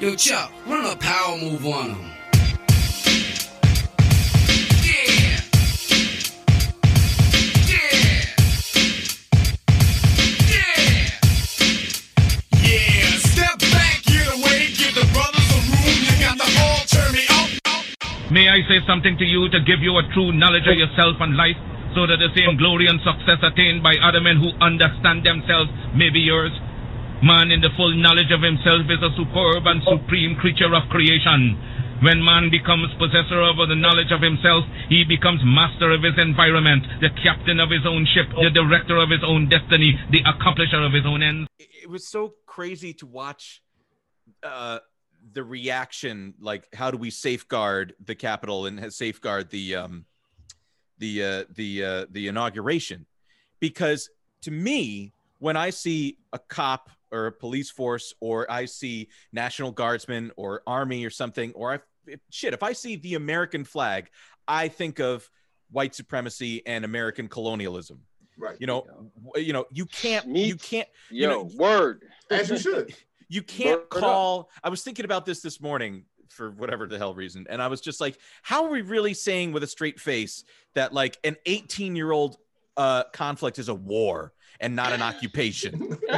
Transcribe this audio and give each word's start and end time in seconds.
Yo, 0.00 0.12
Chuck, 0.16 0.50
run 0.66 0.84
a 0.84 0.96
power 0.96 1.38
move 1.38 1.64
on 1.66 1.90
him. 1.90 2.10
Yeah. 4.82 5.38
Yeah. 7.70 8.26
Yeah. 10.50 11.14
Yeah. 12.58 13.16
Step 13.22 13.54
back, 13.70 14.02
get 14.02 14.26
away, 14.34 14.74
give 14.74 14.94
the 14.98 15.06
brothers 15.14 15.46
a 15.46 15.60
room. 15.62 16.02
The 16.36 16.48
all 16.58 16.82
turn 16.90 17.12
me 17.14 17.22
up. 17.30 17.48
May 18.32 18.48
I 18.50 18.66
say 18.68 18.84
something 18.88 19.16
to 19.16 19.24
you 19.24 19.48
to 19.48 19.60
give 19.60 19.78
you 19.80 19.96
a 19.96 20.02
true 20.12 20.32
knowledge 20.32 20.66
of 20.66 20.76
yourself 20.76 21.16
and 21.20 21.36
life, 21.36 21.56
so 21.94 22.08
that 22.08 22.18
the 22.18 22.34
same 22.34 22.56
glory 22.58 22.88
and 22.88 22.98
success 23.00 23.38
attained 23.46 23.84
by 23.84 23.94
other 24.02 24.20
men 24.20 24.36
who 24.42 24.50
understand 24.60 25.24
themselves 25.24 25.70
may 25.94 26.10
be 26.10 26.18
yours? 26.18 26.50
Man 27.24 27.50
in 27.50 27.62
the 27.62 27.70
full 27.74 27.96
knowledge 27.96 28.28
of 28.36 28.42
himself 28.42 28.84
is 28.84 29.00
a 29.00 29.08
superb 29.16 29.64
and 29.64 29.80
supreme 29.88 30.36
creature 30.36 30.68
of 30.76 30.84
creation. 30.90 31.56
When 32.04 32.22
man 32.22 32.50
becomes 32.50 32.92
possessor 33.00 33.40
of 33.40 33.56
the 33.56 33.74
knowledge 33.74 34.12
of 34.12 34.20
himself, 34.20 34.68
he 34.90 35.04
becomes 35.08 35.40
master 35.42 35.90
of 35.90 36.02
his 36.02 36.12
environment, 36.20 36.84
the 37.00 37.08
captain 37.24 37.60
of 37.60 37.70
his 37.70 37.86
own 37.88 38.04
ship, 38.12 38.28
the 38.28 38.50
director 38.52 38.98
of 38.98 39.08
his 39.08 39.24
own 39.24 39.48
destiny, 39.48 39.98
the 40.10 40.20
accomplisher 40.28 40.84
of 40.84 40.92
his 40.92 41.06
own 41.06 41.22
ends. 41.22 41.48
it 41.58 41.88
was 41.88 42.06
so 42.06 42.34
crazy 42.44 42.92
to 42.92 43.06
watch 43.06 43.62
uh 44.42 44.80
the 45.32 45.42
reaction 45.42 46.34
like 46.38 46.68
how 46.74 46.90
do 46.90 46.98
we 46.98 47.08
safeguard 47.08 47.94
the 48.04 48.14
Capitol 48.14 48.66
and 48.66 48.92
safeguard 48.92 49.48
the 49.48 49.76
um 49.76 50.04
the 50.98 51.24
uh 51.24 51.44
the 51.54 51.84
uh 51.84 52.04
the 52.10 52.28
inauguration 52.28 53.06
because 53.60 54.10
to 54.42 54.50
me 54.50 55.12
when 55.38 55.56
i 55.56 55.70
see 55.70 56.18
a 56.34 56.38
cop 56.38 56.90
or 57.14 57.26
a 57.26 57.32
police 57.32 57.70
force 57.70 58.12
or 58.20 58.50
i 58.50 58.64
see 58.64 59.08
national 59.32 59.70
guardsmen 59.72 60.30
or 60.36 60.62
army 60.66 61.04
or 61.04 61.10
something 61.10 61.52
or 61.54 61.72
I, 61.74 61.78
if, 62.06 62.20
shit 62.30 62.52
if 62.52 62.62
i 62.62 62.72
see 62.72 62.96
the 62.96 63.14
american 63.14 63.64
flag 63.64 64.08
i 64.48 64.68
think 64.68 64.98
of 65.00 65.30
white 65.70 65.94
supremacy 65.94 66.62
and 66.66 66.84
american 66.84 67.28
colonialism 67.28 68.00
Right. 68.36 68.56
you 68.58 68.66
know 68.66 68.84
w- 69.24 69.46
you 69.46 69.52
know 69.52 69.64
you 69.70 69.86
can't 69.86 70.26
Me 70.26 70.44
you 70.44 70.56
can't 70.56 70.88
you 71.08 71.28
know, 71.28 71.48
word. 71.56 72.02
As 72.30 72.50
you 72.50 72.58
should. 72.58 72.92
you 73.28 73.42
can't 73.42 73.80
Word 73.82 73.84
up. 73.92 74.00
call 74.00 74.50
i 74.64 74.68
was 74.68 74.82
thinking 74.82 75.04
about 75.04 75.24
this 75.24 75.40
this 75.40 75.60
morning 75.60 76.04
for 76.30 76.50
whatever 76.50 76.88
the 76.88 76.98
hell 76.98 77.14
reason 77.14 77.46
and 77.48 77.62
i 77.62 77.68
was 77.68 77.80
just 77.80 78.00
like 78.00 78.18
how 78.42 78.64
are 78.64 78.70
we 78.70 78.82
really 78.82 79.14
saying 79.14 79.52
with 79.52 79.62
a 79.62 79.68
straight 79.68 80.00
face 80.00 80.42
that 80.74 80.92
like 80.92 81.16
an 81.22 81.36
18 81.46 81.94
year 81.94 82.10
old 82.10 82.36
uh 82.76 83.04
conflict 83.12 83.60
is 83.60 83.68
a 83.68 83.74
war 83.74 84.32
and 84.60 84.74
not 84.76 84.92
an 84.92 85.02
occupation. 85.02 85.98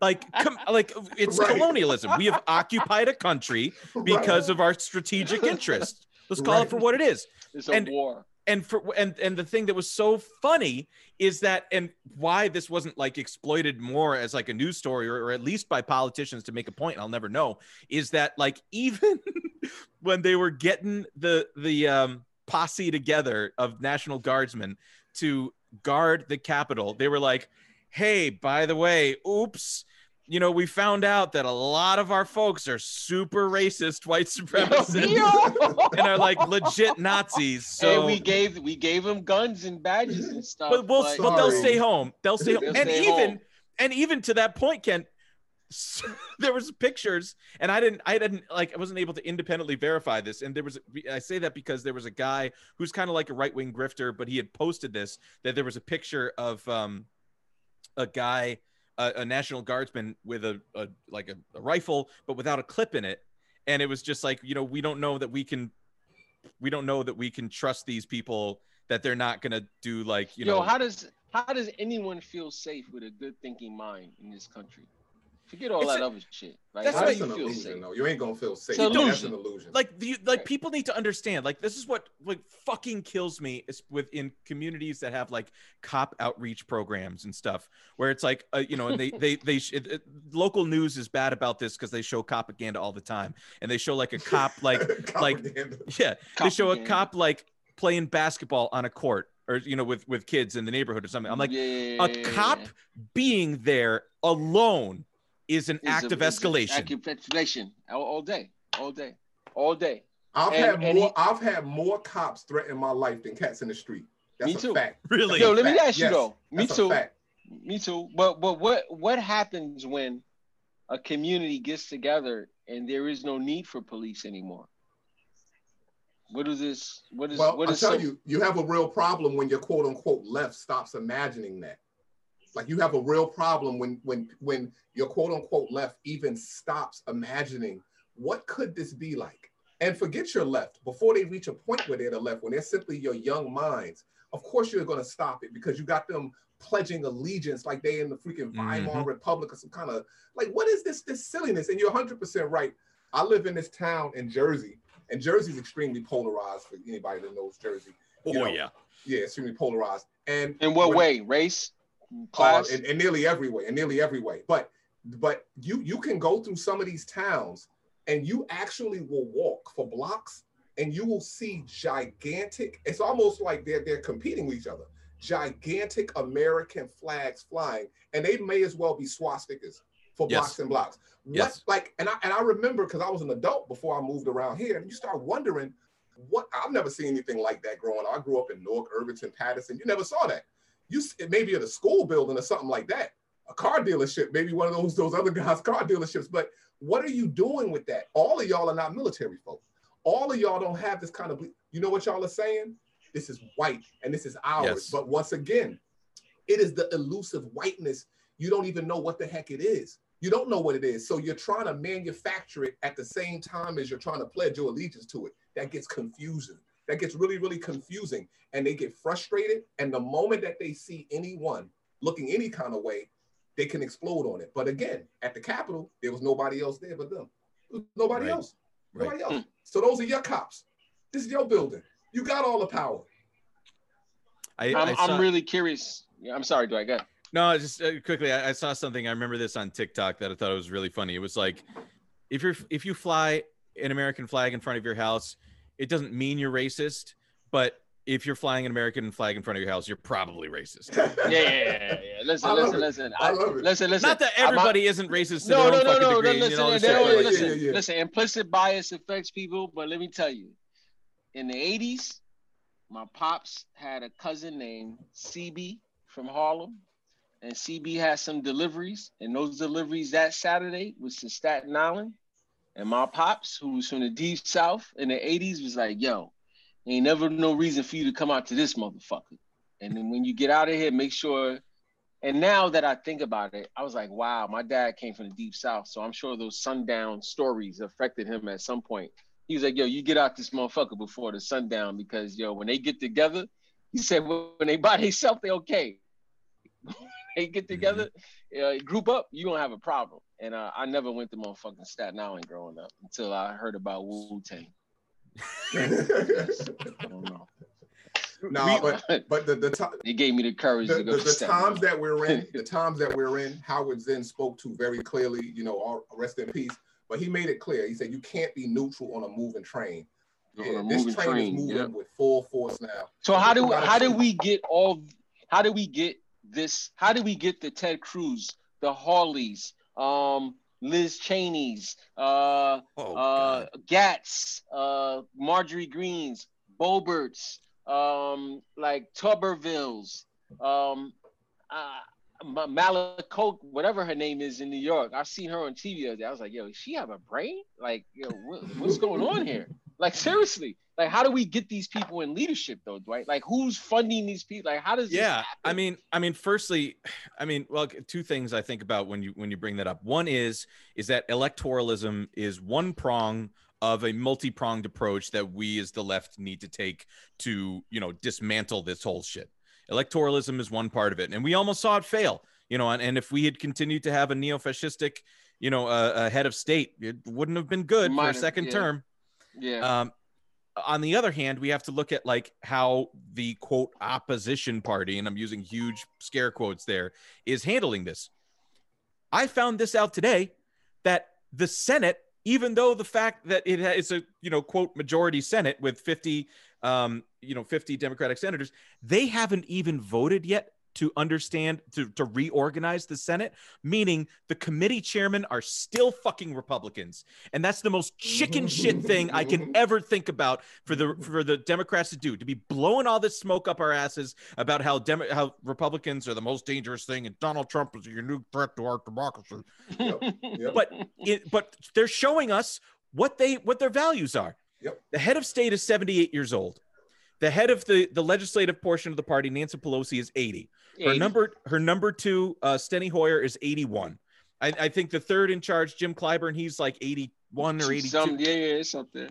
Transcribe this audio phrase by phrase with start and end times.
[0.00, 1.48] Like com- like it's Right.
[1.48, 2.12] colonialism.
[2.18, 3.72] We have occupied a country
[4.04, 6.06] because of our strategic interest.
[6.30, 7.26] Let's call it for what it is.
[7.52, 8.24] It's a And- war.
[8.46, 10.88] and for and and the thing that was so funny
[11.18, 15.16] is that and why this wasn't like exploited more as like a news story or,
[15.24, 17.58] or at least by politicians to make a point i'll never know
[17.90, 19.18] is that like even
[20.00, 24.76] when they were getting the the um posse together of national guardsmen
[25.14, 25.52] to
[25.82, 27.48] guard the capitol they were like
[27.90, 29.84] hey by the way oops
[30.26, 34.26] you know we found out that a lot of our folks are super racist white
[34.26, 34.94] supremacists
[35.98, 40.28] and are like legit nazis so hey, we gave we gave them guns and badges
[40.28, 40.70] and stuff.
[40.70, 41.62] but we'll, but- but they'll Sorry.
[41.62, 42.12] stay home.
[42.22, 42.62] They'll stay home.
[42.62, 43.38] They'll and stay even home.
[43.78, 45.04] and even to that point, Ken,
[45.70, 46.02] s-
[46.38, 50.20] there was pictures, and I didn't, I didn't like, I wasn't able to independently verify
[50.20, 50.42] this.
[50.42, 50.78] And there was,
[51.10, 53.72] I say that because there was a guy who's kind of like a right wing
[53.72, 57.06] grifter, but he had posted this that there was a picture of um,
[57.96, 58.58] a guy,
[58.98, 62.94] a, a National Guardsman with a, a like a, a rifle, but without a clip
[62.94, 63.22] in it,
[63.66, 65.70] and it was just like, you know, we don't know that we can,
[66.60, 70.38] we don't know that we can trust these people that they're not gonna do like
[70.38, 74.12] you Yo, know how does how does anyone feel safe with a good thinking mind
[74.22, 74.84] in this country?
[75.48, 76.56] Forget all It's that a- other shit.
[76.74, 76.84] Right?
[76.84, 77.80] that's How That's do an feel illusion, safe?
[77.82, 77.92] though.
[77.92, 78.78] You ain't gonna feel safe.
[78.78, 79.32] It's an That's an illusion.
[79.34, 79.72] illusion.
[79.72, 83.64] like the, like people need to understand like this is what like fucking kills me
[83.66, 85.50] is within communities that have like
[85.82, 89.58] cop outreach programs and stuff where it's like uh, you know and they they they
[89.58, 93.00] sh- it, it- local news is bad about this because they show propaganda all the
[93.00, 94.80] time and they show like a cop like
[95.20, 95.78] like Propaganda.
[95.98, 100.06] yeah they show a cop like playing basketball on a court or you know with
[100.08, 102.58] with kids in the neighborhood or something i'm like yeah, a cop
[103.14, 105.04] being there alone
[105.48, 109.14] is an is act a- of escalation Act of escalation all, all day, all day,
[109.54, 110.04] all day.
[110.34, 111.08] I've And- had and more.
[111.08, 114.04] he- I've had more cops threaten my life than cats in the street.
[114.38, 114.74] That's Me a too.
[114.74, 115.04] fact.
[115.08, 115.82] really Yo, let me Fact.
[115.88, 116.36] ask you Yes, though.
[116.52, 117.08] Me that's a
[117.50, 117.58] too.
[117.64, 118.08] Me too.
[118.14, 120.22] But but what what happens when
[120.90, 124.68] a community gets together and there is no need for police anymore?
[126.30, 127.02] What is this?
[127.10, 129.48] What is Well, what I is tell so- you, you have a real problem when
[129.48, 131.78] your quote unquote left stops imagining that.
[132.58, 137.04] Like you have a real problem when when when your quote unquote left even stops
[137.06, 137.80] imagining
[138.16, 139.52] what could this be like.
[139.80, 142.62] And forget your left before they reach a point where they're the left, when they're
[142.62, 144.02] simply your young minds.
[144.32, 148.00] Of course, you're going to stop it because you got them pledging allegiance like they
[148.00, 148.58] in the freaking mm-hmm.
[148.58, 150.04] Weimar Republic or some kind of
[150.34, 151.68] like what is this this silliness?
[151.68, 152.74] And you're 100 percent right.
[153.12, 154.78] I live in this town in Jersey,
[155.10, 157.92] and Jersey's extremely polarized for anybody that knows Jersey.
[158.26, 158.70] oh know, yeah
[159.06, 160.06] Yeah, extremely polarized.
[160.26, 161.20] And in what when- way?
[161.20, 161.70] Race,
[162.38, 164.42] uh, in, in nearly every way, in nearly every way.
[164.48, 164.70] But
[165.04, 167.68] but you you can go through some of these towns
[168.06, 170.44] and you actually will walk for blocks
[170.76, 172.80] and you will see gigantic.
[172.84, 174.84] It's almost like they're they're competing with each other.
[175.20, 179.80] Gigantic American flags flying, and they may as well be swastikas
[180.14, 180.40] for Yes.
[180.40, 180.98] blocks and blocks.
[181.24, 181.62] What Yes.
[181.66, 184.58] like and I and I remember because I was an adult before I moved around
[184.58, 185.74] here, and you start wondering
[186.30, 188.16] what I've never seen anything like that growing up.
[188.16, 189.76] I grew up in Newark, Irvington, Paterson.
[189.76, 190.44] You never saw that.
[190.88, 193.10] You it maybe at a school building or something like that,
[193.48, 196.28] a car dealership, maybe one of those those other guys' car dealerships.
[196.30, 198.04] But what are you doing with that?
[198.14, 199.62] All of y'all are not military folk.
[200.04, 201.44] All of y'all don't have this kind of.
[201.72, 202.74] You know what y'all are saying?
[203.14, 204.66] This is white and this is ours.
[204.66, 204.90] Yes.
[204.90, 205.78] But once again,
[206.46, 208.06] it is the elusive whiteness.
[208.38, 209.98] You don't even know what the heck it is.
[210.20, 211.06] You don't know what it is.
[211.06, 214.56] So you're trying to manufacture it at the same time as you're trying to pledge
[214.56, 215.32] your allegiance to it.
[215.54, 216.58] That gets confusing.
[216.88, 218.26] That gets really, really confusing.
[218.54, 219.62] And they get frustrated.
[219.78, 221.68] And the moment that they see anyone
[222.00, 223.10] looking any kind of way,
[223.56, 224.50] they can explode on it.
[224.54, 227.28] But again, at the Capitol, there was nobody else there but them.
[227.94, 228.32] Nobody Right.
[228.32, 228.54] else.
[228.94, 229.32] Nobody Right.
[229.32, 229.44] else.
[229.64, 230.64] So those are your cops.
[231.12, 231.82] This is your building.
[232.12, 233.02] You got all the power.
[234.58, 236.06] I, I'm, I saw, I'm really curious.
[236.32, 236.86] I'm sorry, Dwight.
[236.86, 237.06] Go ahead.
[237.32, 239.06] No, just uh, quickly, I, I saw something.
[239.06, 241.14] I remember this on TikTok that I thought was really funny.
[241.14, 241.64] It was like,
[242.30, 243.42] if you're if you fly
[243.80, 245.36] an American flag in front of your house,
[245.78, 247.14] it doesn't mean you're racist.
[247.50, 250.96] But if you're flying an American flag in front of your house, you're probably racist.
[251.30, 252.00] Yeah, yeah, yeah, yeah.
[252.02, 252.22] yeah.
[252.24, 252.80] Listen, I love listen, it.
[252.86, 253.12] listen.
[253.20, 253.64] I love it.
[253.64, 254.08] Listen, listen.
[254.08, 256.22] Not that I'm- everybody isn't racist to No, their no, own no, no, no.
[256.22, 256.30] degree.
[256.30, 257.72] and Listen, all they this don't- shit, like, yeah, listen, yeah, yeah.
[257.72, 257.94] listen.
[257.96, 260.48] Implicit bias affects people, but let me tell you,
[261.34, 262.20] in the '80s,
[262.90, 266.78] my pops had a cousin named CB from Harlem,
[267.42, 272.14] and CB had some deliveries, and those deliveries that Saturday was to Staten Island,
[272.78, 276.32] and my pops, who was from the deep south in the '80s, was like, "Yo,
[276.86, 279.36] ain't never no reason for you to come out to this motherfucker."
[279.82, 281.60] And then when you get out of here, make sure
[282.22, 285.28] and now that I think about it, I was like, wow, my dad came from
[285.28, 285.86] the deep south.
[285.86, 289.12] So I'm sure those sundown stories affected him at some point.
[289.46, 292.66] He was like, yo, you get out this motherfucker before the sundown because yo, when
[292.66, 293.46] they get together,
[293.92, 295.98] he said when they by themselves, they okay.
[297.38, 298.08] They get together,
[298.60, 300.20] uh, group up, you don't have a problem.
[300.40, 304.06] And uh, I never went to motherfucking Staten Island growing up until I heard about
[304.06, 304.66] Wu Tang.
[305.74, 306.48] I
[307.08, 307.46] don't know.
[308.42, 311.18] nah, but but the the, ti- It gave me the courage the, to go the,
[311.18, 314.74] to the times that we're in, the times that we're in, Howard Zinn spoke to
[314.74, 316.76] very clearly, you know, all, rest in peace.
[317.08, 317.86] But he made it clear.
[317.86, 320.06] He said you can't be neutral on a moving train.
[320.58, 321.90] On Yeah, a this moving train, train, is moving yep.
[321.90, 323.10] with full force now.
[323.20, 325.04] So how do how do we get all
[325.48, 326.16] how do we get
[326.50, 333.14] this how do we get the Ted Cruz, the Hawleys, um, Liz Cheney's, uh, Oh,
[333.16, 333.66] uh.
[333.86, 336.46] Gaetz, uh, Marjorie Greenes,
[336.80, 340.24] Boeberts, um, like Tubervilles,
[340.60, 341.12] um,
[341.70, 341.98] uh,
[342.44, 345.12] Ma- Malakote, whatever her name is in New York.
[345.12, 346.24] I've seen her on TV the other day.
[346.24, 347.62] I was like, yo, she have a brain?
[347.80, 349.66] Like, yo, what, what's going on here?
[349.98, 353.28] Like, seriously, like, how do we get these people in leadership though, Dwight?
[353.28, 354.72] Like, who's funding these people?
[354.72, 356.96] Like, how does yeah i mean i mean firstly
[357.38, 360.02] i mean well two things i think about when you when you bring that up
[360.02, 360.66] one is
[360.96, 366.38] is that electoralism is one prong of a multi-pronged approach that we as the left
[366.38, 367.06] need to take
[367.38, 369.50] to you know dismantle this whole shit
[369.90, 373.00] electoralism is one part of it and we almost saw it fail you know and,
[373.00, 375.18] and if we had continued to have a neo-fascistic
[375.60, 378.32] you know uh, a head of state it wouldn't have been good Might for a
[378.32, 378.70] have- second yeah.
[378.70, 379.04] term
[379.60, 380.12] yeah, um,
[380.86, 385.18] on the other hand, we have to look at like how the quote opposition party,
[385.18, 387.12] and I'm using huge scare quotes there,
[387.46, 388.30] is handling this.
[389.32, 390.52] I found this out today
[391.04, 395.40] that the Senate, even though the fact that it is a you know quote majority
[395.40, 396.48] Senate with 50
[396.82, 402.24] um, you know 50 Democratic senators, they haven't even voted yet to understand to, to
[402.24, 407.24] reorganize the Senate, meaning the committee chairmen are still fucking Republicans.
[407.52, 411.44] And that's the most chicken shit thing I can ever think about for the for
[411.44, 414.98] the Democrats to do, to be blowing all this smoke up our asses about how
[414.98, 418.76] Demo- how Republicans are the most dangerous thing and Donald Trump is your new threat
[418.76, 419.62] to our democracy.
[419.98, 420.74] Yep, yep.
[420.74, 422.80] But it, but they're showing us
[423.12, 424.56] what they what their values are.
[424.82, 425.00] Yep.
[425.12, 426.80] The head of state is 78 years old.
[427.40, 430.68] The head of the the legislative portion of the party, Nancy Pelosi, is 80.
[431.00, 431.18] Her 80.
[431.18, 434.18] number her number two, uh, Steny Hoyer, is 81.
[434.60, 438.38] I, I think the third in charge, Jim Clyburn, he's like 81 or 82 Some,
[438.38, 439.28] yeah, yeah, there.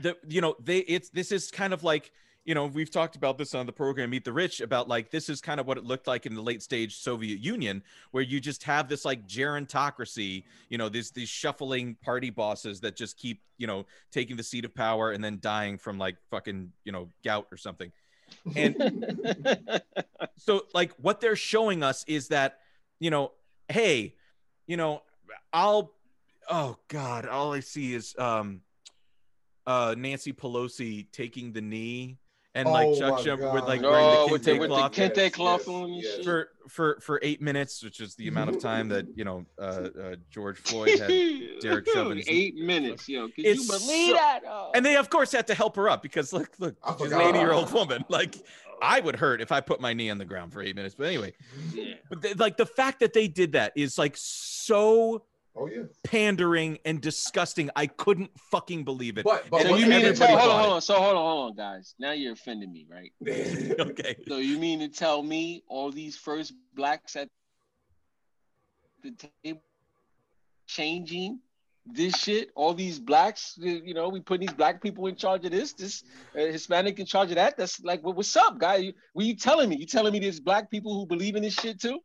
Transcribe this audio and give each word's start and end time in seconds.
the 0.00 0.16
you 0.28 0.40
know 0.40 0.54
they 0.62 0.78
it's 0.78 1.10
this 1.10 1.32
is 1.32 1.50
kind 1.50 1.72
of 1.72 1.82
like 1.82 2.12
you 2.44 2.54
know 2.54 2.66
we've 2.66 2.90
talked 2.90 3.14
about 3.14 3.36
this 3.36 3.54
on 3.54 3.66
the 3.66 3.72
program 3.72 4.08
meet 4.08 4.24
the 4.24 4.32
rich 4.32 4.60
about 4.60 4.88
like 4.88 5.10
this 5.10 5.28
is 5.28 5.40
kind 5.40 5.60
of 5.60 5.66
what 5.66 5.76
it 5.76 5.84
looked 5.84 6.06
like 6.06 6.24
in 6.24 6.34
the 6.34 6.40
late 6.40 6.62
stage 6.62 6.96
soviet 6.96 7.40
union 7.40 7.82
where 8.12 8.22
you 8.22 8.40
just 8.40 8.62
have 8.62 8.88
this 8.88 9.04
like 9.04 9.26
gerontocracy 9.26 10.44
you 10.70 10.78
know 10.78 10.88
these 10.88 11.10
these 11.10 11.28
shuffling 11.28 11.94
party 12.02 12.30
bosses 12.30 12.80
that 12.80 12.96
just 12.96 13.18
keep 13.18 13.42
you 13.58 13.66
know 13.66 13.84
taking 14.12 14.34
the 14.34 14.42
seat 14.42 14.64
of 14.64 14.74
power 14.74 15.10
and 15.10 15.22
then 15.22 15.38
dying 15.42 15.76
from 15.76 15.98
like 15.98 16.16
fucking 16.30 16.72
you 16.84 16.92
know 16.92 17.10
gout 17.22 17.46
or 17.52 17.58
something 17.58 17.92
and 18.56 19.82
so 20.36 20.62
like 20.74 20.92
what 21.00 21.20
they're 21.20 21.36
showing 21.36 21.82
us 21.82 22.04
is 22.06 22.28
that 22.28 22.58
you 23.00 23.10
know 23.10 23.32
hey 23.68 24.14
you 24.66 24.76
know 24.76 25.02
i'll 25.52 25.92
oh 26.48 26.76
god 26.88 27.26
all 27.26 27.52
i 27.52 27.60
see 27.60 27.94
is 27.94 28.14
um 28.18 28.60
uh 29.66 29.94
nancy 29.96 30.32
pelosi 30.32 31.06
taking 31.12 31.52
the 31.52 31.60
knee 31.60 32.18
and 32.58 32.68
like 32.68 32.88
Oh 32.88 32.98
chuck 32.98 33.12
my 33.14 33.20
Schumer 33.22 33.54
with 33.54 33.64
like 33.64 33.80
no, 33.80 33.90
wearing 33.90 34.30
with 34.32 34.42
the 34.44 34.52
the, 34.52 34.58
kente 34.58 34.60
with 34.60 34.68
the 34.70 34.74
cloth 34.76 34.98
Yes, 34.98 35.10
kente 35.10 35.32
cloth 35.32 35.60
yes, 35.60 35.68
on 35.68 35.84
and 35.84 35.94
yes. 36.02 36.24
for 36.24 36.48
for 36.68 36.98
for 37.00 37.20
eight 37.22 37.40
minutes 37.40 37.82
which 37.82 38.00
is 38.00 38.14
the 38.16 38.28
amount 38.28 38.50
of 38.50 38.58
time 38.60 38.88
that 38.88 39.06
you 39.16 39.24
know 39.24 39.44
uh, 39.58 39.62
uh 39.62 40.16
george 40.30 40.58
floyd 40.58 40.98
had 40.98 41.08
Derek 41.60 41.88
Chauvin's- 41.88 42.26
Eight 42.28 42.56
minutes, 42.56 43.08
yo. 43.08 43.26
Could 43.28 43.46
It's 43.46 43.62
you 43.62 43.78
believe 43.78 44.08
so- 44.10 44.14
that? 44.14 44.40
Oh. 44.46 44.70
and 44.74 44.84
they 44.84 44.96
of 44.96 45.08
course 45.10 45.32
had 45.32 45.46
to 45.46 45.54
help 45.54 45.76
her 45.76 45.88
up 45.88 46.02
because 46.02 46.32
look 46.32 46.50
look 46.58 46.76
I 46.84 46.94
she's 46.98 47.12
an 47.12 47.20
80 47.20 47.38
year 47.38 47.52
old 47.52 47.72
woman 47.72 48.04
like 48.08 48.34
i 48.80 49.00
would 49.00 49.16
hurt 49.16 49.40
if 49.40 49.50
i 49.50 49.60
put 49.60 49.80
my 49.80 49.92
knee 49.92 50.08
on 50.10 50.18
the 50.18 50.24
ground 50.24 50.52
for 50.52 50.62
eight 50.62 50.76
minutes 50.76 50.94
but 50.94 51.06
anyway 51.08 51.32
yeah. 51.74 51.94
but 52.10 52.22
the, 52.22 52.34
like 52.34 52.56
the 52.56 52.66
fact 52.66 53.00
that 53.00 53.12
they 53.12 53.26
did 53.26 53.52
that 53.52 53.72
is 53.74 53.98
like 53.98 54.14
so 54.16 55.24
Oh 55.58 55.66
yeah. 55.66 55.82
pandering 56.04 56.78
and 56.84 57.00
disgusting. 57.00 57.70
I 57.74 57.86
couldn't 57.86 58.30
fucking 58.50 58.84
believe 58.84 59.18
it. 59.18 59.24
But 59.24 59.50
but 59.50 59.62
So 59.62 59.76
you 59.76 59.86
mean 59.86 60.02
to 60.02 60.14
tell? 60.14 60.38
Hold 60.38 60.50
on, 60.50 60.60
hold 60.60 60.72
on. 60.74 60.80
So 60.80 60.94
hold 60.94 61.16
on, 61.16 61.22
hold 61.22 61.50
on, 61.50 61.56
guys. 61.56 61.94
Now 61.98 62.12
you're 62.12 62.34
offending 62.34 62.72
me, 62.72 62.86
right? 62.88 63.12
okay. 63.80 64.16
So 64.28 64.38
you 64.38 64.58
mean 64.58 64.80
to 64.80 64.88
tell 64.88 65.22
me 65.22 65.64
all 65.66 65.90
these 65.90 66.16
first 66.16 66.52
blacks 66.74 67.16
at 67.16 67.28
the 69.02 69.14
table 69.42 69.62
changing 70.66 71.40
this 71.86 72.16
shit. 72.16 72.50
All 72.54 72.74
these 72.74 72.98
blacks, 73.00 73.58
you 73.60 73.94
know, 73.94 74.08
we 74.08 74.20
put 74.20 74.40
these 74.40 74.52
black 74.52 74.80
people 74.82 75.06
in 75.06 75.16
charge 75.16 75.44
of 75.44 75.50
this, 75.50 75.72
this 75.72 76.04
uh, 76.36 76.40
Hispanic 76.40 77.00
in 77.00 77.06
charge 77.06 77.30
of 77.30 77.36
that. 77.36 77.56
That's 77.56 77.80
like, 77.80 78.04
what, 78.04 78.16
what's 78.16 78.36
up, 78.36 78.58
guy? 78.58 78.76
You, 78.76 78.92
what 79.12 79.26
you 79.26 79.34
telling 79.34 79.68
me? 79.68 79.76
You 79.76 79.86
telling 79.86 80.12
me 80.12 80.20
there's 80.20 80.40
black 80.40 80.70
people 80.70 80.94
who 80.94 81.06
believe 81.06 81.34
in 81.34 81.42
this 81.42 81.54
shit 81.54 81.80
too? 81.80 82.00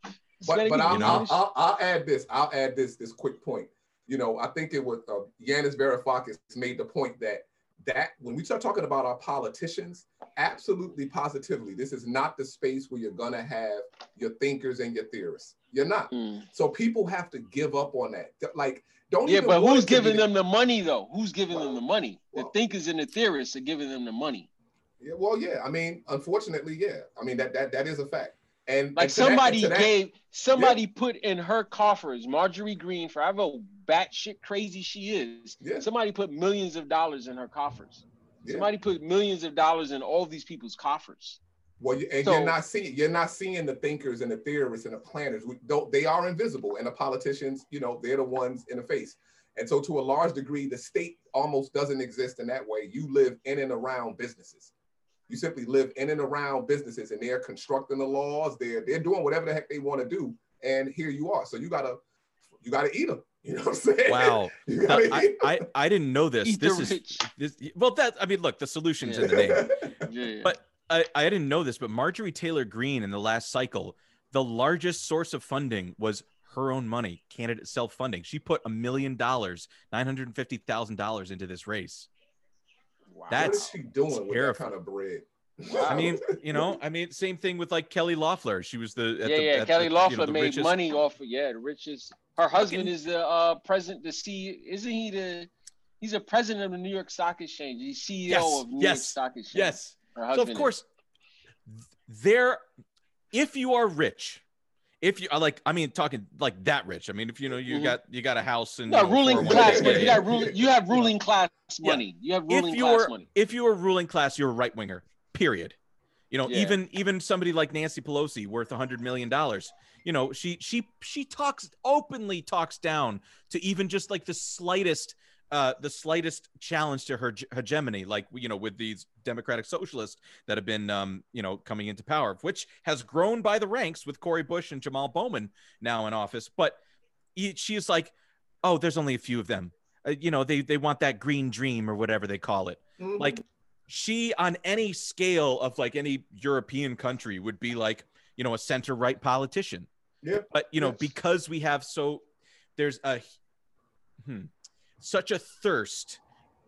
But, 0.47 0.69
but 0.69 0.79
I'll, 0.79 1.03
I'll. 1.03 1.27
I'll, 1.29 1.53
I'll 1.55 1.77
add 1.79 2.05
this. 2.05 2.25
I'll 2.29 2.50
add 2.53 2.75
this 2.75 2.95
this 2.95 3.12
quick 3.12 3.43
point. 3.43 3.67
You 4.07 4.17
know, 4.17 4.38
I 4.38 4.47
think 4.47 4.73
it 4.73 4.83
was 4.83 5.00
uh, 5.07 5.21
Yanis 5.45 5.77
Varoufakis 5.77 6.38
made 6.55 6.77
the 6.77 6.85
point 6.85 7.19
that 7.21 7.47
that 7.85 8.12
when 8.19 8.35
we 8.35 8.43
start 8.43 8.62
talking 8.62 8.83
about 8.83 9.05
our 9.05 9.15
politicians, 9.15 10.07
absolutely 10.38 11.05
positively, 11.05 11.73
this 11.73 11.91
is 11.91 12.07
not 12.07 12.38
the 12.38 12.45
space 12.45 12.89
where 12.89 13.00
you're 13.01 13.12
gonna 13.12 13.41
have 13.43 13.81
your 14.17 14.31
thinkers 14.41 14.79
and 14.79 14.95
your 14.95 15.05
theorists. 15.05 15.55
You're 15.71 15.85
not. 15.85 16.12
Mm. 16.12 16.43
So 16.51 16.69
people 16.69 17.05
have 17.07 17.29
to 17.31 17.39
give 17.39 17.75
up 17.75 17.95
on 17.95 18.12
that. 18.12 18.31
Like, 18.55 18.83
don't 19.09 19.27
Yeah, 19.27 19.38
even 19.38 19.47
but 19.47 19.62
who's 19.62 19.83
it 19.83 19.88
to 19.88 19.95
be 19.95 19.95
giving 19.95 20.17
them 20.17 20.33
the 20.33 20.43
money 20.43 20.81
though? 20.81 21.09
Who's 21.13 21.31
giving 21.31 21.59
them 21.59 21.75
the 21.75 21.81
money? 21.81 22.19
The 22.33 22.43
well- 22.43 22.51
thinkers 22.51 22.88
and 22.88 23.00
the 23.00 23.05
theorists 23.05 23.55
are 23.55 23.62
giving 23.62 23.89
them 23.89 24.05
the 24.05 24.12
money. 24.12 24.50
Yeah, 25.00 25.13
well, 25.17 25.38
yeah. 25.38 25.62
I 25.65 25.69
mean, 25.69 26.03
unfortunately, 26.07 26.77
yeah. 26.79 27.01
I 27.19 27.25
mean 27.25 27.38
that 27.38 27.53
that 27.53 27.71
that 27.73 27.88
is 27.88 28.00
a 28.00 28.05
fact. 28.05 28.35
And 28.67 28.96
Like 28.96 29.03
and 29.03 29.10
that- 29.10 29.12
somebody 29.12 29.65
that- 29.65 29.77
gave, 29.79 30.12
somebody 30.32 30.88
put 30.88 31.17
in 31.17 31.38
her 31.38 31.63
coffers, 31.63 32.27
Marjorie 32.27 32.75
Greene, 32.75 33.10
for 33.10 33.22
however 33.22 33.58
batshit 33.86 34.41
crazy 34.41 34.82
she 34.82 35.10
is. 35.15 35.58
Yeah. 35.62 35.79
Somebody 35.79 36.12
put 36.12 36.32
millions 36.32 36.75
of 36.75 36.88
dollars 36.88 37.27
in 37.27 37.36
her 37.38 37.48
coffers. 37.48 38.05
Yeah. 38.46 38.53
Somebody 38.53 38.77
put 38.77 39.01
millions 39.01 39.43
of 39.43 39.55
dollars 39.55 39.91
in 39.91 40.01
all 40.01 40.25
these 40.25 40.46
people's 40.46 40.75
coffers. 40.75 41.39
Well, 41.82 42.00
you- 42.00 42.08
and 42.12 42.24
So- 42.24 42.34
you're 42.34 42.46
not 42.46 42.63
seeing 42.63 42.96
you're 42.96 43.10
not 43.10 43.29
seeing 43.32 43.65
the 43.65 43.75
thinkers 43.75 44.22
and 44.22 44.32
the 44.32 44.38
theorists 44.38 44.86
and 44.86 44.96
the 44.96 45.00
planners. 45.00 45.43
We, 45.46 45.60
though 45.65 45.89
they 45.91 46.05
are 46.05 46.27
invisible, 46.29 46.77
and 46.77 46.88
the 46.88 46.91
politicians, 46.91 47.65
you 47.72 47.79
know, 47.82 48.00
they're 48.01 48.17
the 48.17 48.24
ones 48.24 48.65
in 48.70 48.77
the 48.77 48.84
face. 48.84 49.17
And 49.58 49.67
so, 49.70 49.79
to 49.82 50.00
a 50.00 50.01
large 50.01 50.34
degree, 50.34 50.67
the 50.67 50.77
state 50.77 51.20
almost 51.34 51.74
doesn't 51.74 52.01
exist 52.01 52.39
in 52.39 52.48
that 52.48 52.65
way. 52.67 52.89
You 52.91 53.12
live 53.13 53.38
in 53.46 53.60
and 53.60 53.72
around 53.72 54.17
businesses. 54.17 54.72
You 55.34 55.38
simply 55.38 55.66
live 55.66 55.92
in 55.96 56.12
and 56.12 56.22
around 56.22 56.68
businesses, 56.68 57.10
and 57.10 57.20
they're 57.20 57.40
constructing 57.40 57.98
the 57.98 58.06
laws. 58.06 58.56
They're 58.60 58.84
they're 58.86 59.00
doing 59.00 59.24
whatever 59.24 59.48
the 59.48 59.54
heck 59.56 59.68
they 59.68 59.80
want 59.80 60.00
to 60.00 60.08
do, 60.08 60.32
and 60.63 60.94
here 60.94 61.10
you 61.10 61.32
are. 61.32 61.44
So 61.44 61.58
you 61.58 61.70
gotta 61.70 61.96
you 62.62 62.70
gotta 62.70 62.96
eat 62.96 63.08
them. 63.08 63.24
You 63.42 63.56
know 63.56 63.62
what 63.63 63.70
I'm 63.70 63.74
saying? 63.74 64.12
Wow. 64.12 64.52
You 64.68 64.86
Now, 64.88 65.00
I. 65.00 65.34
I 65.44 65.60
I 65.74 65.90
didn't 65.90 66.13
know 66.13 66.30
this. 66.30 66.50
Eat 66.50 66.60
This 66.60 66.78
is 66.78 66.92
rich. 66.92 67.18
this. 67.36 67.58
Well, 67.75 67.96
that 67.96 68.16
I 68.22 68.28
mean, 68.28 68.42
look, 68.42 68.60
the 68.60 68.68
solution's 68.68 69.18
Yeah. 69.18 69.24
in 69.24 69.30
the 69.32 69.36
name. 69.36 69.94
Yeah. 70.12 70.42
But 70.44 70.68
I, 70.88 71.04
I 71.16 71.24
didn't 71.24 71.50
know 71.50 71.63
this, 71.63 71.80
but 71.80 71.90
Marjorie 71.90 72.32
Taylor 72.32 72.63
Greene 72.63 73.02
in 73.02 73.10
the 73.10 73.20
last 73.20 73.52
cycle, 73.52 73.98
the 74.34 74.44
largest 74.44 75.08
source 75.08 75.34
of 75.34 75.44
funding 75.44 75.96
was 75.98 76.22
her 76.54 76.72
own 76.72 76.88
money, 76.88 77.24
candidate 77.30 77.68
self 77.68 77.94
funding. 77.94 78.22
She 78.22 78.38
put 78.38 78.62
a 78.66 78.70
million 78.70 79.16
dollars, 79.16 79.68
nine 79.92 80.06
hundred 80.06 80.28
and 80.28 80.36
fifty 80.36 80.58
thousand 80.58 80.98
dollars 80.98 81.32
into 81.32 81.48
this 81.48 81.66
race. 81.66 82.08
Wow. 83.13 83.27
that- 83.32 83.48
what 83.48 83.55
is 83.55 83.70
she 83.70 83.79
doing 83.79 84.27
with 84.27 84.38
that 84.38 84.55
kind 84.58 84.74
of 84.74 84.86
bread? 84.86 85.22
I 85.88 85.96
mean, 85.96 86.17
you 86.43 86.51
know, 86.51 86.79
I 86.82 86.89
mean, 86.89 87.12
same 87.12 87.38
thing 87.38 87.58
with 87.58 87.72
like 87.72 87.89
Kelly 87.89 88.15
Loeffler. 88.15 88.63
She 88.63 88.77
was 88.77 88.93
the 88.96 89.20
at 89.22 89.29
yeah, 89.29 89.38
the, 89.38 89.43
yeah. 89.43 89.51
at 89.62 89.67
Kelly 89.67 89.86
the, 89.86 89.89
you 89.91 89.96
Loeffler 89.96 90.25
know, 90.27 90.34
made 90.34 90.43
richest- 90.46 90.63
money 90.63 90.91
off 90.91 91.20
of 91.20 91.27
yeah, 91.27 91.51
the 91.53 91.60
richest. 91.60 92.12
Her 92.38 92.48
husband 92.48 92.82
Fucking- 92.84 92.93
is 92.93 93.03
the 93.03 93.20
uh 93.25 93.55
president, 93.63 94.03
the 94.03 94.12
C. 94.12 94.62
Isn't 94.67 94.91
he 94.91 95.12
the? 95.12 95.48
He's 96.01 96.13
a 96.13 96.20
president 96.20 96.65
of 96.65 96.72
the 96.72 96.77
New 96.79 96.89
York 96.89 97.10
Stock 97.10 97.39
Exchange. 97.39 97.79
He's 97.82 98.01
CEO 98.03 98.29
Yes, 98.29 98.62
of 98.62 98.67
New 98.70 98.82
yes, 98.82 98.98
York 98.98 98.98
Stock 99.05 99.32
Exchange. 99.38 99.60
Yes. 99.60 99.96
Her 100.15 100.24
So 100.24 100.27
husband 100.27 100.50
of 100.50 100.51
is. 100.53 100.58
course, 100.58 100.84
there, 102.10 102.58
if 103.32 103.55
you 103.55 103.75
are 103.75 103.88
rich, 103.88 104.42
if 105.03 105.19
you 105.19 105.27
are 105.31 105.39
like, 105.39 105.62
I 105.65 105.74
mean, 105.74 105.91
talking 105.91 106.25
like 106.39 106.63
that 106.63 106.88
rich. 106.88 107.10
I 107.10 107.13
mean, 107.13 107.29
if 107.29 107.41
you 107.41 107.50
know 107.50 107.57
you 107.57 107.77
Mhm. 107.79 107.83
got 107.83 108.03
you 108.10 108.22
got 108.22 108.38
a 108.38 108.41
house 108.41 108.79
and 108.79 108.89
No, 108.89 109.03
ruling 109.03 109.45
class 109.45 109.77
yeah, 109.79 109.83
money. 109.83 110.00
You 110.00 110.05
got 110.05 110.25
ruling. 110.25 110.55
You 110.55 110.67
have 110.69 110.88
ruling 110.89 111.19
class 111.19 111.50
money. 111.81 112.15
You 112.22 112.33
have 112.36 112.43
ruling 112.43 112.74
if 112.74 112.79
class 112.79 113.01
were 113.01 113.10
money. 113.10 113.27
if 113.36 113.53
you 113.53 113.65
were 113.65 113.74
ruling 113.74 114.07
class, 114.07 114.39
you're 114.39 114.50
a 114.50 114.53
right 114.53 114.74
winger. 114.75 115.03
Period. 115.33 115.74
You 116.29 116.38
know, 116.38 116.48
Yeah. 116.50 116.60
even 116.60 116.88
even 116.93 117.19
somebody 117.19 117.51
like 117.51 117.74
Nancy 117.74 118.00
Pelosi, 118.01 118.48
worth 118.48 118.72
a 118.72 118.77
hundred 118.77 119.01
million 119.01 119.27
dollars. 119.27 119.74
You 120.05 120.13
know, 120.13 120.31
she 120.31 120.57
she 120.62 120.88
she 121.01 121.25
talks 121.25 121.69
openly 121.83 122.41
talks 122.41 122.77
down 122.77 123.19
to 123.50 123.62
even 123.62 123.89
just 123.89 124.10
like 124.10 124.24
the 124.24 124.33
slightest 124.33 125.15
uh 125.53 125.74
the 125.79 125.89
slightest 125.89 126.50
challenge 126.60 127.05
to 127.05 127.15
her 127.15 127.33
hegemony, 127.53 128.03
like 128.05 128.25
you 128.33 128.50
know, 128.50 128.57
with 128.57 128.77
these 128.77 129.05
democratic 129.24 129.65
socialists 129.65 130.19
that 130.48 130.57
have 130.57 130.65
been 130.65 130.89
um 130.89 131.24
you 131.31 131.41
know 131.43 131.55
coming 131.57 131.88
into 131.88 132.03
power, 132.03 132.38
which 132.41 132.67
has 132.81 133.03
grown 133.03 133.41
by 133.41 133.60
the 133.60 133.67
ranks 133.67 134.05
with 134.05 134.19
Cori 134.19 134.43
Bush 134.43 134.72
and 134.72 134.81
Jamal 134.81 135.07
Bowman 135.07 135.50
now 135.79 136.07
in 136.07 136.13
office. 136.13 136.50
But 136.50 136.77
he- 137.36 137.53
she's 137.55 137.88
like, 137.88 138.12
oh, 138.63 138.77
there's 138.77 138.98
only 138.98 139.13
a 139.15 139.19
few 139.19 139.39
of 139.39 139.48
them. 139.48 139.72
Uh, 140.05 140.15
you 140.19 140.31
know, 140.31 140.43
they 140.43 140.62
they 140.62 140.77
want 140.77 141.00
that 141.01 141.19
green 141.19 141.50
dream 141.51 141.89
or 141.89 141.95
whatever 141.95 142.25
they 142.27 142.39
call 142.39 142.69
it 142.69 142.79
Mhm. 143.00 143.19
like 143.19 143.39
she 143.88 144.33
on 144.38 144.57
any 144.63 144.91
scale 144.93 145.60
of 145.60 145.77
like 145.77 145.95
any 145.95 146.24
european 146.31 146.95
country 146.95 147.38
would 147.38 147.60
be 147.60 147.75
like 147.75 148.05
you 148.38 148.43
know 148.43 148.53
a 148.53 148.57
center 148.57 148.95
right 148.95 149.19
politician 149.22 149.86
Yeah. 150.22 150.39
but 150.53 150.67
you 150.72 150.79
know 150.79 150.89
Yes. 150.91 150.98
because 151.00 151.50
we 151.50 151.60
have 151.60 151.83
so 151.83 152.22
there's 152.77 153.00
a 153.03 153.19
hmm, 154.25 154.43
such 155.03 155.31
a 155.31 155.39
thirst 155.39 156.19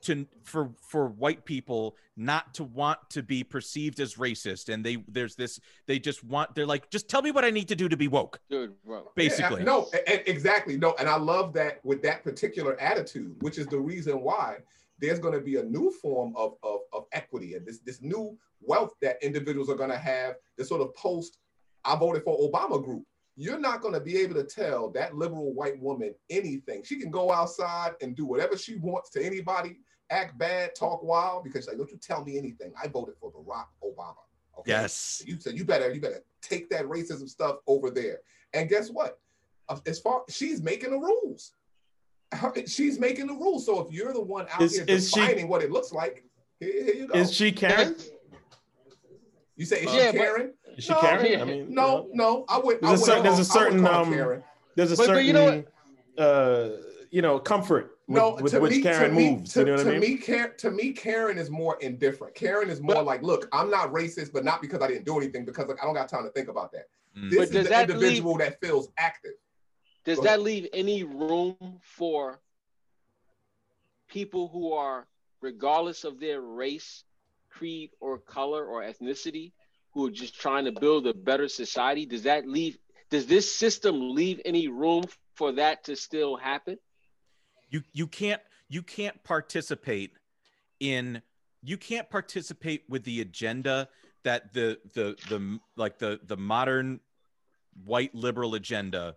to 0.01 0.27
for 0.43 0.69
for 0.87 1.07
white 1.07 1.45
people 1.45 1.95
not 2.15 2.53
to 2.53 2.63
want 2.63 2.99
to 3.09 3.23
be 3.23 3.43
perceived 3.43 3.99
as 3.99 4.15
racist 4.15 4.71
and 4.71 4.85
they 4.85 4.97
there's 5.07 5.35
this 5.35 5.59
they 5.87 5.97
just 5.97 6.23
want 6.23 6.53
they're 6.53 6.65
like 6.65 6.89
just 6.91 7.09
tell 7.09 7.21
me 7.23 7.31
what 7.31 7.43
i 7.43 7.49
need 7.49 7.67
to 7.67 7.75
do 7.75 7.89
to 7.89 7.97
be 7.97 8.07
woke 8.07 8.39
Dude, 8.49 8.73
bro. 8.85 9.09
basically 9.15 9.61
Yeah, 9.61 9.65
no, 9.65 9.87
a- 9.93 10.11
a- 10.11 10.29
exactly. 10.29 10.77
No, 10.77 10.93
and 10.99 11.09
I 11.09 11.17
love 11.17 11.53
that 11.53 11.83
with 11.83 12.03
that 12.03 12.23
particular 12.23 12.79
attitude, 12.79 13.35
which 13.41 13.57
is 13.57 13.65
the 13.67 13.79
reason 13.79 14.21
why 14.21 14.57
there's 14.99 15.19
going 15.19 15.33
to 15.33 15.41
be 15.41 15.55
a 15.57 15.63
new 15.63 15.89
form 15.91 16.33
of, 16.37 16.55
of, 16.63 16.81
of 16.93 17.05
equity 17.11 17.55
and 17.55 17.65
this, 17.65 17.79
this 17.79 18.01
new 18.01 18.37
wealth 18.61 18.93
that 19.01 19.17
individuals 19.23 19.69
are 19.69 19.75
going 19.75 19.89
to 19.89 19.97
have 19.97 20.35
this 20.57 20.69
sort 20.69 20.81
of 20.81 20.93
post 20.95 21.37
I 21.83 21.95
voted 21.95 22.23
for 22.23 22.37
Obama 22.39 22.83
group. 22.83 23.03
You're 23.37 23.59
not 23.59 23.81
going 23.81 23.93
to 23.93 23.99
be 23.99 24.17
able 24.17 24.35
to 24.35 24.43
tell 24.43 24.89
that 24.91 25.15
liberal 25.15 25.53
white 25.53 25.79
woman 25.79 26.15
anything. 26.29 26.83
She 26.83 26.97
can 26.99 27.11
go 27.11 27.31
outside 27.31 27.93
and 28.01 28.15
do 28.15 28.25
whatever 28.25 28.57
she 28.57 28.77
wants 28.77 29.09
to 29.11 29.25
anybody, 29.25 29.77
act 30.09 30.37
bad, 30.37 30.73
talk 30.75 31.03
wild, 31.03 31.43
because 31.43 31.63
she's 31.63 31.67
like, 31.67 31.77
don't 31.77 31.91
you 31.91 31.97
tell 31.97 32.23
me 32.23 32.37
anything. 32.37 32.71
I 32.81 32.87
voted 32.87 33.15
for 33.19 33.31
Barack 33.31 33.65
Obama. 33.83 34.15
Okay? 34.59 34.71
yes 34.71 35.21
You 35.25 35.37
said 35.37 35.57
you 35.57 35.65
better 35.65 35.93
you 35.93 35.99
better 35.99 36.23
take 36.41 36.69
that 36.69 36.85
racism 36.85 37.27
stuff 37.27 37.57
over 37.67 37.89
there. 37.89 38.19
And 38.53 38.69
guess 38.69 38.89
what? 38.89 39.19
As 39.85 39.99
far 39.99 40.23
she's 40.29 40.61
making 40.61 40.91
the 40.91 40.97
rules. 40.97 41.51
She's 42.67 42.99
making 42.99 43.27
the 43.27 43.33
rules. 43.33 43.65
So 43.65 43.85
if 43.85 43.91
you're 43.93 44.13
the 44.13 44.21
one 44.21 44.47
out 44.51 44.61
Is- 44.61 44.75
here 44.77 44.85
is 44.87 45.09
she- 45.09 45.19
defining 45.19 45.47
what 45.49 45.61
it 45.61 45.71
looks 45.71 45.91
like, 45.91 46.23
here, 46.59 46.71
here 46.85 46.95
you 46.95 47.07
go. 47.07 47.19
Is 47.19 47.33
she 47.33 47.51
Karen? 47.51 47.95
You 49.55 49.65
say 49.65 49.77
is 49.81 49.93
Yeah, 49.93 50.11
she 50.11 50.17
but- 50.17 50.23
Karen? 50.23 50.53
Is 50.77 50.83
she 50.83 50.91
No, 50.93 50.99
Karen? 50.99 51.25
yeah. 51.25 51.41
I 51.41 51.45
mean, 51.45 51.73
No, 51.73 52.09
no. 52.13 52.45
I 52.49 52.59
would. 52.59 52.81
There's 52.81 53.01
a 53.01 53.03
I 53.03 53.05
certain- 53.07 53.23
wouldn't 53.23 53.35
there's 53.37 53.49
a 53.49 53.51
call- 53.51 53.61
I 53.61 53.63
would 53.65 53.71
certain, 53.73 53.87
um, 53.87 54.13
Karen. 54.13 54.43
there's 54.75 54.91
a 54.91 54.95
But- 54.97 55.05
certain, 55.05 55.15
but 55.15 55.25
you 55.25 55.33
know 55.33 55.63
uh, 56.17 56.69
you 57.11 57.21
know, 57.21 57.39
comfort 57.39 57.97
with, 58.07 58.17
No, 58.17 58.35
with 58.41 58.53
to 58.53 58.59
which 58.61 58.71
me, 58.71 58.81
Karen 58.81 59.09
to 59.11 59.15
me, 59.15 59.31
moves. 59.35 59.53
To, 59.53 59.59
you 59.59 59.65
know 59.65 59.71
what 59.75 59.83
to 59.83 59.89
I 59.95 59.99
mean? 59.99 60.11
me, 60.15 60.17
Karen, 60.17 60.51
to 60.57 60.71
me, 60.71 60.91
Karen 60.93 61.37
is 61.37 61.49
more 61.49 61.77
indifferent. 61.81 62.35
Karen 62.35 62.69
is 62.69 62.81
more 62.81 62.95
But- 62.95 63.05
like, 63.05 63.21
look, 63.21 63.47
I'm 63.51 63.69
not 63.69 63.91
racist, 63.91 64.31
but 64.33 64.43
not 64.45 64.61
because 64.61 64.81
I 64.81 64.87
didn't 64.87 65.05
do 65.05 65.17
anything, 65.17 65.43
because 65.45 65.67
like, 65.67 65.81
I 65.81 65.85
don't 65.85 65.93
got 65.93 66.07
time 66.09 66.23
to 66.23 66.29
think 66.29 66.47
about 66.49 66.71
that. 66.73 66.87
Mm. 67.17 67.29
This 67.29 67.37
But 67.39 67.43
is 67.43 67.49
does 67.51 67.63
the 67.65 67.69
that 67.69 67.89
individual 67.89 68.37
that 68.37 68.59
feels 68.61 68.89
active. 68.97 69.33
Does 70.05 70.19
that 70.21 70.41
leave 70.41 70.67
any 70.73 71.03
room 71.03 71.57
for 71.81 72.39
people 74.07 74.47
who 74.49 74.71
are, 74.73 75.07
regardless 75.41 76.03
of 76.03 76.19
their 76.19 76.41
race, 76.41 77.03
creed, 77.57 77.91
or 77.99 78.17
color 78.17 78.65
or 78.65 78.83
ethnicity, 78.83 79.51
who 79.93 80.07
are 80.07 80.11
just 80.11 80.39
trying 80.39 80.65
to 80.65 80.71
build 80.71 81.07
a 81.07 81.13
better 81.13 81.47
society? 81.47 82.05
Does 82.05 82.23
that 82.23 82.47
leave? 82.47 82.77
Does 83.09 83.27
this 83.27 83.55
system 83.55 84.15
leave 84.15 84.41
any 84.45 84.67
room 84.67 85.03
for 85.35 85.53
that 85.53 85.85
to 85.85 85.95
still 85.95 86.35
happen? 86.35 86.77
you 87.69 87.83
you 87.93 88.07
can't 88.07 88.41
you 88.69 88.81
can't 88.81 89.23
participate 89.23 90.11
in 90.79 91.21
you 91.63 91.77
can't 91.77 92.09
participate 92.09 92.83
with 92.89 93.03
the 93.03 93.21
agenda 93.21 93.89
that 94.23 94.53
the 94.53 94.79
the 94.93 95.15
the 95.29 95.59
like 95.75 95.97
the 95.99 96.19
the 96.25 96.37
modern 96.37 96.99
white 97.83 98.13
liberal 98.15 98.55
agenda 98.55 99.15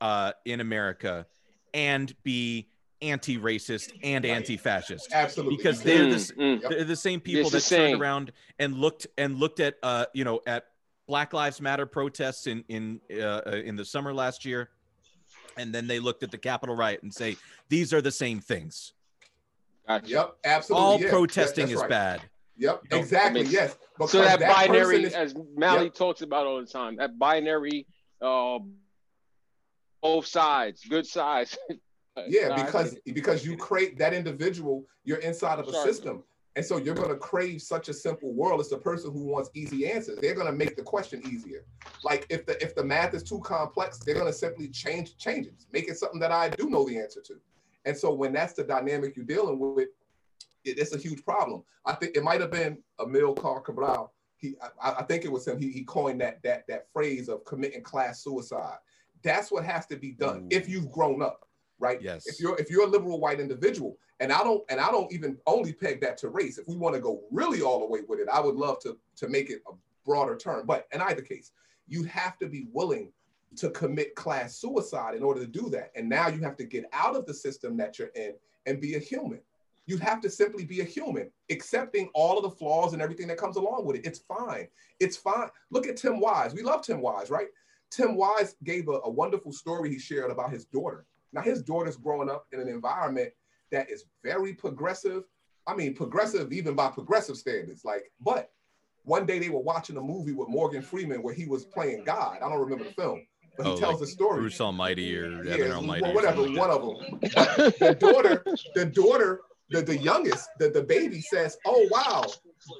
uh 0.00 0.32
in 0.44 0.60
America 0.60 1.26
and 1.72 2.14
be 2.22 2.68
anti-racist 3.10 3.92
and 4.02 4.24
anti-fascist 4.24 5.12
Absolutely. 5.12 5.56
Because 5.56 5.82
they're 5.82 6.08
can't- 6.08 6.26
the 6.28 6.34
Mm, 6.34 6.60
mm. 6.62 6.68
They're 6.68 6.84
the 6.84 6.96
same 6.96 7.20
people 7.20 7.42
It's 7.42 7.50
that 7.50 7.62
the 7.62 7.76
turned 7.76 7.92
same. 7.94 8.02
around 8.02 8.32
and 8.58 8.74
looked 8.76 9.06
and 9.18 9.36
looked 9.38 9.60
at 9.60 9.74
uh 9.82 10.06
you 10.14 10.24
know 10.24 10.40
at 10.46 10.64
Black 11.06 11.32
Lives 11.32 11.60
Matter 11.60 11.86
protests 11.86 12.46
in 12.46 12.64
in 12.68 13.00
uh, 13.12 13.42
uh, 13.46 13.50
in 13.64 13.76
the 13.76 13.84
summer 13.84 14.14
last 14.14 14.44
year, 14.44 14.70
and 15.58 15.74
then 15.74 15.86
they 15.86 15.98
looked 16.00 16.22
at 16.22 16.30
the 16.30 16.38
Capitol 16.38 16.74
riot 16.74 17.02
and 17.02 17.12
say 17.12 17.36
these 17.68 17.92
are 17.92 18.00
the 18.00 18.10
same 18.12 18.40
things. 18.40 18.92
Gotcha. 19.86 20.08
Yep, 20.08 20.34
absolutely. 20.44 20.84
All 20.86 21.00
yeah. 21.00 21.10
protesting 21.10 21.66
That- 21.66 21.74
is 21.74 21.80
right. 21.80 21.90
bad. 21.90 22.22
Yep, 22.56 22.82
know, 22.90 22.98
exactly. 22.98 23.40
makes- 23.42 23.52
Yes. 23.52 23.76
Because 23.98 24.12
So 24.12 24.22
that, 24.22 24.40
binary, 24.40 25.04
is- 25.04 25.12
as 25.12 25.34
Mally 25.56 25.84
Yep. 25.84 25.94
talks 25.94 26.22
about 26.22 26.46
all 26.46 26.58
the 26.60 26.66
time, 26.66 26.96
that 26.96 27.18
binary 27.18 27.86
uh, 28.22 28.58
both 30.00 30.24
sides, 30.26 30.84
good 30.88 31.06
sides. 31.06 31.58
Yeah, 32.28 32.48
Nah, 32.48 32.54
I 32.54 32.64
because 32.64 32.96
because 33.04 33.44
you 33.44 33.56
create 33.56 33.98
that 33.98 34.14
individual, 34.14 34.84
you're 35.04 35.18
inside 35.18 35.58
of 35.58 35.68
a 35.68 35.72
Sorry. 35.72 35.92
system. 35.92 36.24
And 36.56 36.64
so 36.64 36.76
you're 36.76 36.94
gonna 36.94 37.16
crave 37.16 37.60
such 37.62 37.88
a 37.88 37.94
simple 37.94 38.32
world. 38.32 38.60
It's 38.60 38.70
the 38.70 38.78
person 38.78 39.12
who 39.12 39.24
wants 39.24 39.50
easy 39.54 39.90
answers. 39.90 40.18
They're 40.20 40.34
gonna 40.34 40.52
make 40.52 40.76
the 40.76 40.82
question 40.82 41.20
easier. 41.26 41.64
Like 42.04 42.26
if 42.30 42.46
the 42.46 42.62
if 42.62 42.76
the 42.76 42.84
math 42.84 43.14
is 43.14 43.24
too 43.24 43.40
complex, 43.40 43.98
they're 43.98 44.14
gonna 44.14 44.32
simply 44.32 44.68
change 44.68 45.16
changes, 45.16 45.66
make 45.72 45.88
it 45.88 45.96
something 45.98 46.20
that 46.20 46.30
I 46.30 46.50
do 46.50 46.70
know 46.70 46.86
the 46.86 46.98
answer 46.98 47.20
to. 47.22 47.34
And 47.84 47.96
so 47.96 48.14
when 48.14 48.32
that's 48.32 48.52
the 48.52 48.62
dynamic 48.62 49.16
you're 49.16 49.24
dealing 49.24 49.58
with, 49.58 49.88
it, 50.64 50.78
it's 50.78 50.94
a 50.94 50.98
huge 50.98 51.24
problem. 51.24 51.64
I 51.84 51.94
think 51.94 52.16
it 52.16 52.22
might 52.22 52.40
have 52.40 52.52
been 52.52 52.78
Amilcar 53.00 53.64
Cabral. 53.64 54.12
He, 54.36 54.54
I, 54.80 54.94
I 54.98 55.02
think 55.02 55.24
it 55.24 55.32
was 55.32 55.46
him. 55.46 55.58
He, 55.58 55.70
he 55.70 55.82
coined 55.82 56.20
that 56.20 56.42
that 56.44 56.66
that 56.68 56.86
phrase 56.92 57.28
of 57.28 57.44
committing 57.44 57.82
class 57.82 58.22
suicide. 58.22 58.78
That's 59.24 59.50
what 59.50 59.64
has 59.64 59.86
to 59.86 59.96
be 59.96 60.12
done 60.12 60.42
mm. 60.42 60.52
if 60.52 60.68
you've 60.68 60.92
grown 60.92 61.20
up, 61.20 61.48
right? 61.78 62.00
Yes. 62.00 62.26
If 62.26 62.40
you're 62.40 62.58
if 62.58 62.70
you're 62.70 62.84
a 62.84 62.90
liberal 62.90 63.20
white 63.20 63.40
individual, 63.40 63.96
and 64.20 64.32
I 64.32 64.42
don't 64.42 64.62
and 64.68 64.80
I 64.80 64.90
don't 64.90 65.12
even 65.12 65.38
only 65.46 65.72
peg 65.72 66.00
that 66.02 66.16
to 66.18 66.28
race. 66.28 66.58
If 66.58 66.68
we 66.68 66.76
want 66.76 66.94
to 66.94 67.00
go 67.00 67.22
really 67.30 67.62
all 67.62 67.80
the 67.80 67.86
way 67.86 68.00
with 68.06 68.20
it, 68.20 68.28
I 68.32 68.40
would 68.40 68.56
love 68.56 68.78
to 68.80 68.96
to 69.16 69.28
make 69.28 69.50
it 69.50 69.62
a 69.68 69.72
broader 70.04 70.36
term. 70.36 70.66
But 70.66 70.86
in 70.92 71.00
either 71.00 71.22
case, 71.22 71.52
you 71.86 72.04
have 72.04 72.38
to 72.38 72.46
be 72.46 72.66
willing 72.72 73.12
to 73.56 73.70
commit 73.70 74.14
class 74.14 74.56
suicide 74.56 75.14
in 75.14 75.22
order 75.22 75.40
to 75.40 75.46
do 75.46 75.68
that. 75.70 75.92
And 75.94 76.08
now 76.08 76.28
you 76.28 76.40
have 76.40 76.56
to 76.56 76.64
get 76.64 76.86
out 76.92 77.14
of 77.16 77.26
the 77.26 77.34
system 77.34 77.76
that 77.76 77.98
you're 77.98 78.08
in 78.08 78.34
and 78.66 78.80
be 78.80 78.94
a 78.94 78.98
human. 78.98 79.40
You 79.86 79.98
have 79.98 80.20
to 80.22 80.30
simply 80.30 80.64
be 80.64 80.80
a 80.80 80.84
human, 80.84 81.30
accepting 81.50 82.08
all 82.14 82.38
of 82.38 82.42
the 82.42 82.56
flaws 82.56 82.94
and 82.94 83.02
everything 83.02 83.28
that 83.28 83.36
comes 83.36 83.56
along 83.56 83.84
with 83.84 83.96
it. 83.96 84.06
It's 84.06 84.20
fine. 84.20 84.66
It's 84.98 85.16
fine. 85.16 85.50
Look 85.70 85.86
at 85.86 85.96
Tim 85.96 86.20
Wise. 86.20 86.54
We 86.54 86.62
love 86.62 86.82
Tim 86.82 87.02
Wise, 87.02 87.30
right? 87.30 87.48
Tim 87.90 88.16
Wise 88.16 88.56
gave 88.64 88.88
a, 88.88 89.00
a 89.04 89.10
wonderful 89.10 89.52
story 89.52 89.90
he 89.90 89.98
shared 89.98 90.30
about 90.30 90.50
his 90.50 90.64
daughter. 90.64 91.04
Now, 91.34 91.42
his 91.42 91.62
daughter's 91.62 91.96
growing 91.96 92.30
up 92.30 92.46
in 92.52 92.60
an 92.60 92.68
environment 92.68 93.30
that 93.72 93.90
is 93.90 94.04
very 94.22 94.54
progressive. 94.54 95.24
I 95.66 95.74
mean, 95.74 95.94
progressive 95.94 96.52
even 96.52 96.74
by 96.74 96.88
progressive 96.90 97.36
standards. 97.36 97.84
Like, 97.84 98.04
but 98.20 98.50
one 99.04 99.26
day 99.26 99.38
they 99.38 99.48
were 99.48 99.60
watching 99.60 99.96
a 99.96 100.00
movie 100.00 100.32
with 100.32 100.48
Morgan 100.48 100.80
Freeman 100.82 101.22
where 101.22 101.34
he 101.34 101.46
was 101.46 101.64
playing 101.64 102.04
God. 102.04 102.38
I 102.42 102.48
don't 102.48 102.60
remember 102.60 102.84
the 102.84 102.92
film, 102.92 103.26
but 103.56 103.66
he 103.66 103.72
Oh, 103.72 103.76
tells 103.76 103.94
like 104.00 104.00
the 104.00 104.06
story. 104.06 104.40
Bruce 104.40 104.60
Almighty 104.60 105.16
or 105.16 105.42
Yeah, 105.44 105.72
Almighty. 105.72 106.02
well, 106.02 106.14
whatever, 106.14 106.42
like 106.42 106.56
one 106.56 106.70
of 106.70 106.82
them. 106.82 107.20
the 107.80 107.96
daughter, 107.98 108.44
the 108.74 108.86
daughter, 108.86 109.40
the, 109.70 109.82
the 109.82 109.96
youngest, 109.98 110.48
the, 110.58 110.70
the 110.70 110.82
baby 110.82 111.20
says, 111.20 111.56
Oh 111.66 111.86
wow, 111.90 112.24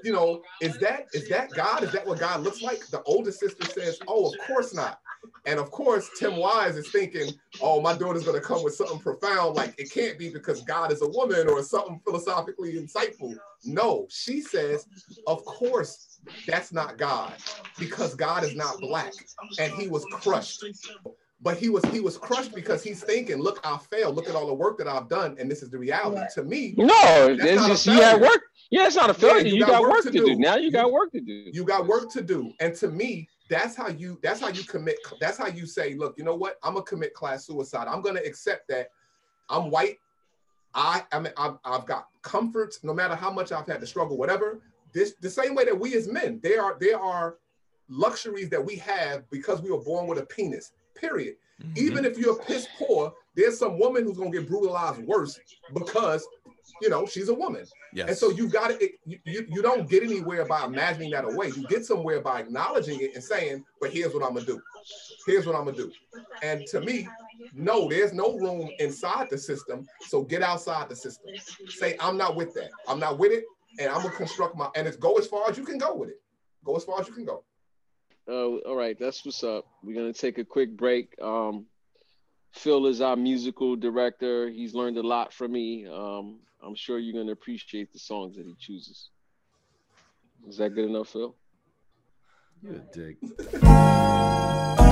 you 0.02 0.12
know, 0.12 0.42
is 0.60 0.78
that 0.78 1.06
is 1.12 1.28
that 1.28 1.54
God? 1.54 1.82
Is 1.82 1.92
that 1.92 2.06
what 2.06 2.18
God 2.20 2.42
looks 2.42 2.62
like? 2.62 2.86
The 2.90 3.02
older 3.04 3.32
sister 3.32 3.64
says, 3.66 3.98
Oh, 4.08 4.26
of 4.26 4.38
course 4.46 4.74
not. 4.74 5.00
And 5.46 5.58
of 5.58 5.70
course, 5.70 6.10
Tim 6.18 6.36
Wise 6.36 6.76
is 6.76 6.88
thinking, 6.90 7.34
Oh, 7.60 7.80
my 7.80 7.94
daughter's 7.96 8.24
gonna 8.24 8.40
come 8.40 8.62
with 8.62 8.74
something 8.74 8.98
profound, 8.98 9.56
like 9.56 9.74
it 9.78 9.92
can't 9.92 10.18
be 10.18 10.30
because 10.30 10.62
God 10.62 10.92
is 10.92 11.02
a 11.02 11.08
woman 11.08 11.48
or 11.48 11.62
something 11.62 12.00
philosophically 12.04 12.74
insightful. 12.74 13.36
No, 13.64 14.06
she 14.10 14.40
says, 14.40 14.86
Of 15.26 15.44
course, 15.44 16.20
that's 16.46 16.72
not 16.72 16.98
God, 16.98 17.34
because 17.78 18.14
God 18.14 18.44
is 18.44 18.54
not 18.54 18.80
black. 18.80 19.12
And 19.58 19.72
he 19.72 19.88
was 19.88 20.04
crushed 20.06 20.64
but 21.44 21.58
he 21.58 21.68
was 21.68 21.84
he 21.86 22.00
was 22.00 22.16
crushed 22.16 22.54
because 22.54 22.82
he's 22.82 23.04
thinking, 23.04 23.36
look, 23.38 23.60
I 23.64 23.76
failed. 23.90 24.16
Look 24.16 24.28
at 24.28 24.34
all 24.34 24.46
the 24.46 24.54
work 24.54 24.78
that 24.78 24.88
I've 24.88 25.08
done, 25.08 25.36
and 25.38 25.48
this 25.50 25.62
is 25.62 25.68
the 25.70 25.78
reality. 25.78 26.22
To 26.34 26.42
me, 26.42 26.74
No, 26.76 26.94
it's 27.38 27.60
not 27.60 27.66
a 27.66 27.68
just 27.68 27.86
you 27.86 27.92
had 27.92 28.12
failure. 28.16 28.22
work. 28.22 28.40
Yeah, 28.70 28.86
it's 28.86 28.96
not 28.96 29.10
a 29.10 29.12
Yeah, 29.12 29.18
failure. 29.28 29.46
you 29.46 29.54
you, 29.56 29.60
got 29.60 29.68
got, 29.72 29.82
work 29.82 29.90
work 29.92 30.02
to 30.04 30.10
to 30.10 30.18
do. 30.18 30.24
do. 30.26 30.36
Now 30.36 30.56
you 30.56 30.64
You- 30.64 30.72
got 30.72 30.90
work 30.90 31.12
to 31.12 31.20
do. 31.20 31.32
you 31.52 31.64
got 31.64 31.86
work 31.86 32.10
to 32.12 32.22
do, 32.22 32.50
and 32.60 32.74
to 32.76 32.88
me, 32.88 33.28
that's 33.50 33.76
how 33.76 33.88
you 33.88 34.18
that's 34.22 34.40
how 34.40 34.48
you 34.48 34.64
commit. 34.64 34.96
That's 35.20 35.36
how 35.36 35.46
you 35.48 35.66
say, 35.66 35.94
look, 35.94 36.14
you 36.16 36.24
know 36.24 36.34
what? 36.34 36.56
I'm 36.64 36.72
gonna 36.72 36.86
commit 36.86 37.12
class 37.14 37.46
suicide. 37.46 37.86
I'm 37.88 38.00
gonna 38.00 38.20
accept 38.24 38.66
that 38.68 38.88
I'm 39.50 39.70
white. 39.70 39.98
I 40.74 41.04
I 41.12 41.20
mean, 41.20 41.32
I've, 41.36 41.58
I've 41.64 41.84
got 41.86 42.08
comforts, 42.22 42.82
no 42.82 42.94
matter 42.94 43.14
how 43.14 43.30
much 43.30 43.52
I've 43.52 43.66
had 43.66 43.80
to 43.80 43.86
struggle, 43.86 44.16
whatever. 44.16 44.60
This 44.94 45.14
the 45.20 45.28
same 45.30 45.54
way 45.54 45.64
that 45.66 45.78
we 45.78 45.94
as 45.94 46.08
men, 46.08 46.40
there 46.42 46.62
are 46.62 46.76
there 46.80 46.98
are 46.98 47.36
luxuries 47.90 48.48
that 48.48 48.64
we 48.64 48.76
have 48.76 49.28
because 49.30 49.60
we 49.60 49.70
were 49.70 49.82
born 49.82 50.06
with 50.06 50.18
a 50.18 50.24
penis. 50.26 50.72
Period. 50.94 51.36
that. 51.60 51.78
even 51.78 52.04
if 52.04 52.18
you're 52.18 52.36
piss 52.42 52.66
poor, 52.78 53.12
there's 53.36 53.58
some 53.58 53.78
woman 53.78 54.04
who's 54.04 54.16
gonna 54.18 54.30
get 54.30 54.48
brutalized 54.48 55.02
worse 55.04 55.38
because 55.72 56.26
you 56.80 56.88
know 56.88 57.06
she's 57.06 57.28
a 57.28 57.34
woman. 57.34 57.64
yes. 57.92 58.08
And 58.08 58.16
so 58.16 58.30
you 58.30 58.48
got 58.48 58.68
to 58.70 58.88
you, 59.04 59.18
you 59.24 59.46
you 59.48 59.62
don't 59.62 59.88
get 59.88 60.02
anywhere 60.02 60.44
by 60.46 60.64
imagining 60.64 61.10
that 61.10 61.24
away. 61.24 61.48
You 61.48 61.66
get 61.68 61.84
somewhere 61.84 62.20
by 62.20 62.40
acknowledging 62.40 63.00
it 63.00 63.14
and 63.14 63.22
saying, 63.22 63.64
"But 63.80 63.90
here's 63.92 64.14
what 64.14 64.22
I'm 64.24 64.34
gonna 64.34 64.46
do. 64.46 64.60
Here's 65.26 65.46
what 65.46 65.54
I'm 65.54 65.64
gonna 65.64 65.76
do." 65.76 65.92
And 66.42 66.66
to 66.68 66.80
me, 66.80 67.08
no, 67.54 67.88
there's 67.88 68.12
no 68.12 68.36
room 68.38 68.70
inside 68.78 69.28
the 69.30 69.38
system. 69.38 69.86
So 70.00 70.22
get 70.22 70.42
outside 70.42 70.88
the 70.88 70.96
system. 70.96 71.30
Say, 71.68 71.96
"I'm 72.00 72.16
not 72.16 72.34
with 72.36 72.54
that. 72.54 72.70
I'm 72.88 72.98
not 72.98 73.18
with 73.18 73.32
it." 73.32 73.44
And 73.78 73.90
I'm 73.90 74.02
gonna 74.02 74.14
construct 74.14 74.56
my 74.56 74.70
and 74.74 74.86
it's 74.86 74.96
go 74.96 75.14
as 75.16 75.26
far 75.26 75.48
as 75.50 75.58
you 75.58 75.64
can 75.64 75.78
go 75.78 75.94
with 75.94 76.08
it. 76.10 76.20
Go 76.64 76.76
as 76.76 76.84
far 76.84 77.00
as 77.00 77.08
you 77.08 77.14
can 77.14 77.24
go. 77.24 77.44
Uh, 78.26 78.56
all 78.66 78.76
right, 78.76 78.96
that's 78.98 79.24
what's 79.24 79.44
up. 79.44 79.66
We're 79.82 79.94
gonna 79.94 80.12
take 80.12 80.38
a 80.38 80.44
quick 80.44 80.76
break. 80.76 81.14
Um, 81.20 81.66
Phil 82.52 82.86
is 82.86 83.00
our 83.00 83.16
musical 83.16 83.76
director. 83.76 84.48
He's 84.48 84.74
learned 84.74 84.96
a 84.96 85.02
lot 85.02 85.32
from 85.32 85.52
me. 85.52 85.86
Um, 85.86 86.40
I'm 86.62 86.74
sure 86.74 86.98
you're 86.98 87.20
gonna 87.20 87.32
appreciate 87.32 87.92
the 87.92 87.98
songs 87.98 88.36
that 88.36 88.46
he 88.46 88.54
chooses. 88.58 89.10
Is 90.48 90.56
that 90.58 90.74
good 90.74 90.88
enough, 90.88 91.08
Phil? 91.08 91.34
You're 92.62 92.76
a 92.76 92.82
dick. 92.92 93.18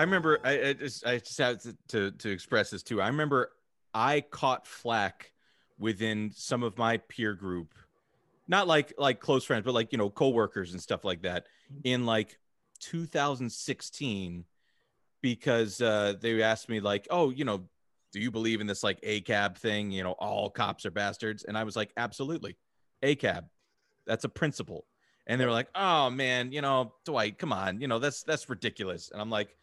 I 0.00 0.04
remember 0.04 0.38
I, 0.42 0.68
I 0.68 0.72
just 0.72 1.06
I 1.06 1.18
just 1.18 1.36
have 1.36 1.60
to, 1.60 1.76
to 1.88 2.10
to 2.10 2.30
express 2.30 2.70
this 2.70 2.82
too. 2.82 3.02
I 3.02 3.08
remember 3.08 3.52
I 3.92 4.22
caught 4.22 4.66
flack 4.66 5.30
within 5.78 6.30
some 6.34 6.62
of 6.62 6.78
my 6.78 6.96
peer 6.96 7.34
group, 7.34 7.74
not 8.48 8.66
like 8.66 8.94
like 8.96 9.20
close 9.20 9.44
friends, 9.44 9.66
but 9.66 9.74
like 9.74 9.92
you 9.92 9.98
know 9.98 10.08
coworkers 10.08 10.72
and 10.72 10.80
stuff 10.80 11.04
like 11.04 11.20
that 11.22 11.48
in 11.84 12.06
like 12.06 12.38
2016 12.78 14.46
because 15.20 15.82
uh, 15.82 16.14
they 16.18 16.40
asked 16.40 16.70
me 16.70 16.80
like, 16.80 17.06
oh, 17.10 17.28
you 17.28 17.44
know, 17.44 17.68
do 18.10 18.20
you 18.20 18.30
believe 18.30 18.62
in 18.62 18.66
this 18.66 18.82
like 18.82 19.02
ACAB 19.02 19.58
thing? 19.58 19.90
You 19.90 20.02
know, 20.02 20.12
all 20.12 20.48
cops 20.48 20.86
are 20.86 20.90
bastards, 20.90 21.44
and 21.44 21.58
I 21.58 21.64
was 21.64 21.76
like, 21.76 21.92
absolutely, 21.98 22.56
ACAB, 23.02 23.44
that's 24.06 24.24
a 24.24 24.30
principle. 24.30 24.86
And 25.26 25.38
they 25.38 25.44
were 25.44 25.52
like, 25.52 25.68
oh 25.74 26.08
man, 26.08 26.52
you 26.52 26.62
know, 26.62 26.94
Dwight, 27.04 27.36
come 27.36 27.52
on, 27.52 27.82
you 27.82 27.86
know, 27.86 27.98
that's 27.98 28.22
that's 28.22 28.48
ridiculous. 28.48 29.10
And 29.12 29.20
I'm 29.20 29.28
like, 29.28 29.54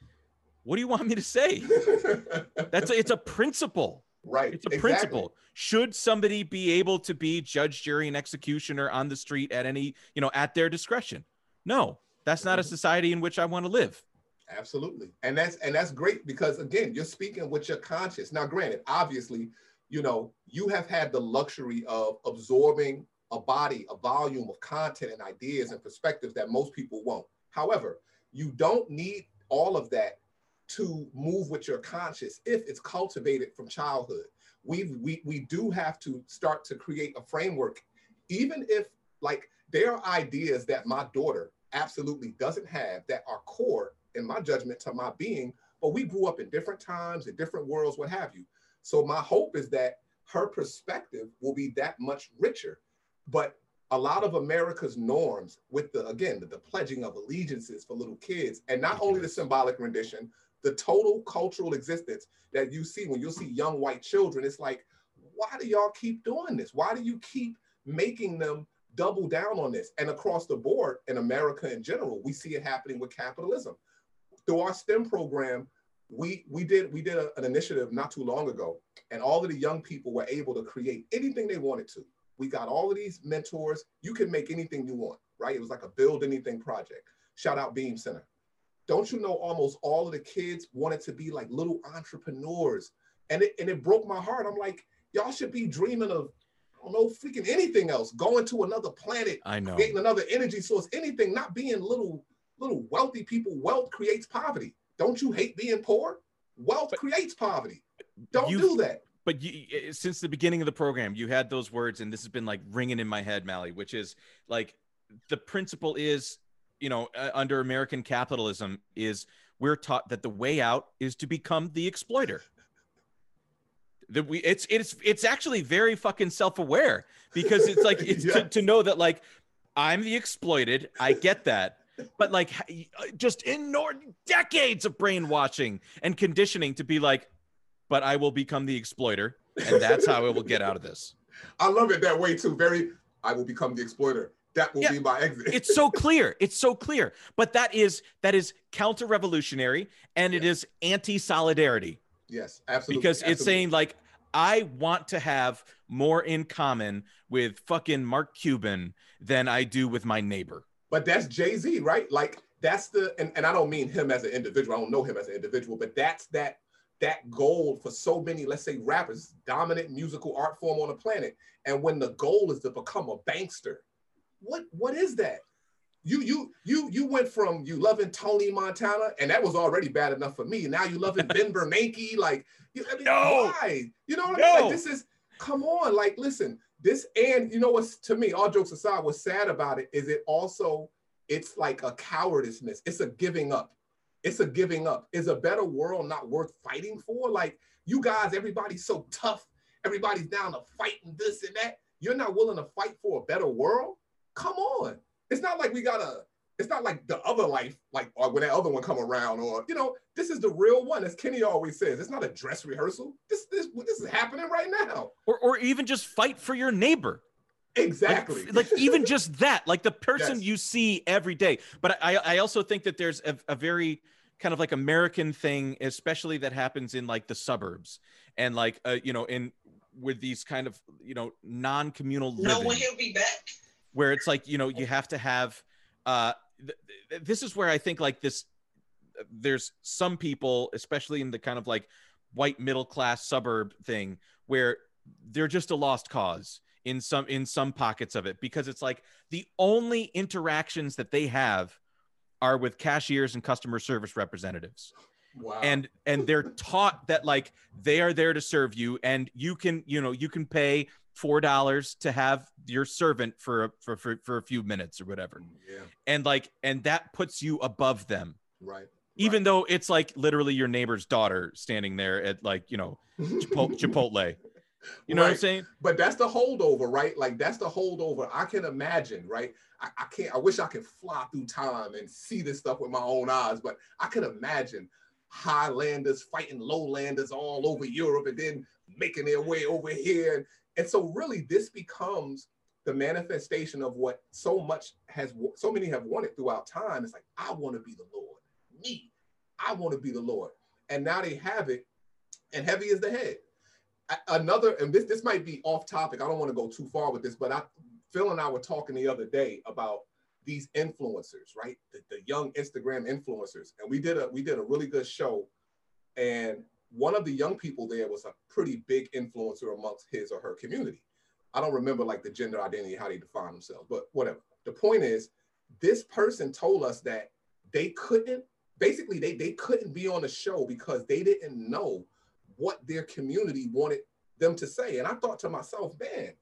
what 0.68 0.76
do 0.76 0.82
you 0.82 0.88
want 0.90 1.08
me 1.08 1.16
to 1.16 1.22
say? 1.22 1.60
That's 2.72 2.92
a, 2.92 3.00
it's 3.00 3.10
a 3.10 3.16
principle. 3.16 4.04
right. 4.26 4.54
It's 4.54 4.66
a 4.66 4.70
exactly. 4.70 4.80
principle. 4.80 5.34
Should 5.54 5.96
somebody 5.96 6.44
be 6.44 6.72
able 6.74 7.00
to 7.00 7.14
be 7.16 7.40
judge, 7.40 7.84
jury, 7.84 8.10
and 8.10 8.18
executioner 8.18 8.90
on 8.90 9.08
the 9.08 9.16
street 9.16 9.54
at 9.54 9.66
any, 9.66 9.96
you 10.14 10.22
know, 10.22 10.30
at 10.34 10.54
their 10.54 10.70
discretion? 10.70 11.24
No, 11.66 12.00
that's 12.26 12.44
not 12.44 12.60
a 12.60 12.62
Mm-hmm. 12.64 12.70
society 12.70 13.14
in 13.14 13.22
which 13.22 13.40
I 13.40 13.46
want 13.46 13.66
to 13.66 13.72
live. 13.72 14.04
Absolutely. 14.50 15.12
And 15.24 15.38
that's 15.38 15.56
and 15.58 15.74
that's 15.74 15.92
great 15.92 16.28
because 16.28 16.60
again, 16.60 16.94
you're 16.94 17.06
speaking 17.06 17.50
with 17.50 17.70
your 17.70 17.78
conscience. 17.78 18.34
Now, 18.34 18.46
granted, 18.46 18.82
obviously, 18.88 19.50
you 19.90 20.02
know, 20.02 20.34
you 20.48 20.68
have 20.68 20.88
had 20.90 21.14
the 21.14 21.22
luxury 21.22 21.86
of 21.88 22.18
absorbing 22.26 23.06
a 23.32 23.40
body, 23.40 23.86
a 23.90 23.96
volume 23.96 24.50
of 24.50 24.60
content 24.60 25.14
and 25.14 25.22
ideas 25.22 25.72
and 25.72 25.82
perspectives 25.82 26.34
that 26.34 26.50
most 26.50 26.74
people 26.74 27.02
won't. 27.06 27.26
However, 27.52 28.00
you 28.34 28.52
don't 28.52 28.90
need 28.90 29.28
all 29.48 29.78
of 29.78 29.90
that 29.92 30.20
to 30.70 31.08
move 31.14 31.50
with 31.50 31.68
your 31.68 31.78
conscience 31.80 32.42
if 32.46 32.62
it's 32.68 32.80
cultivated 32.80 33.54
from 33.56 33.68
childhood. 33.68 34.26
We 34.64 34.96
we 35.02 35.22
we 35.24 35.42
do 35.42 35.70
have 35.70 36.00
to 36.02 36.24
start 36.28 36.66
to 36.66 36.76
create 36.76 37.16
a 37.18 37.22
framework, 37.22 37.82
even 38.30 38.66
if 38.70 38.88
like 39.22 39.50
there 39.72 39.96
are 39.96 40.06
ideas 40.06 40.66
that 40.66 40.86
my 40.86 41.08
daughter 41.14 41.52
absolutely 41.74 42.34
doesn't 42.40 42.68
have 42.68 43.04
that 43.08 43.24
are 43.28 43.40
core 43.46 43.94
in 44.16 44.26
my 44.26 44.40
judgment 44.40 44.80
to 44.82 44.94
my 44.94 45.12
being, 45.18 45.54
but 45.82 45.94
we 45.94 46.04
grew 46.04 46.26
up 46.26 46.40
in 46.40 46.50
different 46.50 46.80
times, 46.80 47.28
in 47.28 47.36
different 47.36 47.68
worlds, 47.68 47.98
what 47.98 48.10
have 48.10 48.36
you. 48.36 48.44
So 48.82 49.06
my 49.06 49.22
hope 49.22 49.56
is 49.56 49.70
that 49.70 50.00
her 50.26 50.48
perspective 50.48 51.28
will 51.42 51.54
be 51.54 51.74
that 51.76 52.00
much 52.00 52.30
richer. 52.40 52.80
But 53.28 53.58
a 53.92 53.98
lot 53.98 54.24
of 54.24 54.34
America's 54.34 54.98
norms 54.98 55.60
with 55.70 55.92
the 55.94 56.06
again 56.08 56.40
the, 56.40 56.46
the 56.46 56.58
pledging 56.58 57.04
of 57.04 57.16
allegiances 57.16 57.86
for 57.86 57.96
little 57.96 58.18
kids, 58.18 58.62
and 58.68 58.82
not 58.82 59.00
only 59.02 59.22
the 59.22 59.30
symbolic 59.30 59.80
rendition, 59.80 60.30
the 60.68 60.76
total 60.76 61.22
cultural 61.22 61.74
existence 61.74 62.28
that 62.52 62.74
you 62.74 62.84
see 62.84 63.08
when 63.08 63.22
you 63.22 63.32
see 63.32 63.46
young 63.46 63.80
white 63.80 64.02
children, 64.02 64.44
it's 64.44 64.60
like, 64.60 64.86
why 65.34 65.48
do 65.58 65.66
y'all 65.66 65.92
keep 65.92 66.26
doing 66.26 66.58
this? 66.58 66.74
Why 66.74 66.94
do 66.94 67.02
you 67.02 67.20
keep 67.20 67.58
making 67.86 68.38
them 68.38 68.68
double 68.96 69.30
down 69.30 69.60
on 69.60 69.72
this? 69.72 69.92
And 69.98 70.10
across 70.10 70.46
the 70.46 70.58
board 70.58 70.98
in 71.08 71.20
America 71.20 71.72
in 71.72 71.82
general, 71.84 72.20
we 72.22 72.34
see 72.34 72.56
it 72.56 72.64
happening 72.64 73.00
with 73.00 73.16
capitalism. 73.16 73.78
Through 74.46 74.60
our 74.60 74.74
STEM 74.74 75.10
program, 75.10 75.70
we 76.10 76.44
we 76.50 76.66
did 76.66 76.92
we 76.92 77.02
did 77.02 77.16
a- 77.16 77.38
an 77.38 77.46
initiative 77.46 77.94
not 77.94 78.12
too 78.12 78.26
long 78.26 78.50
ago, 78.50 78.82
and 79.12 79.22
all 79.22 79.42
of 79.44 79.50
the 79.50 79.58
young 79.58 79.82
people 79.82 80.14
were 80.14 80.28
able 80.30 80.54
to 80.54 80.64
create 80.64 81.06
anything 81.14 81.48
they 81.48 81.58
wanted 81.58 81.88
to. 81.90 82.06
We 82.38 82.50
got 82.50 82.68
all 82.68 82.92
of 82.92 82.98
these 82.98 83.22
mentors. 83.24 83.86
You 84.02 84.14
can 84.14 84.30
make 84.30 84.52
anything 84.52 84.86
you 84.86 84.96
want, 84.96 85.20
right? 85.40 85.56
It 85.56 85.62
was 85.62 85.70
like 85.70 85.84
a 85.84 85.90
build 85.90 86.26
anything 86.26 86.60
project. 86.60 87.08
Shout 87.36 87.58
out 87.58 87.74
Beam 87.74 87.96
Center. 87.96 88.28
Don't 88.88 89.12
you 89.12 89.20
know 89.20 89.34
almost 89.34 89.78
all 89.82 90.08
of 90.08 90.14
the 90.14 90.20
kids 90.20 90.68
wanted 90.74 91.02
to 91.02 91.12
be 91.12 91.32
like 91.32 91.48
little 91.50 91.80
entrepreneurs? 91.94 92.92
And 93.30 93.42
it, 93.42 93.54
and 93.60 93.70
it 93.70 93.84
broke 93.84 94.08
my 94.08 94.22
heart. 94.22 94.46
I'm 94.48 94.58
like, 94.58 94.86
y'all 95.12 95.32
should 95.32 95.52
be 95.52 95.68
dreaming 95.68 96.12
of, 96.12 96.30
I 96.76 96.84
don't 96.84 96.94
know, 96.94 97.10
freaking 97.10 97.48
anything 97.50 97.90
else, 97.90 98.14
going 98.14 98.46
to 98.46 98.64
another 98.64 98.90
planet, 98.90 99.40
I 99.46 99.60
know. 99.60 99.76
creating 99.76 99.98
another 99.98 100.24
energy 100.30 100.62
source, 100.62 100.88
anything, 100.94 101.34
not 101.34 101.54
being 101.54 101.82
little, 101.82 102.24
little 102.60 102.86
wealthy 102.90 103.24
people. 103.24 103.54
Wealth 103.58 103.90
creates 103.92 104.26
poverty. 104.26 104.74
Don't 104.98 105.22
you 105.22 105.32
hate 105.32 105.58
being 105.58 105.80
poor? 105.80 106.20
Wealth 106.56 106.94
creates 106.98 107.34
poverty. 107.34 107.84
Don't 108.32 108.50
do 108.50 108.78
that. 108.78 109.04
But 109.26 109.42
you, 109.42 109.66
eh, 109.74 109.92
since 109.92 110.22
the 110.22 110.30
beginning 110.30 110.62
of 110.62 110.66
the 110.66 110.72
program, 110.72 111.14
you 111.14 111.28
had 111.28 111.50
those 111.50 111.72
words, 111.72 112.00
and 112.00 112.12
this 112.12 112.22
has 112.22 112.30
been 112.30 112.46
like 112.46 112.62
ringing 112.72 113.00
in 113.00 113.08
my 113.08 113.22
head, 113.22 113.46
Mally, 113.46 113.74
which 113.74 113.94
is 113.94 114.16
like 114.48 114.74
the 115.28 115.38
principle 115.38 115.96
is, 115.96 116.38
you 116.80 116.90
know, 116.90 117.10
uh, 117.16 117.30
under 117.34 117.60
American 117.60 118.04
capitalism, 118.04 118.80
is 118.96 119.26
we're 119.60 119.76
taught 119.76 120.10
that 120.10 120.22
the 120.22 120.30
way 120.30 120.62
out 120.62 120.88
is 121.00 121.16
to 121.18 121.28
become 121.28 121.72
the 121.74 121.88
exploiter. 121.88 122.42
That 124.10 124.28
we, 124.28 124.38
it's 124.40 124.66
it's 124.70 124.96
it's 125.04 125.24
actually 125.26 125.62
very 125.62 125.96
fucking 125.96 126.30
self-aware 126.30 127.06
because 127.34 127.68
it's 127.68 127.84
like 127.84 128.00
it's 128.02 128.24
to, 128.24 128.30
Yes. 128.36 128.50
to 128.52 128.62
know 128.62 128.82
that 128.82 128.98
like 128.98 129.22
I'm 129.76 130.02
the 130.02 130.16
exploited. 130.16 130.90
I 131.00 131.14
get 131.14 131.44
that. 131.46 131.80
But 132.18 132.32
like 132.32 132.52
h- 132.70 132.90
just 133.18 133.46
ignore 133.48 133.94
decades 134.26 134.86
of 134.86 134.98
brainwashing 134.98 135.82
and 136.04 136.16
conditioning 136.16 136.76
to 136.76 136.84
be 136.84 137.00
like, 137.00 137.28
but 137.90 138.04
I 138.04 138.16
will 138.18 138.32
become 138.32 138.66
the 138.68 138.76
exploiter, 138.78 139.38
and 139.66 139.82
that's 139.82 140.06
how 140.06 140.26
I 140.26 140.30
will 140.30 140.44
get 140.44 140.62
out 140.62 140.76
of 140.76 140.84
this. 140.84 141.16
I 141.60 141.68
love 141.70 141.92
it 141.92 142.02
that 142.02 142.18
way 142.20 142.36
too. 142.38 142.56
Very, 142.56 142.90
I 143.24 143.34
will 143.34 143.46
become 143.46 143.74
the 143.76 143.82
exploiter. 143.82 144.32
That 144.58 144.74
will 144.74 144.82
Yeah. 144.82 144.94
be 144.94 145.00
my 145.00 145.20
exit. 145.22 145.54
It's 145.54 145.74
so 145.76 145.90
clear. 146.04 146.36
It's 146.40 146.58
so 146.58 146.74
clear. 146.74 147.14
But 147.36 147.54
that 147.54 147.74
is 147.76 148.02
that 148.24 148.34
is 148.34 148.54
counter-revolutionary 148.72 149.88
and 150.16 150.34
it 150.34 150.44
is 150.44 150.66
anti-solidarity 150.82 152.00
yes, 152.28 152.62
absolutely. 152.68 153.02
because 153.02 153.22
it's 153.22 153.44
saying 153.44 153.70
like 153.70 153.96
I 154.34 154.64
want 154.80 155.08
to 155.10 155.20
have 155.20 155.64
more 155.88 156.24
in 156.24 156.44
common 156.44 157.04
with 157.30 157.60
fucking 157.68 158.04
Mark 158.04 158.36
Cuban 158.36 158.94
than 159.22 159.48
I 159.48 159.64
do 159.64 159.88
with 159.88 160.06
my 160.06 160.22
neighbor. 160.22 160.66
But 160.90 161.06
that's 161.06 161.28
Jay 161.28 161.56
Z, 161.56 161.80
right? 161.80 162.12
Like 162.12 162.40
that's 162.62 162.88
the 162.90 163.14
and, 163.20 163.32
and 163.36 163.46
I 163.46 163.54
don't 163.54 163.70
mean 163.70 163.90
him 163.90 164.10
as 164.10 164.24
an 164.24 164.32
individual. 164.32 164.76
I 164.76 164.80
don't 164.82 164.92
know 164.92 165.04
him 165.04 165.18
as 165.18 165.28
an 165.28 165.36
individual, 165.36 165.78
but 165.78 165.96
that's 165.96 166.26
that 166.28 166.58
that 167.00 167.30
goal 167.30 167.80
for 167.84 167.92
so 167.92 168.22
many, 168.24 168.48
let's 168.48 168.64
say 168.64 168.78
rappers, 168.84 169.36
dominant 169.46 169.92
musical 169.92 170.36
art 170.36 170.60
form 170.60 170.80
on 170.80 170.88
the 170.88 170.96
planet. 170.96 171.38
And 171.68 171.84
when 171.84 172.00
the 172.00 172.10
goal 172.14 172.52
is 172.52 172.60
to 172.62 172.72
become 172.72 173.10
a 173.10 173.18
bankster, 173.30 173.76
what 174.40 174.64
what 174.72 174.96
is 174.96 175.16
that? 175.18 175.40
You 176.04 176.22
you 176.22 176.52
you 176.64 176.90
you 176.92 177.06
went 177.06 177.28
from 177.28 177.64
you 177.66 177.76
loving 177.76 178.12
Tony 178.12 178.52
Montana, 178.52 179.10
and 179.20 179.30
that 179.30 179.44
was 179.44 179.56
already 179.56 179.90
bad 179.90 180.14
enough 180.14 180.36
for 180.36 180.46
me. 180.46 180.68
Now 180.68 180.86
you 180.86 181.00
loving 181.00 181.28
Ben 181.28 181.52
Bernanke, 181.54 182.18
like 182.18 182.46
you, 182.74 182.86
I 182.92 182.96
mean, 182.96 183.04
No. 183.06 183.52
why? 183.62 183.92
You 184.08 184.16
know 184.16 184.28
what 184.28 184.42
I 184.42 184.54
mean? 184.54 184.62
Like 184.64 184.72
this 184.72 184.86
is 184.86 185.06
come 185.38 185.64
on, 185.64 185.96
like 185.96 186.16
listen, 186.18 186.60
this 186.82 187.08
and 187.22 187.52
you 187.52 187.60
know 187.60 187.70
what's 187.70 187.98
to 187.98 188.16
me, 188.16 188.32
all 188.32 188.50
jokes 188.50 188.72
aside, 188.72 189.04
what's 189.04 189.22
sad 189.22 189.50
about 189.50 189.80
it 189.80 189.90
is 189.92 190.08
it 190.08 190.24
also 190.28 190.90
it's 191.28 191.58
like 191.58 191.84
a 191.84 191.92
cowardiceness. 191.92 192.80
It's 192.86 193.02
a 193.02 193.08
giving 193.08 193.52
up. 193.52 193.76
It's 194.24 194.40
a 194.40 194.46
giving 194.46 194.88
up. 194.88 195.10
Is 195.12 195.28
a 195.28 195.36
better 195.36 195.64
world 195.66 196.08
not 196.08 196.30
worth 196.30 196.54
fighting 196.64 197.00
for? 197.00 197.30
Like 197.30 197.60
you 197.86 198.02
guys, 198.02 198.34
everybody's 198.34 198.86
so 198.86 199.08
tough. 199.12 199.46
Everybody's 199.86 200.28
down 200.28 200.54
to 200.54 200.60
fight 200.78 201.00
and 201.04 201.18
this 201.18 201.44
and 201.44 201.56
that. 201.62 201.80
You're 202.00 202.16
not 202.16 202.36
willing 202.36 202.58
to 202.58 202.64
fight 202.76 202.96
for 203.02 203.22
a 203.22 203.26
better 203.26 203.48
world? 203.48 203.96
Come 204.38 204.54
on. 204.54 204.98
It's 205.32 205.42
not 205.42 205.58
like 205.58 205.74
we 205.74 205.82
gotta, 205.82 206.22
it's 206.60 206.70
not 206.70 206.84
like 206.84 207.06
the 207.08 207.20
other 207.22 207.46
life, 207.46 207.76
like 207.92 208.12
or 208.16 208.32
when 208.32 208.44
that 208.44 208.52
other 208.52 208.70
one 208.70 208.84
come 208.84 209.00
around, 209.00 209.40
or 209.40 209.66
you 209.68 209.76
know, 209.76 209.96
this 210.16 210.30
is 210.30 210.40
the 210.40 210.50
real 210.50 210.86
one, 210.86 211.04
as 211.04 211.16
Kenny 211.16 211.42
always 211.42 211.80
says. 211.80 212.00
It's 212.00 212.10
not 212.10 212.24
a 212.24 212.30
dress 212.30 212.66
rehearsal. 212.66 213.14
This 213.30 213.48
this 213.52 213.68
this 213.76 214.00
is 214.00 214.10
happening 214.10 214.48
right 214.50 214.70
now. 214.86 215.12
Or 215.26 215.40
or 215.40 215.58
even 215.58 215.86
just 215.86 216.06
fight 216.06 216.40
for 216.40 216.54
your 216.54 216.72
neighbor. 216.72 217.24
Exactly. 217.76 218.46
Like, 218.48 218.68
even 218.78 219.06
just 219.06 219.38
that, 219.38 219.68
like 219.68 219.84
the 219.84 219.92
person 219.92 220.38
Yes. 220.38 220.44
you 220.46 220.58
see 220.58 221.04
every 221.06 221.36
day. 221.36 221.60
But 221.80 222.00
I, 222.02 222.18
I 222.18 222.38
also 222.40 222.64
think 222.64 222.84
that 222.84 222.98
there's 222.98 223.22
a, 223.24 223.38
a 223.48 223.56
very 223.56 224.02
kind 224.40 224.52
of 224.54 224.60
like 224.60 224.72
American 224.72 225.32
thing, 225.34 225.78
especially 225.82 226.40
that 226.40 226.54
happens 226.54 226.96
in 226.96 227.06
like 227.06 227.28
the 227.28 227.36
suburbs 227.36 228.00
and 228.36 228.56
like, 228.56 228.80
uh, 228.84 228.98
you 229.04 229.14
know, 229.14 229.26
in 229.26 229.52
with 230.00 230.22
these 230.22 230.44
kind 230.44 230.66
of, 230.66 230.80
you 231.04 231.14
know, 231.14 231.34
non-communal 231.44 232.32
No, 232.32 232.50
living 232.50 232.68
when 232.68 232.78
he'll 232.78 232.98
be 232.98 233.14
back. 233.14 233.44
Where 233.98 234.14
it's 234.14 234.28
like, 234.28 234.48
you 234.48 234.60
know, 234.60 234.70
you 234.70 234.86
have 234.86 235.08
to 235.08 235.18
have, 235.18 235.60
uh, 236.06 236.32
th- 236.60 236.78
th- 237.10 237.24
this 237.24 237.42
is 237.42 237.56
where 237.56 237.68
I 237.68 237.80
think 237.80 238.00
like 238.00 238.22
this, 238.22 238.46
there's 239.32 239.72
some 239.82 240.18
people, 240.18 240.70
especially 240.72 241.20
in 241.20 241.32
the 241.32 241.40
kind 241.40 241.58
of 241.58 241.66
like 241.66 241.90
white 242.32 242.60
middle 242.60 242.86
class 242.86 243.26
suburb 243.26 243.74
thing 243.86 244.20
where 244.46 244.78
they're 245.32 245.48
just 245.48 245.72
a 245.72 245.76
lost 245.76 246.12
cause 246.12 246.62
in 246.86 247.02
some 247.02 247.26
in 247.26 247.44
some 247.44 247.74
pockets 247.74 248.14
of 248.14 248.28
it 248.28 248.40
because 248.40 248.68
it's 248.68 248.84
like 248.84 249.02
the 249.32 249.48
only 249.58 250.04
interactions 250.14 250.96
that 250.98 251.10
they 251.10 251.26
have 251.26 251.76
are 252.40 252.56
with 252.56 252.78
cashiers 252.78 253.34
and 253.34 253.44
customer 253.44 253.80
service 253.80 254.16
representatives 254.16 254.94
wow. 255.42 255.60
and 255.64 255.90
and 256.06 256.28
they're 256.28 256.44
taught 256.44 257.08
that 257.08 257.26
like 257.26 257.52
they 257.82 258.00
are 258.00 258.14
there 258.14 258.32
to 258.32 258.42
serve 258.42 258.76
you 258.76 259.00
and 259.02 259.32
you 259.34 259.56
can 259.56 259.84
you 259.88 260.02
know 260.02 260.12
you 260.12 260.30
can 260.30 260.46
pay 260.46 260.88
four 261.18 261.42
dollars 261.42 261.96
to 262.00 262.12
have 262.12 262.48
your 262.68 262.86
servant 262.86 263.34
for, 263.40 263.66
a- 263.66 263.72
for 263.82 263.98
for 263.98 264.20
for 264.24 264.38
a 264.38 264.44
few 264.44 264.62
minutes 264.64 265.02
or 265.02 265.06
whatever 265.06 265.42
yeah. 265.70 265.80
and 266.06 266.26
like 266.26 266.50
and 266.64 266.84
that 266.84 267.12
puts 267.14 267.42
you 267.42 267.58
above 267.58 268.06
them 268.08 268.36
Right. 268.62 268.88
even 269.16 269.44
though 269.44 269.66
it's 269.68 269.90
like 269.90 270.14
literally 270.16 270.54
your 270.54 270.68
neighbor's 270.68 271.06
daughter 271.06 271.52
standing 271.56 271.96
there 271.98 272.22
at 272.24 272.44
like 272.44 272.64
you 272.72 272.78
know 272.78 273.00
Chipotle. 273.20 273.80
Chipotle. 273.82 274.36
You 275.08 275.16
know 275.16 275.24
what 275.24 275.32
I'm 275.32 275.38
saying? 275.38 275.66
But 275.82 275.98
that's 275.98 276.16
the 276.16 276.28
holdover, 276.28 276.90
right? 276.90 277.18
Like 277.18 277.38
that's 277.38 277.58
the 277.58 277.68
holdover. 277.68 278.30
I 278.32 278.46
can 278.46 278.64
imagine, 278.64 279.28
right? 279.28 279.54
I, 279.82 279.90
I 279.98 280.06
can't. 280.16 280.34
I 280.34 280.38
wish 280.38 280.60
I 280.60 280.68
could 280.68 280.86
fly 280.86 281.26
through 281.32 281.46
time 281.48 281.96
and 281.96 282.10
see 282.10 282.42
this 282.44 282.60
stuff 282.60 282.80
with 282.80 282.92
my 282.92 283.02
own 283.02 283.30
eyes, 283.30 283.60
but 283.60 283.78
I 284.00 284.08
could 284.08 284.24
imagine 284.24 284.88
Highlanders 285.30 286.24
fighting 286.24 286.60
lowlanders 286.60 287.32
all 287.32 287.68
over 287.68 287.86
Europe 287.86 288.28
and 288.28 288.38
then 288.38 288.66
making 288.98 289.26
their 289.26 289.42
way 289.42 289.66
over 289.66 289.90
here. 289.90 290.48
And, 290.78 290.88
so, 290.88 291.12
really, 291.16 291.46
this 291.50 291.70
becomes 291.70 292.48
the 292.86 292.94
manifestation 292.94 293.84
of 293.84 293.96
what 293.96 294.22
so 294.32 294.60
much 294.60 294.94
has, 295.10 295.34
so 295.56 295.72
many 295.72 295.88
have 295.88 296.04
wanted 296.04 296.36
throughout 296.36 296.68
time. 296.68 297.04
It's 297.04 297.14
like, 297.14 297.26
I 297.38 297.52
want 297.52 297.76
to 297.76 297.82
be 297.82 297.94
the 297.94 298.06
Lord. 298.14 298.40
Me, 298.82 299.12
I 299.60 299.74
want 299.74 299.94
to 299.94 300.00
be 300.00 300.12
the 300.12 300.22
Lord. 300.22 300.52
And 300.90 301.04
now 301.04 301.22
they 301.22 301.36
have 301.36 301.70
it, 301.70 301.86
and 302.54 302.66
heavy 302.66 302.86
is 302.86 303.02
the 303.02 303.12
head 303.12 303.38
another 304.30 304.74
and 304.76 304.94
this 304.94 305.06
this 305.06 305.24
might 305.24 305.46
be 305.46 305.62
off 305.64 305.86
topic 305.86 306.22
i 306.22 306.28
don't 306.28 306.40
want 306.40 306.50
to 306.50 306.56
go 306.56 306.68
too 306.68 306.88
far 306.88 307.12
with 307.12 307.22
this 307.22 307.36
but 307.36 307.52
i 307.52 307.62
phil 308.14 308.32
and 308.32 308.40
i 308.40 308.50
were 308.50 308.60
talking 308.60 308.96
the 308.96 309.08
other 309.08 309.26
day 309.26 309.62
about 309.66 310.00
these 310.46 310.70
influencers 310.78 311.56
right 311.62 311.78
the, 311.94 312.00
the 312.10 312.20
young 312.26 312.52
instagram 312.54 313.06
influencers 313.06 313.74
and 313.80 313.90
we 313.90 314.00
did 314.00 314.18
a 314.18 314.30
we 314.30 314.42
did 314.42 314.58
a 314.58 314.62
really 314.62 314.88
good 314.88 315.06
show 315.06 315.48
and 316.16 316.64
one 316.92 317.16
of 317.16 317.26
the 317.26 317.32
young 317.32 317.58
people 317.58 317.88
there 317.88 318.08
was 318.08 318.26
a 318.26 318.34
pretty 318.50 318.84
big 318.88 319.12
influencer 319.12 319.78
amongst 319.78 320.08
his 320.12 320.32
or 320.32 320.40
her 320.40 320.56
community 320.56 321.04
i 321.54 321.62
don't 321.62 321.74
remember 321.74 322.04
like 322.04 322.24
the 322.24 322.30
gender 322.30 322.62
identity 322.62 322.96
how 322.96 323.08
they 323.08 323.18
define 323.18 323.54
themselves 323.54 323.86
but 323.90 324.04
whatever 324.14 324.40
the 324.66 324.72
point 324.72 325.04
is 325.04 325.30
this 325.82 326.04
person 326.04 326.52
told 326.52 326.84
us 326.84 327.02
that 327.02 327.32
they 327.74 327.90
couldn't 327.90 328.44
basically 328.80 329.20
they, 329.20 329.34
they 329.34 329.52
couldn't 329.54 329.94
be 329.94 330.08
on 330.08 330.22
the 330.22 330.28
show 330.28 330.66
because 330.66 331.06
they 331.06 331.24
didn't 331.24 331.58
know 331.58 332.06
what 332.58 332.86
their 332.88 333.04
community 333.04 333.70
wanted 333.72 334.00
them 334.40 334.56
to 334.56 334.68
say. 334.68 334.98
And 334.98 335.08
I 335.08 335.14
thought 335.16 335.40
to 335.40 335.50
myself, 335.50 335.94
man, 336.00 336.34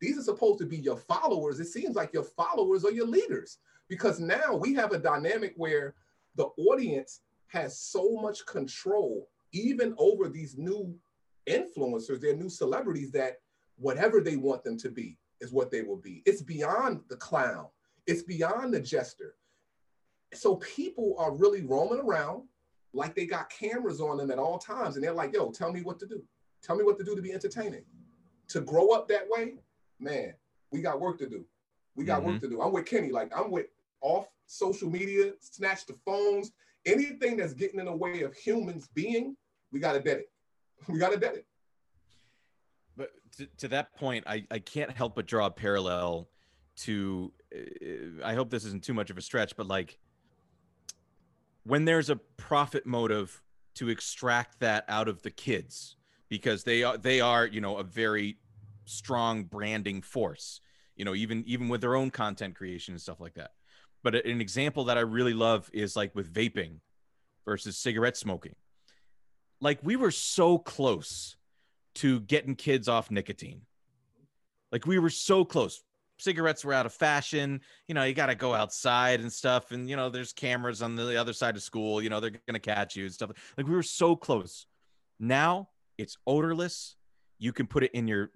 these 0.00 0.18
are 0.18 0.22
supposed 0.22 0.58
to 0.60 0.66
be 0.66 0.76
your 0.76 0.96
followers. 0.96 1.60
It 1.60 1.66
seems 1.66 1.96
like 1.96 2.12
your 2.12 2.24
followers 2.24 2.84
are 2.84 2.90
your 2.90 3.06
leaders 3.06 3.58
because 3.88 4.20
now 4.20 4.54
we 4.54 4.74
have 4.74 4.92
a 4.92 4.98
dynamic 4.98 5.54
where 5.56 5.94
the 6.36 6.46
audience 6.56 7.20
has 7.48 7.78
so 7.78 8.18
much 8.20 8.44
control, 8.46 9.28
even 9.54 9.94
over 9.98 10.28
these 10.28 10.58
new 10.58 10.94
influencers, 11.48 12.20
their 12.20 12.36
new 12.36 12.50
celebrities, 12.50 13.10
that 13.12 13.36
whatever 13.76 14.20
they 14.20 14.36
want 14.36 14.64
them 14.64 14.76
to 14.78 14.90
be 14.90 15.18
is 15.40 15.52
what 15.52 15.70
they 15.70 15.82
will 15.82 15.96
be. 15.96 16.22
It's 16.26 16.42
beyond 16.42 17.00
the 17.08 17.16
clown, 17.16 17.68
it's 18.06 18.22
beyond 18.22 18.74
the 18.74 18.80
jester. 18.80 19.36
So 20.34 20.56
people 20.56 21.14
are 21.18 21.32
really 21.32 21.62
roaming 21.62 22.00
around 22.00 22.42
like 22.92 23.14
they 23.14 23.26
got 23.26 23.50
cameras 23.50 24.00
on 24.00 24.16
them 24.16 24.30
at 24.30 24.38
all 24.38 24.58
times. 24.58 24.96
And 24.96 25.04
they're 25.04 25.12
like, 25.12 25.32
yo, 25.32 25.50
tell 25.50 25.72
me 25.72 25.82
what 25.82 25.98
to 26.00 26.06
do. 26.06 26.22
Tell 26.62 26.76
me 26.76 26.84
what 26.84 26.98
to 26.98 27.04
do 27.04 27.14
to 27.14 27.22
be 27.22 27.32
entertaining. 27.32 27.84
To 28.48 28.60
grow 28.60 28.90
up 28.90 29.08
that 29.08 29.28
way, 29.28 29.54
man, 30.00 30.34
we 30.70 30.80
got 30.80 31.00
work 31.00 31.18
to 31.18 31.28
do. 31.28 31.44
We 31.94 32.04
got 32.04 32.22
work 32.24 32.36
mm-hmm. 32.36 32.46
to 32.46 32.48
do. 32.48 32.62
I'm 32.62 32.72
with 32.72 32.86
Kenny. 32.86 33.10
Like, 33.10 33.32
I'm 33.36 33.50
with 33.50 33.66
off 34.00 34.26
social 34.46 34.90
media, 34.90 35.32
snatch 35.40 35.86
the 35.86 35.94
phones, 36.04 36.52
anything 36.86 37.36
that's 37.36 37.54
getting 37.54 37.80
in 37.80 37.86
the 37.86 37.96
way 37.96 38.22
of 38.22 38.34
humans 38.34 38.88
being, 38.94 39.36
we 39.74 39.80
got 39.80 39.92
to 39.92 40.00
bet 40.00 40.18
it. 40.18 40.30
We 40.88 40.98
got 40.98 41.12
to 41.12 41.18
bet 41.18 41.34
it. 41.34 41.46
But 42.96 43.10
to, 43.38 43.46
to 43.58 43.68
that 43.68 43.96
point, 43.96 44.24
I, 44.26 44.44
I 44.50 44.58
can't 44.58 44.90
help 44.90 45.14
but 45.16 45.26
draw 45.26 45.46
a 45.46 45.50
parallel 45.50 46.28
to. 46.78 47.32
Uh, 47.54 48.24
I 48.24 48.34
hope 48.34 48.50
this 48.50 48.64
isn't 48.64 48.84
too 48.84 48.94
much 48.94 49.10
of 49.10 49.18
a 49.18 49.22
stretch, 49.22 49.56
but 49.56 49.66
like 49.66 49.98
when 51.64 51.86
there's 51.86 52.10
a 52.10 52.16
profit 52.16 52.86
motive 52.86 53.42
to 53.76 53.88
extract 53.88 54.60
that 54.60 54.84
out 54.88 55.08
of 55.08 55.22
the 55.22 55.30
kids 55.30 55.96
because 56.28 56.64
they 56.64 56.82
are 56.82 56.96
they 56.96 57.20
are 57.20 57.46
you 57.46 57.60
know 57.60 57.78
a 57.78 57.82
very 57.82 58.36
strong 58.84 59.44
branding 59.44 60.02
force 60.02 60.60
you 60.96 61.04
know 61.04 61.14
even 61.14 61.42
even 61.46 61.68
with 61.68 61.80
their 61.80 61.96
own 61.96 62.10
content 62.10 62.54
creation 62.54 62.92
and 62.92 63.00
stuff 63.00 63.20
like 63.20 63.34
that 63.34 63.52
but 64.02 64.14
an 64.14 64.40
example 64.40 64.84
that 64.84 64.98
i 64.98 65.00
really 65.00 65.32
love 65.32 65.70
is 65.72 65.96
like 65.96 66.14
with 66.14 66.32
vaping 66.32 66.78
versus 67.44 67.76
cigarette 67.76 68.16
smoking 68.16 68.54
like 69.60 69.78
we 69.82 69.96
were 69.96 70.10
so 70.10 70.58
close 70.58 71.36
to 71.96 72.20
getting 72.20 72.54
kids 72.54 72.88
off 72.88 73.10
nicotine. 73.10 73.62
Like 74.72 74.86
we 74.86 74.98
were 74.98 75.10
so 75.10 75.44
close. 75.44 75.82
Cigarettes 76.18 76.64
were 76.64 76.72
out 76.72 76.86
of 76.86 76.92
fashion. 76.92 77.60
You 77.86 77.94
know 77.94 78.04
you 78.04 78.14
got 78.14 78.26
to 78.26 78.34
go 78.34 78.54
outside 78.54 79.20
and 79.20 79.32
stuff 79.32 79.72
and 79.72 79.88
you 79.88 79.96
know 79.96 80.10
there's 80.10 80.32
cameras 80.32 80.82
on 80.82 80.96
the 80.96 81.20
other 81.20 81.32
side 81.32 81.56
of 81.56 81.62
school 81.62 82.02
you 82.02 82.08
know 82.08 82.20
they're 82.20 82.32
gonna 82.46 82.58
catch 82.58 82.96
you 82.96 83.04
and 83.04 83.12
stuff. 83.12 83.30
Like 83.56 83.66
we 83.66 83.74
were 83.74 83.82
so 83.82 84.16
close. 84.16 84.66
Now 85.18 85.68
it's 85.98 86.16
odorless. 86.26 86.96
You 87.38 87.52
can 87.52 87.66
put 87.66 87.84
it 87.84 87.92
in 87.92 88.08
your 88.08 88.30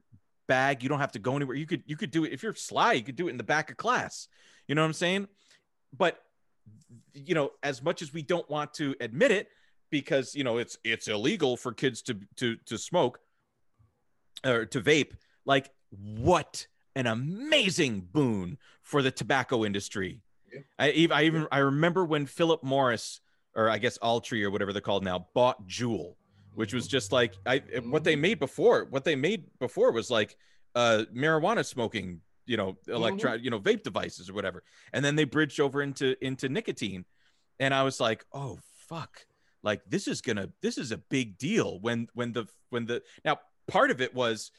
bag. 0.47 0.83
You 0.83 0.89
don't 0.89 1.01
have 1.01 1.13
to 1.13 1.19
go 1.19 1.37
anywhere. 1.37 1.57
You 1.57 1.67
could 1.67 1.83
you 1.87 1.97
could 1.97 2.11
do 2.11 2.25
it. 2.25 2.33
If 2.33 2.43
you're 2.43 2.55
sly 2.55 2.95
you 2.95 3.03
could 3.03 3.17
do 3.17 3.29
it 3.29 3.33
in 3.33 3.37
the 3.37 3.45
back 3.45 3.71
of 3.71 3.77
class. 3.77 4.29
You 4.67 4.75
know 4.75 4.83
what 4.83 4.89
i'm 4.89 4.93
saying? 4.93 5.29
But 5.97 6.21
you 7.15 7.35
know 7.35 7.51
as 7.63 7.83
much 7.83 8.03
as 8.03 8.13
we 8.13 8.23
don't 8.23 8.49
want 8.51 8.75
to 8.75 8.95
admit 9.01 9.31
it 9.31 9.49
because 9.91 10.35
you 10.35 10.45
know 10.45 10.59
it's 10.59 10.79
it's 10.85 11.09
illegal 11.09 11.57
for 11.57 11.73
kids 11.73 12.03
to 12.03 12.19
to 12.37 12.57
to 12.67 12.79
smoke 12.79 13.21
or 14.45 14.67
to 14.67 14.81
vape. 14.81 15.13
Like 15.45 15.71
what 15.91 16.67
an 16.95 17.07
amazing 17.07 18.01
boon 18.13 18.59
for 18.83 19.03
the 19.03 19.11
tobacco 19.11 19.65
industry. 19.65 20.21
Yeah. 20.53 20.61
I, 20.79 21.09
I 21.13 21.23
even 21.25 21.47
i 21.53 21.59
remember 21.59 22.07
when 22.07 22.25
philip 22.25 22.65
morris 22.65 23.21
or 23.55 23.69
i 23.69 23.77
guess 23.77 23.99
Altria 23.99 24.45
or 24.45 24.51
whatever 24.51 24.73
they're 24.73 24.81
called 24.81 25.05
now 25.05 25.27
bought 25.35 25.69
Juul 25.69 26.15
which 26.55 26.73
was 26.73 26.89
just 26.89 27.13
like 27.13 27.35
i 27.45 27.59
what 27.85 28.03
they 28.03 28.17
made 28.17 28.39
before 28.39 28.87
what 28.89 29.05
they 29.05 29.15
made 29.15 29.45
before 29.59 29.93
was 29.93 30.11
like 30.11 30.39
uh 30.75 31.05
marijuana 31.15 31.67
smoking 31.67 32.23
you 32.49 32.57
know 32.57 32.77
electron 32.89 33.39
you 33.45 33.51
know 33.51 33.61
vape 33.61 33.85
devices 33.85 34.29
or 34.29 34.33
whatever. 34.33 34.65
And 34.93 35.05
then 35.05 35.15
they 35.15 35.25
bridged 35.25 35.61
over 35.61 35.83
into 35.83 36.17
into 36.25 36.49
nicotine. 36.49 37.05
And 37.61 37.73
i 37.73 37.83
was 37.83 38.01
like 38.01 38.25
oh 38.33 38.59
fuck 38.89 39.27
like 39.63 39.83
this 39.89 40.07
is 40.09 40.21
gonna 40.21 40.49
this 40.63 40.79
is 40.79 40.93
a 40.93 40.99
big 40.99 41.39
deal 41.39 41.81
when 41.81 42.09
when 42.15 42.33
the 42.33 42.47
when 42.71 42.87
the 42.87 43.03
now 43.25 43.39
part 43.67 43.91
of 43.91 44.01
it 44.01 44.15
was 44.15 44.51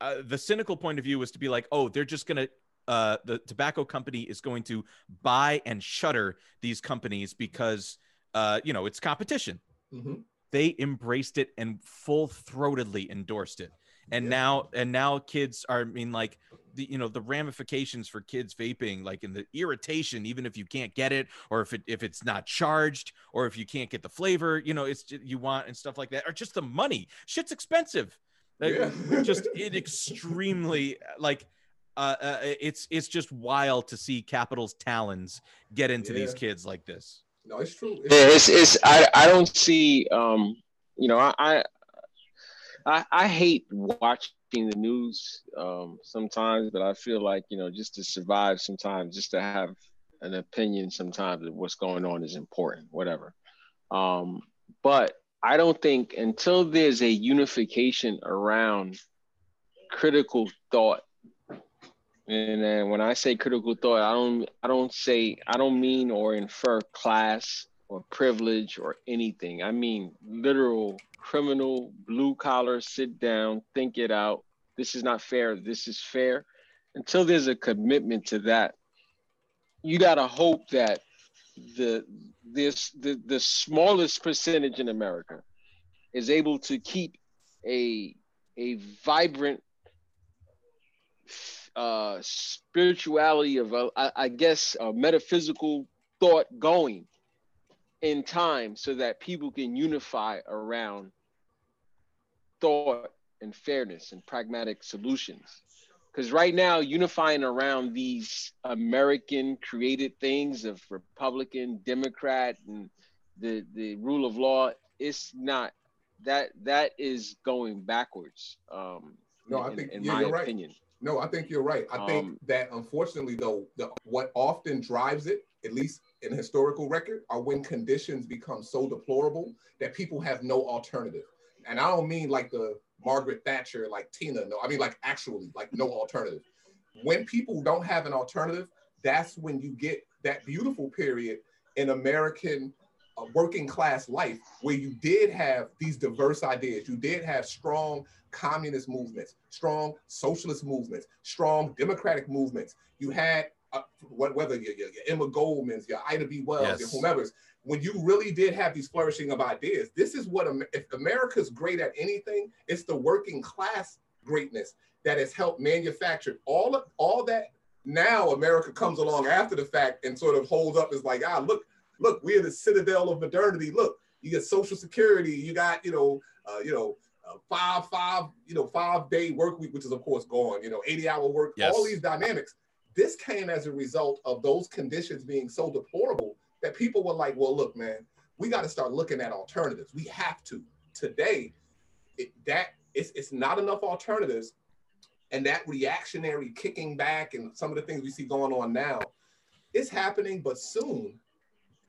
uh, 0.00 0.16
the 0.24 0.38
cynical 0.38 0.76
point 0.76 0.98
of 0.98 1.04
view 1.04 1.18
was 1.18 1.30
to 1.30 1.38
be 1.38 1.48
like 1.48 1.66
oh 1.72 1.88
they're 1.88 2.04
just 2.04 2.26
gonna 2.26 2.48
uh 2.88 3.16
the 3.24 3.38
tobacco 3.38 3.84
company 3.84 4.22
is 4.22 4.40
going 4.40 4.62
to 4.62 4.84
buy 5.22 5.60
and 5.66 5.82
shutter 5.82 6.36
these 6.62 6.80
companies 6.80 7.34
because 7.34 7.98
uh 8.34 8.60
you 8.64 8.72
know 8.72 8.86
it's 8.86 9.00
competition 9.00 9.60
Mhm. 9.92 10.22
they 10.52 10.74
embraced 10.78 11.36
it 11.36 11.50
and 11.58 11.82
full 11.82 12.28
throatedly 12.28 13.10
endorsed 13.10 13.60
it 13.60 13.72
and 14.12 14.24
Yeah. 14.26 14.30
now 14.30 14.68
and 14.72 14.92
now 14.92 15.18
kids 15.18 15.66
are 15.68 15.80
i 15.80 15.84
mean 15.84 16.12
like 16.12 16.38
the 16.74 16.90
you 16.90 16.98
know 16.98 17.08
the 17.08 17.20
ramifications 17.20 18.08
for 18.08 18.20
kids 18.20 18.54
vaping 18.54 19.04
like 19.04 19.24
in 19.24 19.32
the 19.32 19.46
irritation 19.54 20.26
even 20.26 20.46
if 20.46 20.56
you 20.56 20.64
can't 20.64 20.94
get 20.94 21.12
it 21.12 21.26
or 21.50 21.60
if 21.60 21.72
it 21.72 21.82
if 21.86 22.02
it's 22.02 22.24
not 22.24 22.46
charged 22.46 23.12
or 23.32 23.46
if 23.46 23.56
you 23.56 23.66
can't 23.66 23.90
get 23.90 24.02
the 24.02 24.08
flavor 24.08 24.58
you 24.58 24.74
know 24.74 24.84
it's 24.84 25.04
you 25.10 25.38
want 25.38 25.66
and 25.66 25.76
stuff 25.76 25.98
like 25.98 26.10
that 26.10 26.24
or 26.26 26.32
just 26.32 26.54
the 26.54 26.62
money 26.62 27.08
shit's 27.26 27.52
expensive 27.52 28.18
like, 28.60 28.74
Yeah. 28.74 29.22
just 29.22 29.48
it 29.54 29.74
extremely 29.74 30.96
like 31.18 31.46
uh, 31.96 32.16
uh 32.20 32.38
it's 32.42 32.86
it's 32.90 33.08
just 33.08 33.32
wild 33.32 33.88
to 33.88 33.96
see 33.96 34.22
capital's 34.22 34.74
talons 34.74 35.40
get 35.74 35.90
into 35.90 36.12
these 36.12 36.34
kids 36.34 36.64
like 36.64 36.84
this 36.84 37.22
No, 37.46 37.58
it's 37.58 37.74
true. 37.74 37.96
Yeah, 38.04 38.28
it's 38.28 38.48
it's 38.48 38.76
I 38.84 39.08
I 39.14 39.26
don't 39.26 39.48
see 39.48 40.06
um 40.12 40.56
you 40.96 41.08
know 41.08 41.18
I 41.18 41.64
I 42.86 43.04
I, 43.10 43.28
hate 43.28 43.66
watching 43.70 44.68
the 44.68 44.76
news 44.76 45.42
um 45.56 45.98
sometimes, 46.02 46.70
but 46.72 46.82
I 46.82 46.94
feel 46.94 47.22
like 47.22 47.44
you 47.48 47.58
know 47.58 47.70
just 47.70 47.94
to 47.94 48.04
survive 48.04 48.60
sometimes, 48.60 49.14
just 49.14 49.30
to 49.32 49.40
have 49.40 49.70
an 50.22 50.34
opinion 50.34 50.90
sometimes 50.90 51.46
of 51.46 51.54
what's 51.54 51.76
going 51.76 52.04
on 52.04 52.22
is 52.22 52.36
important, 52.36 52.88
whatever. 52.90 53.34
Um, 53.90 54.40
but 54.82 55.14
I 55.42 55.56
don't 55.56 55.80
think 55.80 56.14
until 56.16 56.64
there's 56.64 57.02
a 57.02 57.08
unification 57.08 58.20
around 58.24 58.98
critical 59.90 60.50
thought 60.70 61.02
and 62.30 62.88
when 62.88 63.00
I 63.00 63.14
say 63.14 63.34
critical 63.34 63.74
thought, 63.74 64.02
I 64.02 64.12
don't 64.12 64.48
I 64.62 64.68
don't 64.68 64.94
say 64.94 65.38
I 65.48 65.56
don't 65.56 65.80
mean 65.80 66.12
or 66.12 66.34
infer 66.34 66.80
class 66.92 67.66
or 67.90 68.04
privilege 68.08 68.78
or 68.78 68.96
anything. 69.08 69.62
I 69.62 69.72
mean 69.72 70.12
literal 70.24 70.98
criminal, 71.18 71.92
blue 72.06 72.36
collar, 72.36 72.80
sit 72.80 73.18
down, 73.18 73.62
think 73.74 73.98
it 73.98 74.12
out. 74.12 74.44
This 74.76 74.94
is 74.94 75.02
not 75.02 75.20
fair. 75.20 75.56
This 75.56 75.88
is 75.88 76.00
fair. 76.00 76.46
Until 76.94 77.24
there's 77.24 77.48
a 77.48 77.56
commitment 77.56 78.26
to 78.26 78.38
that, 78.40 78.76
you 79.82 79.98
gotta 79.98 80.26
hope 80.26 80.68
that 80.70 81.00
the 81.76 82.04
this 82.44 82.90
the, 82.90 83.20
the 83.26 83.40
smallest 83.40 84.22
percentage 84.22 84.78
in 84.78 84.88
America 84.88 85.42
is 86.12 86.30
able 86.30 86.60
to 86.60 86.78
keep 86.78 87.16
a 87.66 88.14
a 88.56 88.76
vibrant 89.04 89.62
uh, 91.74 92.18
spirituality 92.20 93.58
of, 93.58 93.72
uh, 93.72 93.90
I, 93.96 94.12
I 94.16 94.28
guess, 94.28 94.76
a 94.78 94.92
metaphysical 94.92 95.86
thought 96.18 96.46
going 96.58 97.06
in 98.02 98.22
time 98.22 98.76
so 98.76 98.94
that 98.94 99.20
people 99.20 99.50
can 99.50 99.76
unify 99.76 100.38
around 100.48 101.12
thought 102.60 103.10
and 103.40 103.54
fairness 103.54 104.12
and 104.12 104.24
pragmatic 104.26 104.82
solutions. 104.82 105.62
Because 106.12 106.32
right 106.32 106.54
now, 106.54 106.80
unifying 106.80 107.44
around 107.44 107.94
these 107.94 108.52
American 108.64 109.56
created 109.62 110.18
things 110.20 110.64
of 110.64 110.80
Republican, 110.90 111.80
Democrat, 111.84 112.56
and 112.66 112.90
the, 113.38 113.64
the 113.74 113.96
rule 113.96 114.26
of 114.26 114.36
law, 114.36 114.70
it's 114.98 115.32
not 115.34 115.72
that 116.22 116.50
that 116.64 116.92
is 116.98 117.36
going 117.44 117.80
backwards. 117.80 118.58
Um, 118.70 119.14
No, 119.48 119.60
I 119.60 119.74
think- 119.74 119.92
in 119.92 120.04
yeah, 120.04 120.12
my 120.14 120.20
you're 120.22 120.30
right. 120.30 120.42
opinion. 120.42 120.74
No, 121.02 121.18
I 121.18 121.28
think 121.28 121.48
you're 121.48 121.62
right. 121.62 121.86
I 121.90 122.04
think 122.06 122.24
Um, 122.26 122.38
that 122.46 122.68
unfortunately, 122.72 123.34
though, 123.34 123.66
the, 123.76 123.90
what 124.04 124.30
often 124.34 124.82
drives 124.82 125.26
it, 125.26 125.46
at 125.64 125.72
least 125.72 126.02
in 126.22 126.32
historical 126.32 126.88
record, 126.88 127.22
are 127.30 127.40
when 127.40 127.62
conditions 127.62 128.26
become 128.26 128.62
so 128.62 128.88
deplorable 128.88 129.52
that 129.78 129.94
people 129.94 130.20
have 130.20 130.42
no 130.42 130.66
alternative. 130.66 131.24
And 131.66 131.78
I 131.78 131.88
don't 131.88 132.08
mean 132.08 132.28
like 132.28 132.50
the 132.50 132.78
Margaret 133.04 133.42
Thatcher, 133.44 133.88
like 133.90 134.10
Tina. 134.12 134.44
No, 134.46 134.58
I 134.62 134.68
mean 134.68 134.78
like 134.78 134.98
actually, 135.02 135.50
like 135.54 135.70
no 135.72 135.88
alternative. 135.90 136.42
When 137.02 137.24
people 137.24 137.62
don't 137.62 137.84
have 137.84 138.06
an 138.06 138.12
alternative, 138.12 138.68
that's 139.02 139.38
when 139.38 139.60
you 139.60 139.70
get 139.72 140.06
that 140.24 140.44
beautiful 140.44 140.90
period 140.90 141.38
in 141.76 141.90
American 141.90 142.72
uh, 143.16 143.24
working 143.34 143.66
class 143.66 144.08
life 144.08 144.38
where 144.62 144.74
you 144.74 144.94
did 144.94 145.30
have 145.30 145.68
these 145.78 145.96
diverse 145.96 146.42
ideas. 146.42 146.88
You 146.88 146.96
did 146.96 147.24
have 147.24 147.46
strong 147.46 148.04
communist 148.30 148.88
movements, 148.88 149.36
strong 149.50 149.94
socialist 150.06 150.64
movements, 150.64 151.06
strong 151.22 151.74
democratic 151.78 152.28
movements. 152.28 152.74
You 152.98 153.10
had 153.10 153.46
uh, 153.72 153.82
wh- 154.00 154.34
whether 154.34 154.54
your, 154.56 154.74
your, 154.74 154.88
your 154.88 155.02
Emma 155.06 155.28
Goldman's, 155.28 155.88
your 155.88 156.00
Ida 156.08 156.26
B. 156.26 156.42
Wells, 156.44 156.66
your 156.80 156.88
whomever's, 156.88 157.32
when 157.62 157.82
you 157.82 157.92
really 158.02 158.32
did 158.32 158.54
have 158.54 158.74
these 158.74 158.88
flourishing 158.88 159.30
of 159.30 159.40
ideas, 159.40 159.90
this 159.94 160.14
is 160.14 160.26
what 160.26 160.46
if 160.72 160.90
America's 160.92 161.50
great 161.50 161.78
at 161.80 161.92
anything, 161.96 162.50
it's 162.68 162.84
the 162.84 162.96
working 162.96 163.42
class 163.42 163.98
greatness 164.24 164.74
that 165.04 165.18
has 165.18 165.32
helped 165.32 165.60
manufacture 165.60 166.38
all 166.46 166.74
of 166.74 166.84
all 166.96 167.24
that. 167.24 167.52
Now 167.84 168.30
America 168.30 168.72
comes 168.72 168.98
along 168.98 169.26
after 169.26 169.56
the 169.56 169.64
fact 169.64 170.04
and 170.04 170.18
sort 170.18 170.36
of 170.36 170.46
holds 170.48 170.78
up 170.78 170.92
as 170.92 171.04
like, 171.04 171.22
ah, 171.26 171.38
look, 171.38 171.64
look, 171.98 172.22
we're 172.22 172.42
the 172.42 172.50
citadel 172.50 173.10
of 173.10 173.20
modernity. 173.20 173.70
Look, 173.70 173.98
you 174.20 174.30
get 174.30 174.44
Social 174.44 174.76
Security, 174.76 175.32
you 175.32 175.54
got 175.54 175.84
you 175.84 175.92
know, 175.92 176.20
uh, 176.46 176.58
you 176.58 176.72
know, 176.72 176.96
uh, 177.28 177.38
five 177.48 177.88
five 177.88 178.24
you 178.46 178.54
know 178.54 178.66
five 178.66 179.08
day 179.10 179.30
work 179.30 179.58
week, 179.58 179.72
which 179.72 179.84
is 179.84 179.92
of 179.92 180.02
course 180.02 180.24
gone. 180.24 180.62
You 180.62 180.70
know, 180.70 180.82
eighty 180.86 181.08
hour 181.08 181.26
work. 181.28 181.54
Yes. 181.56 181.74
All 181.74 181.84
these 181.84 182.00
dynamics. 182.00 182.54
This 183.00 183.16
came 183.16 183.48
as 183.48 183.64
a 183.64 183.72
result 183.72 184.20
of 184.26 184.42
those 184.42 184.68
conditions 184.68 185.24
being 185.24 185.48
so 185.48 185.72
deplorable 185.72 186.36
that 186.60 186.76
people 186.76 187.02
were 187.02 187.14
like, 187.14 187.34
well, 187.34 187.56
look, 187.56 187.74
man, 187.74 188.04
we 188.36 188.50
got 188.50 188.62
to 188.62 188.68
start 188.68 188.92
looking 188.92 189.22
at 189.22 189.32
alternatives. 189.32 189.94
We 189.94 190.04
have 190.04 190.44
to. 190.44 190.62
Today, 190.92 191.54
it, 192.18 192.34
that 192.46 192.74
it's, 192.92 193.10
it's 193.14 193.32
not 193.32 193.58
enough 193.58 193.82
alternatives. 193.82 194.52
And 195.30 195.46
that 195.46 195.66
reactionary 195.66 196.50
kicking 196.50 196.94
back 196.94 197.32
and 197.32 197.56
some 197.56 197.70
of 197.70 197.76
the 197.76 197.82
things 197.82 198.02
we 198.02 198.10
see 198.10 198.26
going 198.26 198.52
on 198.52 198.70
now, 198.70 199.00
it's 199.72 199.88
happening, 199.88 200.42
but 200.42 200.58
soon 200.58 201.18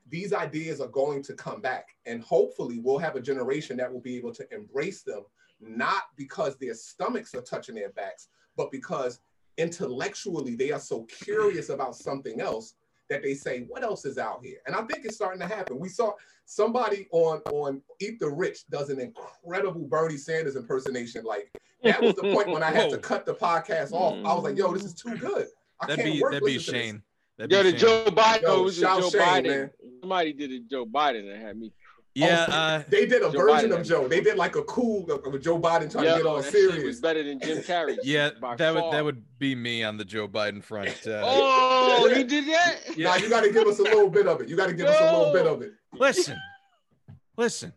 these 0.08 0.32
ideas 0.32 0.80
are 0.80 0.88
going 0.88 1.22
to 1.24 1.34
come 1.34 1.60
back. 1.60 1.88
And 2.06 2.22
hopefully 2.22 2.78
we'll 2.82 2.96
have 2.96 3.16
a 3.16 3.20
generation 3.20 3.76
that 3.76 3.92
will 3.92 4.00
be 4.00 4.16
able 4.16 4.32
to 4.32 4.46
embrace 4.50 5.02
them, 5.02 5.24
not 5.60 6.04
because 6.16 6.56
their 6.56 6.72
stomachs 6.72 7.34
are 7.34 7.42
touching 7.42 7.74
their 7.74 7.90
backs, 7.90 8.28
but 8.56 8.72
because 8.72 9.20
intellectually 9.58 10.54
they 10.56 10.70
are 10.72 10.80
so 10.80 11.04
curious 11.04 11.68
about 11.68 11.96
something 11.96 12.40
else 12.40 12.74
that 13.08 13.22
they 13.22 13.34
say, 13.34 13.64
what 13.68 13.82
else 13.82 14.04
is 14.04 14.18
out 14.18 14.40
here? 14.42 14.58
And 14.66 14.74
I 14.74 14.82
think 14.82 15.04
it's 15.04 15.16
starting 15.16 15.40
to 15.40 15.46
happen. 15.46 15.78
We 15.78 15.88
saw 15.88 16.12
somebody 16.44 17.08
on 17.12 17.38
on 17.50 17.82
Eat 18.00 18.18
the 18.20 18.28
Rich 18.28 18.66
does 18.70 18.88
an 18.90 19.00
incredible 19.00 19.86
Bernie 19.86 20.16
Sanders 20.16 20.56
impersonation. 20.56 21.24
Like 21.24 21.50
that 21.82 22.00
was 22.00 22.14
the 22.14 22.22
point 22.22 22.48
when 22.48 22.62
I 22.62 22.70
had 22.70 22.90
to 22.90 22.98
cut 23.10 23.26
the 23.26 23.34
podcast 23.34 23.92
off. 23.92 24.14
I 24.24 24.34
was 24.34 24.44
like, 24.44 24.56
yo, 24.56 24.72
this 24.72 24.84
is 24.84 24.94
too 24.94 25.16
good. 25.16 25.46
I 25.80 25.86
That'd 25.86 26.04
can't 26.04 26.14
be 26.14 26.22
work 26.22 26.32
that'd 26.32 26.46
be 26.46 26.54
listening 26.54 26.62
to 26.64 26.72
this. 26.72 26.86
Shane. 26.86 27.02
That'd 27.38 27.50
Yo, 27.52 27.62
be 27.62 27.70
the 27.72 27.78
Shane. 27.78 28.04
Joe 28.04 28.10
Biden, 28.12 28.42
Yo, 28.42 28.60
it 28.60 28.64
was 28.64 28.78
shout 28.78 29.00
Joe 29.00 29.10
Shane, 29.10 29.20
Biden. 29.20 29.46
man. 29.46 29.70
Somebody 30.00 30.32
did 30.32 30.52
a 30.52 30.60
Joe 30.60 30.86
Biden 30.86 31.26
that 31.30 31.40
had 31.40 31.56
me. 31.58 31.72
Yeah, 32.14 32.44
Oh, 32.48 32.52
uh, 32.52 32.82
They 32.88 33.06
did 33.06 33.22
a 33.22 33.32
Joe 33.32 33.46
version 33.46 33.70
Biden. 33.70 33.80
of 33.80 33.86
Joe. 33.86 34.06
They 34.06 34.20
did 34.20 34.36
like 34.36 34.54
a 34.56 34.62
cool 34.64 35.10
of 35.10 35.40
Joe 35.40 35.58
Biden 35.58 35.90
trying 35.90 36.04
Yo, 36.04 36.10
to 36.12 36.16
get 36.18 36.26
all 36.26 36.36
that 36.36 36.44
was 36.44 36.46
serious. 36.52 37.00
better 37.00 37.22
than 37.22 37.40
Jim 37.40 37.58
Carrey. 37.58 37.96
yeah, 38.02 38.30
by 38.38 38.54
that 38.56 38.74
would 38.74 38.92
that 38.92 39.02
would 39.02 39.24
be 39.38 39.54
me 39.54 39.82
on 39.82 39.96
the 39.96 40.04
Joe 40.04 40.28
Biden 40.28 40.62
front. 40.62 40.90
Uh, 41.06 41.22
Oh, 41.24 42.06
you 42.14 42.24
did 42.24 42.46
that? 42.48 42.80
Now 42.98 43.16
you 43.16 43.30
got 43.30 43.44
to 43.44 43.50
give 43.50 43.66
us 43.66 43.78
a 43.78 43.82
little 43.82 44.10
bit 44.10 44.26
of 44.26 44.40
it. 44.42 44.48
You 44.48 44.56
got 44.56 44.66
to 44.68 44.74
give 44.74 44.86
us 44.86 45.00
a 45.00 45.16
little 45.18 45.32
bit 45.32 45.46
of 45.46 45.62
it. 45.62 45.72
listen, 45.94 46.36
listen. 47.38 47.72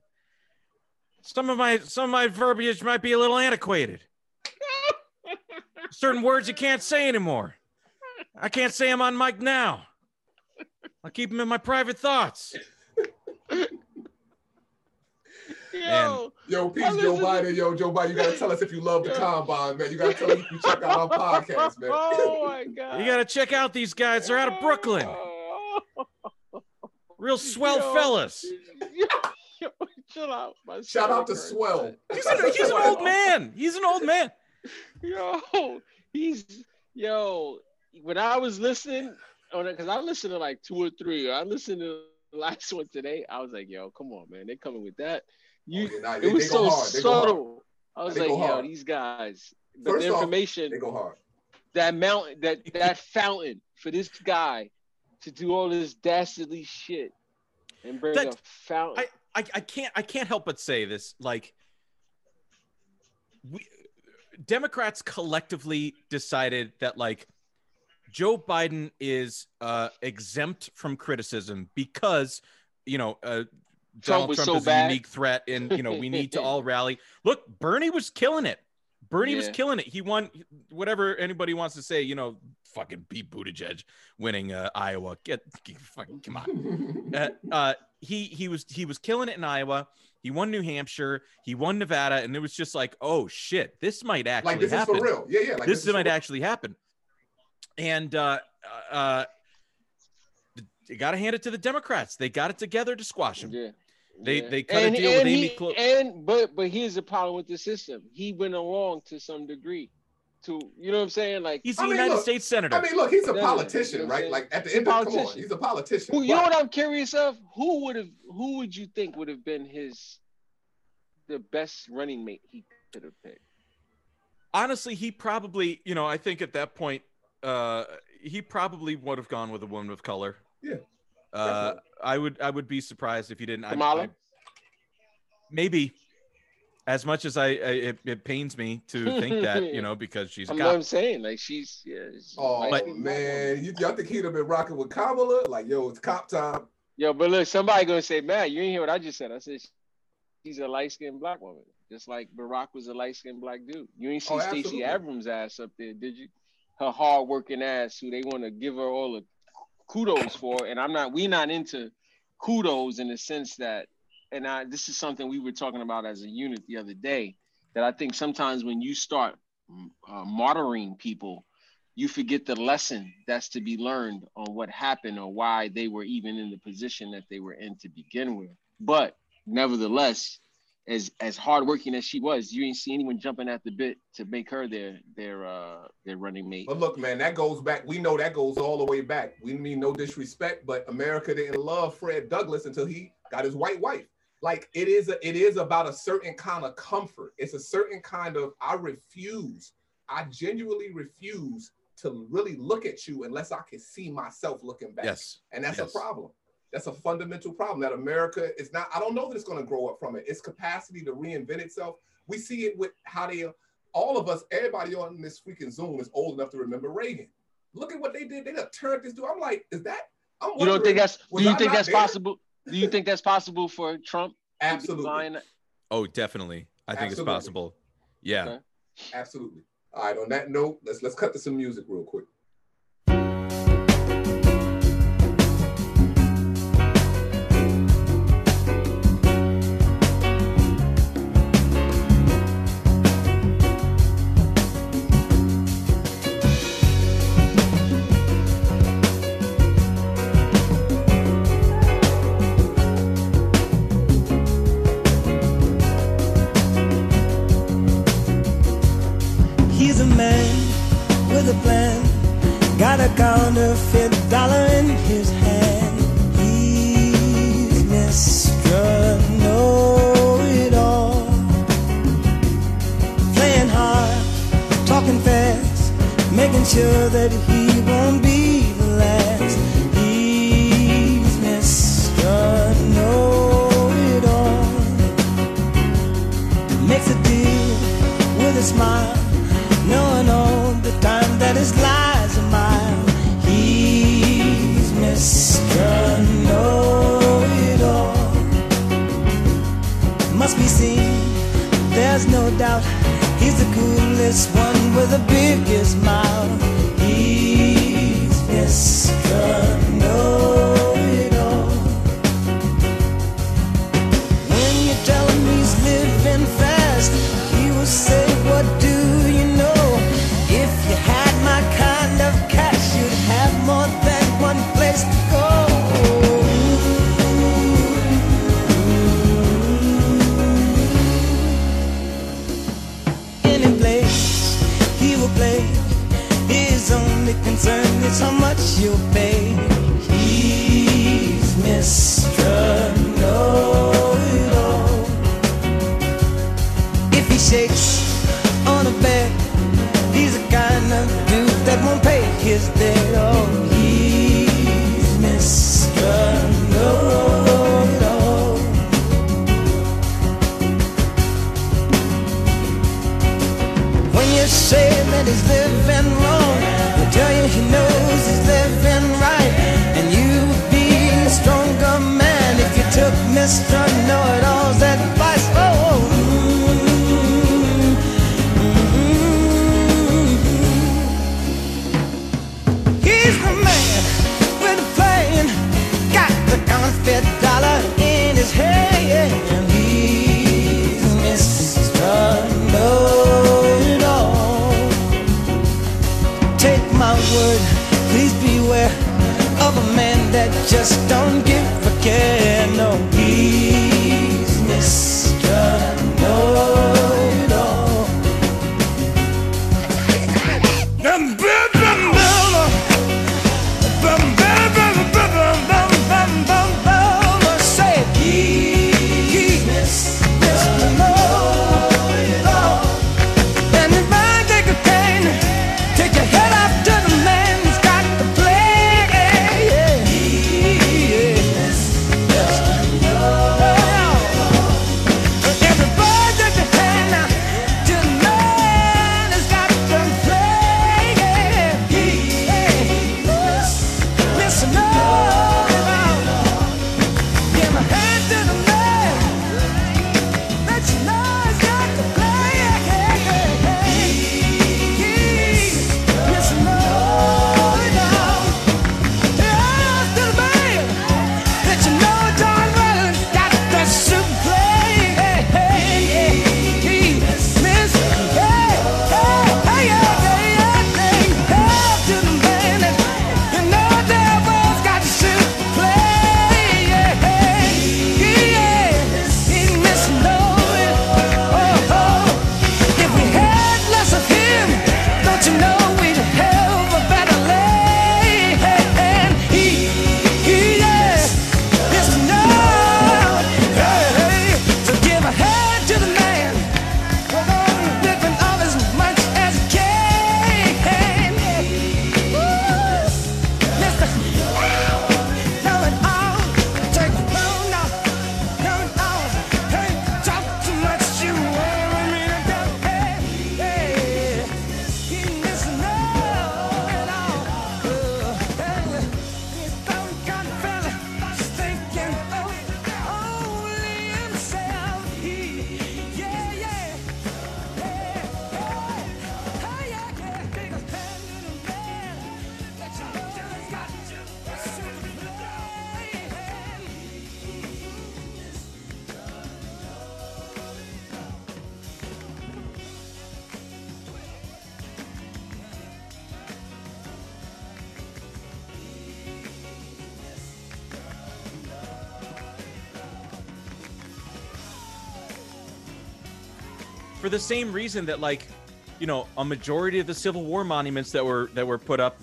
Some 1.22 1.50
of 1.50 1.58
my 1.58 1.80
some 1.80 2.04
of 2.06 2.10
my 2.10 2.28
verbiage 2.28 2.84
might 2.84 3.02
be 3.02 3.14
a 3.14 3.18
little 3.18 3.38
antiquated. 3.38 4.02
Certain 5.92 6.22
words 6.22 6.48
you 6.48 6.54
can't 6.54 6.82
say 6.84 7.08
anymore. 7.08 7.56
I 8.40 8.50
can't 8.50 8.74
say 8.74 8.88
them 8.88 9.02
on 9.02 9.18
mic 9.18 9.40
now. 9.42 9.84
I'll 11.04 11.12
keep 11.12 11.30
them 11.30 11.40
in 11.40 11.48
my 11.48 11.58
private 11.58 11.98
thoughts. 11.98 12.54
Yo, 15.84 16.34
Yo, 16.48 16.70
peace, 16.70 16.84
Joe 16.86 16.92
listen 16.94 17.16
to- 17.18 17.22
Biden. 17.26 17.56
Yo, 17.56 17.76
Joe 17.76 17.92
Biden, 17.92 18.10
you 18.10 18.16
got 18.16 18.32
to 18.32 18.38
tell 18.38 18.52
us 18.52 18.62
if 18.62 18.72
you 18.72 18.82
love 18.82 19.04
the 19.04 19.10
Yeah. 19.12 19.18
combine, 19.18 19.78
man. 19.78 19.92
You 19.92 19.98
got 19.98 20.08
to 20.08 20.14
tell 20.14 20.32
us 20.32 20.40
if 20.40 20.52
you 20.52 20.60
check 20.64 20.84
out 20.84 21.12
our 21.12 21.42
podcast, 21.42 21.80
man. 21.80 21.90
Oh 21.94 22.48
my 22.48 22.66
god. 22.76 23.00
You 23.00 23.06
got 23.06 23.18
to 23.18 23.26
check 23.26 23.54
out 23.54 23.74
these 23.74 23.94
guys. 23.94 24.28
They're 24.28 24.38
out 24.38 24.54
of 24.54 24.60
Brooklyn. 24.62 25.08
Real 27.18 27.38
swell 27.38 27.78
Yo. 27.78 27.94
fellas. 27.94 28.46
Yo, 28.94 29.06
yo, 29.62 29.70
chill 30.12 30.32
out. 30.32 30.54
My 30.66 30.82
Shout 30.82 31.10
out 31.10 31.28
to 31.28 31.36
stomach 31.36 31.70
Swell. 31.70 31.96
He's 32.14 32.26
an, 32.26 32.38
he's 32.52 32.70
an 32.70 32.74
old 32.74 33.04
man. 33.04 33.54
He's 33.56 33.76
an 33.76 33.86
old 33.86 34.04
man. 34.06 34.32
Yo, 35.02 35.80
he's 36.14 36.46
yo. 36.94 37.60
When 38.04 38.18
I 38.18 38.38
was 38.38 38.60
listening, 38.60 39.16
oh, 39.54 39.64
because 39.64 39.88
I 39.88 40.00
listened 40.00 40.34
to 40.34 40.38
like 40.38 40.62
two 40.62 40.76
or 40.76 40.90
three. 40.90 41.32
I 41.32 41.44
listened 41.44 41.80
to 41.80 42.02
the 42.34 42.38
last 42.38 42.72
one 42.74 42.90
today. 42.92 43.26
I 43.30 43.40
was 43.40 43.52
like, 43.54 43.70
yo, 43.70 43.90
come 43.92 44.12
on, 44.12 44.26
man. 44.30 44.46
They're 44.48 44.58
coming 44.58 44.84
with 44.84 44.98
that. 44.98 45.24
You, 45.68 45.88
Oh, 45.92 45.96
yeah, 45.96 46.00
nah, 46.02 46.16
it 46.18 46.34
was 46.34 46.44
they 46.44 46.50
so 46.50 46.70
hard. 46.70 46.92
They 46.94 47.02
go 47.02 47.12
hard. 47.12 47.24
subtle. 47.30 47.64
I 47.96 48.04
was 48.04 48.14
They 48.16 48.20
like, 48.22 48.30
go 48.30 48.38
yo, 48.42 48.48
hard. 48.48 48.66
these 48.66 48.84
guys. 48.84 49.54
The, 49.82 49.90
First 49.92 50.06
the 50.08 50.14
off, 50.14 50.22
information, 50.22 50.72
They 50.72 50.78
go 50.78 50.92
hard. 50.92 51.16
that 51.74 51.96
mountain, 51.96 52.40
that 52.42 52.74
that 52.74 52.98
fountain 52.98 53.62
for 53.76 53.92
this 53.92 54.08
guy 54.10 54.70
to 55.22 55.32
do 55.32 55.54
all 55.54 55.70
this 55.70 55.94
dastardly 55.96 56.64
shit 56.64 57.12
and 57.84 58.00
bring 58.00 58.16
That- 58.16 58.36
a 58.36 58.38
fountain. 58.44 59.06
I, 59.38 59.44
I 59.54 59.60
can't 59.60 59.92
I 59.96 60.02
can't 60.02 60.28
help 60.30 60.46
but 60.46 60.60
say 60.62 60.86
this 60.86 61.14
like 61.20 61.54
we 63.52 63.68
Democrats 64.46 65.02
collectively 65.02 65.94
decided 66.10 66.72
that 66.80 66.98
like 66.98 67.28
Joe 68.12 68.38
Biden 68.38 68.92
is 69.00 69.48
uh, 69.60 69.90
exempt 70.02 70.70
from 70.74 70.96
criticism 70.96 71.70
because 71.76 72.42
you 72.86 72.98
know 72.98 73.18
uh, 73.24 73.44
Donald 74.02 74.30
was 74.30 74.38
Trump 74.38 74.48
so 74.48 74.56
is 74.58 74.66
bad. 74.66 74.86
a 74.86 74.94
unique 74.94 75.08
threat 75.08 75.44
and 75.48 75.72
you 75.72 75.84
know 75.84 75.94
we 75.94 76.10
need 76.10 76.34
to 76.34 76.42
all 76.42 76.64
rally. 76.74 77.00
Look, 77.24 77.44
Bernie 77.60 77.90
was 77.90 78.10
killing 78.10 78.46
it. 78.46 78.60
Bernie 79.10 79.36
was 79.36 79.50
killing 79.50 79.80
it. 79.80 79.88
He 79.88 80.02
won 80.02 80.30
whatever 80.70 81.16
anybody 81.16 81.54
wants 81.54 81.76
to 81.76 81.82
say. 81.82 82.02
You 82.02 82.16
know, 82.16 82.38
fucking 82.74 83.06
Pete 83.10 83.30
Buttigieg 83.30 83.84
winning 84.18 84.52
uh, 84.52 84.70
Iowa. 84.76 85.18
Get, 85.24 85.42
get 85.64 85.80
fucking 85.80 86.22
come 86.22 86.38
on 86.38 87.12
uh, 87.16 87.30
uh, 87.52 87.74
he 88.02 88.24
he 88.26 88.48
was 88.48 88.66
he 88.70 88.86
was 88.86 88.98
killing 88.98 89.30
it 89.30 89.38
in 89.38 89.44
Iowa. 89.44 89.88
He 90.22 90.32
won 90.32 90.50
New 90.50 90.62
Hampshire. 90.62 91.22
He 91.44 91.54
won 91.54 91.78
Nevada, 91.78 92.16
and 92.16 92.36
it 92.36 92.40
was 92.40 92.52
just 92.52 92.74
like, 92.74 92.96
oh 93.00 93.28
shit, 93.28 93.80
this 93.80 94.04
might 94.04 94.28
actually 94.28 94.54
like 94.54 94.60
this 94.60 94.72
happen. 94.72 94.96
is 94.96 95.00
for 95.00 95.06
real. 95.06 95.26
Yeah, 95.30 95.42
yeah. 95.42 95.56
Like 95.56 95.68
this 95.68 95.86
is 95.86 95.94
might 95.94 96.08
actually 96.08 96.42
happen. 96.42 96.76
And 97.78 98.14
uh, 98.16 98.40
uh, 98.92 99.26
you 100.90 100.98
got 100.98 101.12
to 101.12 101.18
hand 101.18 101.36
it 101.36 101.44
to 101.44 101.52
the 101.52 101.58
Democrats. 101.58 102.16
They 102.16 102.30
got 102.30 102.50
it 102.50 102.58
together 102.58 102.96
to 102.96 103.04
squash 103.04 103.44
him. 103.44 103.52
Yeah. 103.52 103.70
They- 104.22 104.42
yeah. 104.44 104.50
they 104.50 104.64
cut 104.64 104.84
a 104.84 104.92
deal 104.92 105.12
with 105.12 105.20
and 105.20 105.28
Amy 105.30 105.42
he- 105.48 105.56
Clo- 105.56 105.72
and 105.72 106.26
but 106.26 106.56
but 106.56 106.70
here's 106.70 106.96
the 106.96 107.02
problem 107.02 107.36
with 107.36 107.48
the 107.48 107.58
system. 107.58 108.02
He 108.14 108.34
went 108.34 108.54
along 108.54 109.02
to 109.08 109.20
some 109.20 109.46
degree. 109.48 109.92
To 110.44 110.60
you 110.80 110.92
know 110.92 110.98
what 111.00 111.04
I'm 111.06 111.10
saying? 111.10 111.42
Like 111.44 111.62
He's 111.64 111.80
I 111.80 111.84
a 111.84 111.88
mean, 111.88 111.96
United 111.96 112.14
look, 112.16 112.22
States 112.24 112.46
senator. 112.46 112.76
I 112.76 112.82
mean, 112.82 112.96
look, 112.96 113.10
he's 113.12 113.28
a 113.28 113.34
Yeah, 113.34 113.42
politician, 113.42 114.02
you 114.02 114.06
know 114.08 114.12
right? 114.14 114.30
Like 114.30 114.48
at 114.52 114.64
the 114.64 114.70
He's 114.70 114.78
end 114.78 114.88
of 114.88 115.06
come 115.06 115.18
on, 115.18 115.34
he's 115.36 115.50
a 115.52 115.58
politician. 115.58 116.14
who, 116.16 116.22
you 116.22 116.36
know 116.36 116.44
what 116.44 116.56
I'm 116.56 116.70
curious 116.70 117.14
of? 117.16 117.36
Who 117.56 117.86
would 117.86 117.96
have 117.96 118.10
who 118.32 118.58
would 118.58 118.76
you 118.76 118.86
think 118.86 119.16
would 119.18 119.28
have 119.28 119.44
been 119.44 119.66
his 119.66 120.20
the 121.28 121.40
best 121.40 121.90
running 121.90 122.24
mate 122.24 122.42
he 122.52 122.64
could 122.94 123.04
have 123.04 123.20
picked? 123.24 123.40
Honestly, 124.54 124.96
he 124.96 125.12
probably, 125.12 125.82
you 125.84 125.96
know, 125.96 126.06
I 126.06 126.18
think 126.18 126.42
at 126.42 126.54
that 126.54 126.76
point, 126.76 127.02
uh, 127.44 127.84
he 128.22 128.42
probably 128.42 128.96
would 128.96 129.18
have 129.18 129.28
gone 129.28 129.52
with 129.52 129.62
a 129.64 129.66
woman 129.66 129.92
of 129.92 130.02
color. 130.04 130.38
Yeah, 130.62 130.76
Uh, 131.36 131.46
definitely. 131.46 131.82
I 132.04 132.18
would 132.18 132.42
I 132.42 132.50
would 132.50 132.68
be 132.68 132.82
surprised 132.82 133.32
if 133.32 133.40
you 133.40 133.46
didn't. 133.48 133.66
I- 133.66 133.72
Kamala? 133.72 134.04
I- 134.04 134.10
maybe. 135.52 135.94
As 136.88 137.04
much 137.04 137.26
as 137.26 137.36
I, 137.36 137.48
I 137.48 137.50
it, 137.50 138.00
it 138.06 138.24
pains 138.24 138.56
me 138.60 138.80
to 138.90 139.20
think 139.20 139.42
that, 139.42 139.74
you 139.74 139.82
know, 139.82 139.96
because 139.96 140.30
she's 140.30 140.50
a 140.50 140.52
I'm, 140.54 140.60
what 140.60 140.76
I'm 140.76 140.84
saying. 140.84 141.24
Like 141.24 141.40
she's 141.40 141.82
yeah. 141.84 142.12
she's 142.14 142.36
Oh 142.38 142.60
light-skinned 142.60 143.04
man, 143.04 143.66
you, 143.66 143.74
y'all 143.80 143.96
think 143.96 144.08
he'd 144.08 144.24
have 144.24 144.34
been 144.34 144.46
rocking 144.46 144.78
with 144.78 144.92
Kamala? 144.92 145.48
Like, 145.50 145.68
yo, 145.68 145.90
it's 145.90 145.98
cop 145.98 146.28
time. 146.28 146.68
Yo, 146.96 147.12
but 147.12 147.32
look, 147.32 147.48
somebody 147.48 147.86
gonna 147.86 148.04
say, 148.04 148.22
man, 148.22 148.52
you 148.52 148.62
ain't 148.62 148.72
hear 148.72 148.82
what 148.82 148.92
I 148.92 149.00
just 149.00 149.18
said. 149.18 149.32
I 149.32 149.40
said 149.40 149.62
she's 150.46 150.60
a 150.60 150.68
light 150.68 150.92
skinned 150.92 151.20
black 151.20 151.42
woman, 151.42 151.64
just 151.92 152.08
like 152.08 152.30
Barack 152.38 152.68
was 152.76 152.86
a 152.88 152.94
light 152.94 153.16
skinned 153.16 153.42
black 153.42 153.62
dude. 153.68 153.88
You 153.98 154.12
ain't 154.12 154.22
see 154.22 154.36
Oh, 154.36 154.40
Stacey 154.40 154.60
absolutely. 154.60 154.84
Abrams' 154.84 155.26
ass 155.28 155.60
up 155.60 155.72
there, 155.80 155.94
did 155.94 156.16
you? 156.16 156.28
Her 156.78 156.92
hard 156.92 157.28
working 157.28 157.64
ass, 157.64 157.98
who 157.98 158.12
they 158.12 158.22
want 158.22 158.44
to 158.44 158.52
give 158.52 158.76
her 158.76 158.82
all 158.88 159.14
the 159.14 159.26
kudos 159.88 160.36
for. 160.36 160.66
And 160.66 160.80
I'm 160.80 160.94
not, 160.94 161.14
we're 161.14 161.30
not 161.30 161.50
into 161.50 161.92
kudos 162.40 163.00
in 163.00 163.10
the 163.10 163.18
sense 163.18 163.56
that, 163.58 163.88
and 164.32 164.48
I 164.48 164.66
this 164.66 164.90
is 164.90 164.98
something 164.98 165.30
we 165.30 165.40
were 165.40 165.52
talking 165.52 165.82
about 165.82 166.06
as 166.06 166.24
a 166.24 166.30
unit 166.30 166.64
the 166.68 166.78
other 166.78 166.94
day. 166.94 167.36
That 167.74 167.84
I 167.84 167.92
think 167.92 168.14
sometimes 168.14 168.64
when 168.64 168.82
you 168.82 168.96
start 168.96 169.36
uh, 170.08 170.24
martyring 170.24 170.98
people, 170.98 171.46
you 171.96 172.08
forget 172.08 172.46
the 172.46 172.56
lesson 172.56 173.14
that's 173.28 173.50
to 173.50 173.62
be 173.62 173.78
learned 173.78 174.24
on 174.36 174.54
what 174.54 174.70
happened 174.70 175.20
or 175.20 175.32
why 175.32 175.70
they 175.70 175.88
were 175.88 176.04
even 176.04 176.38
in 176.38 176.50
the 176.50 176.58
position 176.58 177.12
that 177.12 177.24
they 177.30 177.40
were 177.40 177.54
in 177.54 177.78
to 177.80 177.90
begin 177.90 178.36
with. 178.36 178.50
But 178.80 179.16
nevertheless, 179.46 180.40
as 180.88 181.12
as 181.20 181.36
hardworking 181.38 181.96
as 181.96 182.06
she 182.06 182.20
was, 182.20 182.52
you 182.52 182.64
ain't 182.64 182.76
see 182.76 182.94
anyone 182.94 183.20
jumping 183.20 183.50
at 183.50 183.64
the 183.64 183.72
bit 183.72 183.98
to 184.16 184.26
make 184.26 184.50
her 184.50 184.68
their 184.68 185.00
their 185.16 185.46
uh 185.46 185.88
their 186.06 186.18
running 186.18 186.48
mate. 186.48 186.68
But 186.68 186.80
look, 186.80 186.98
man, 186.98 187.18
that 187.20 187.34
goes 187.36 187.62
back. 187.62 187.84
We 187.88 187.98
know 187.98 188.18
that 188.18 188.34
goes 188.34 188.58
all 188.58 188.78
the 188.78 188.86
way 188.86 189.02
back. 189.02 189.34
We 189.42 189.54
mean 189.56 189.80
no 189.80 189.94
disrespect, 189.94 190.66
but 190.66 190.88
America 190.88 191.34
didn't 191.34 191.60
love 191.60 191.96
Fred 191.96 192.30
Douglass 192.30 192.66
until 192.66 192.86
he 192.86 193.12
got 193.32 193.46
his 193.46 193.56
white 193.56 193.80
wife. 193.80 194.06
Like 194.42 194.70
it 194.74 194.88
is, 194.88 195.10
a, 195.10 195.28
it 195.28 195.36
is 195.36 195.58
about 195.58 195.90
a 195.90 195.94
certain 195.94 196.36
kind 196.36 196.66
of 196.66 196.76
comfort. 196.76 197.34
It's 197.38 197.54
a 197.56 197.60
certain 197.60 198.02
kind 198.02 198.38
of. 198.38 198.54
I 198.62 198.76
refuse. 198.76 199.74
I 200.08 200.26
genuinely 200.26 200.92
refuse 200.94 201.72
to 201.98 202.28
really 202.30 202.56
look 202.58 202.86
at 202.86 203.08
you 203.08 203.24
unless 203.24 203.52
I 203.52 203.62
can 203.68 203.80
see 203.80 204.12
myself 204.12 204.62
looking 204.62 204.92
back. 204.92 205.06
Yes. 205.06 205.40
And 205.52 205.64
that's 205.64 205.80
Yes. 205.80 205.96
a 205.96 205.98
problem. 205.98 206.30
That's 206.76 206.88
a 206.88 206.92
fundamental 206.92 207.54
problem 207.54 207.80
that 207.80 207.94
America 207.94 208.50
is 208.60 208.74
not. 208.74 208.90
I 208.94 209.00
don't 209.00 209.16
know 209.16 209.30
that 209.30 209.36
it's 209.36 209.46
going 209.46 209.60
to 209.60 209.64
grow 209.64 209.88
up 209.88 209.98
from 209.98 210.18
it. 210.18 210.26
Its 210.28 210.42
capacity 210.42 211.00
to 211.06 211.14
reinvent 211.14 211.60
itself. 211.60 211.96
We 212.28 212.38
see 212.38 212.66
it 212.66 212.78
with 212.78 212.92
how 213.04 213.28
they, 213.28 213.46
all 213.94 214.18
of 214.18 214.28
us, 214.28 214.44
everybody 214.52 214.94
on 214.94 215.22
this 215.22 215.40
freaking 215.40 215.72
Zoom 215.72 216.02
is 216.02 216.10
old 216.14 216.38
enough 216.38 216.52
to 216.52 216.58
remember 216.58 216.90
Reagan. 216.90 217.30
Look 217.74 217.94
at 217.94 218.02
what 218.02 218.14
they 218.14 218.26
did. 218.26 218.44
They 218.44 218.52
done 218.52 218.70
turned 218.72 219.06
this 219.06 219.14
dude. 219.14 219.24
I'm 219.24 219.40
like, 219.40 219.66
is 219.72 219.84
that? 219.84 220.10
I'm 220.42 220.52
You 220.58 220.66
don't 220.66 220.84
think 220.84 220.98
that's? 220.98 221.16
Do 221.16 221.44
you 221.44 221.52
I 221.52 221.56
think 221.56 221.72
that's 221.72 221.88
there? 221.88 221.96
possible? 221.96 222.42
Do 222.70 222.76
you 222.76 222.90
think 222.90 223.06
that's 223.06 223.22
possible 223.22 223.70
for 223.70 223.98
Trump? 223.98 224.34
Absolutely. 224.60 225.40
Oh, 225.92 226.06
definitely. 226.06 226.68
I 226.90 226.96
think 226.96 227.12
Absolutely. 227.12 227.34
it's 227.34 227.38
possible. 227.38 227.76
Yeah. 228.22 228.44
Okay. 228.44 228.60
Absolutely. 229.14 229.62
All 229.94 230.04
right. 230.04 230.18
On 230.18 230.28
that 230.28 230.50
note, 230.50 230.80
let's 230.86 231.02
let's 231.02 231.16
cut 231.16 231.32
to 231.32 231.40
some 231.40 231.56
music 231.56 231.86
real 231.88 232.04
quick. 232.04 232.26
Just 400.78 401.08
don't 401.08 401.46
give 401.46 401.88
a 401.88 402.02
care. 402.04 402.35
For 557.26 557.30
the 557.30 557.40
same 557.40 557.74
reason 557.74 558.06
that 558.06 558.20
like, 558.20 558.46
you 559.00 559.08
know, 559.08 559.26
a 559.40 559.44
majority 559.44 559.98
of 559.98 560.06
the 560.06 560.14
Civil 560.14 560.44
War 560.44 560.64
monuments 560.64 561.12
that 561.12 561.26
were 561.26 561.50
that 561.56 561.66
were 561.66 561.80
put 561.80 562.00
up 562.00 562.18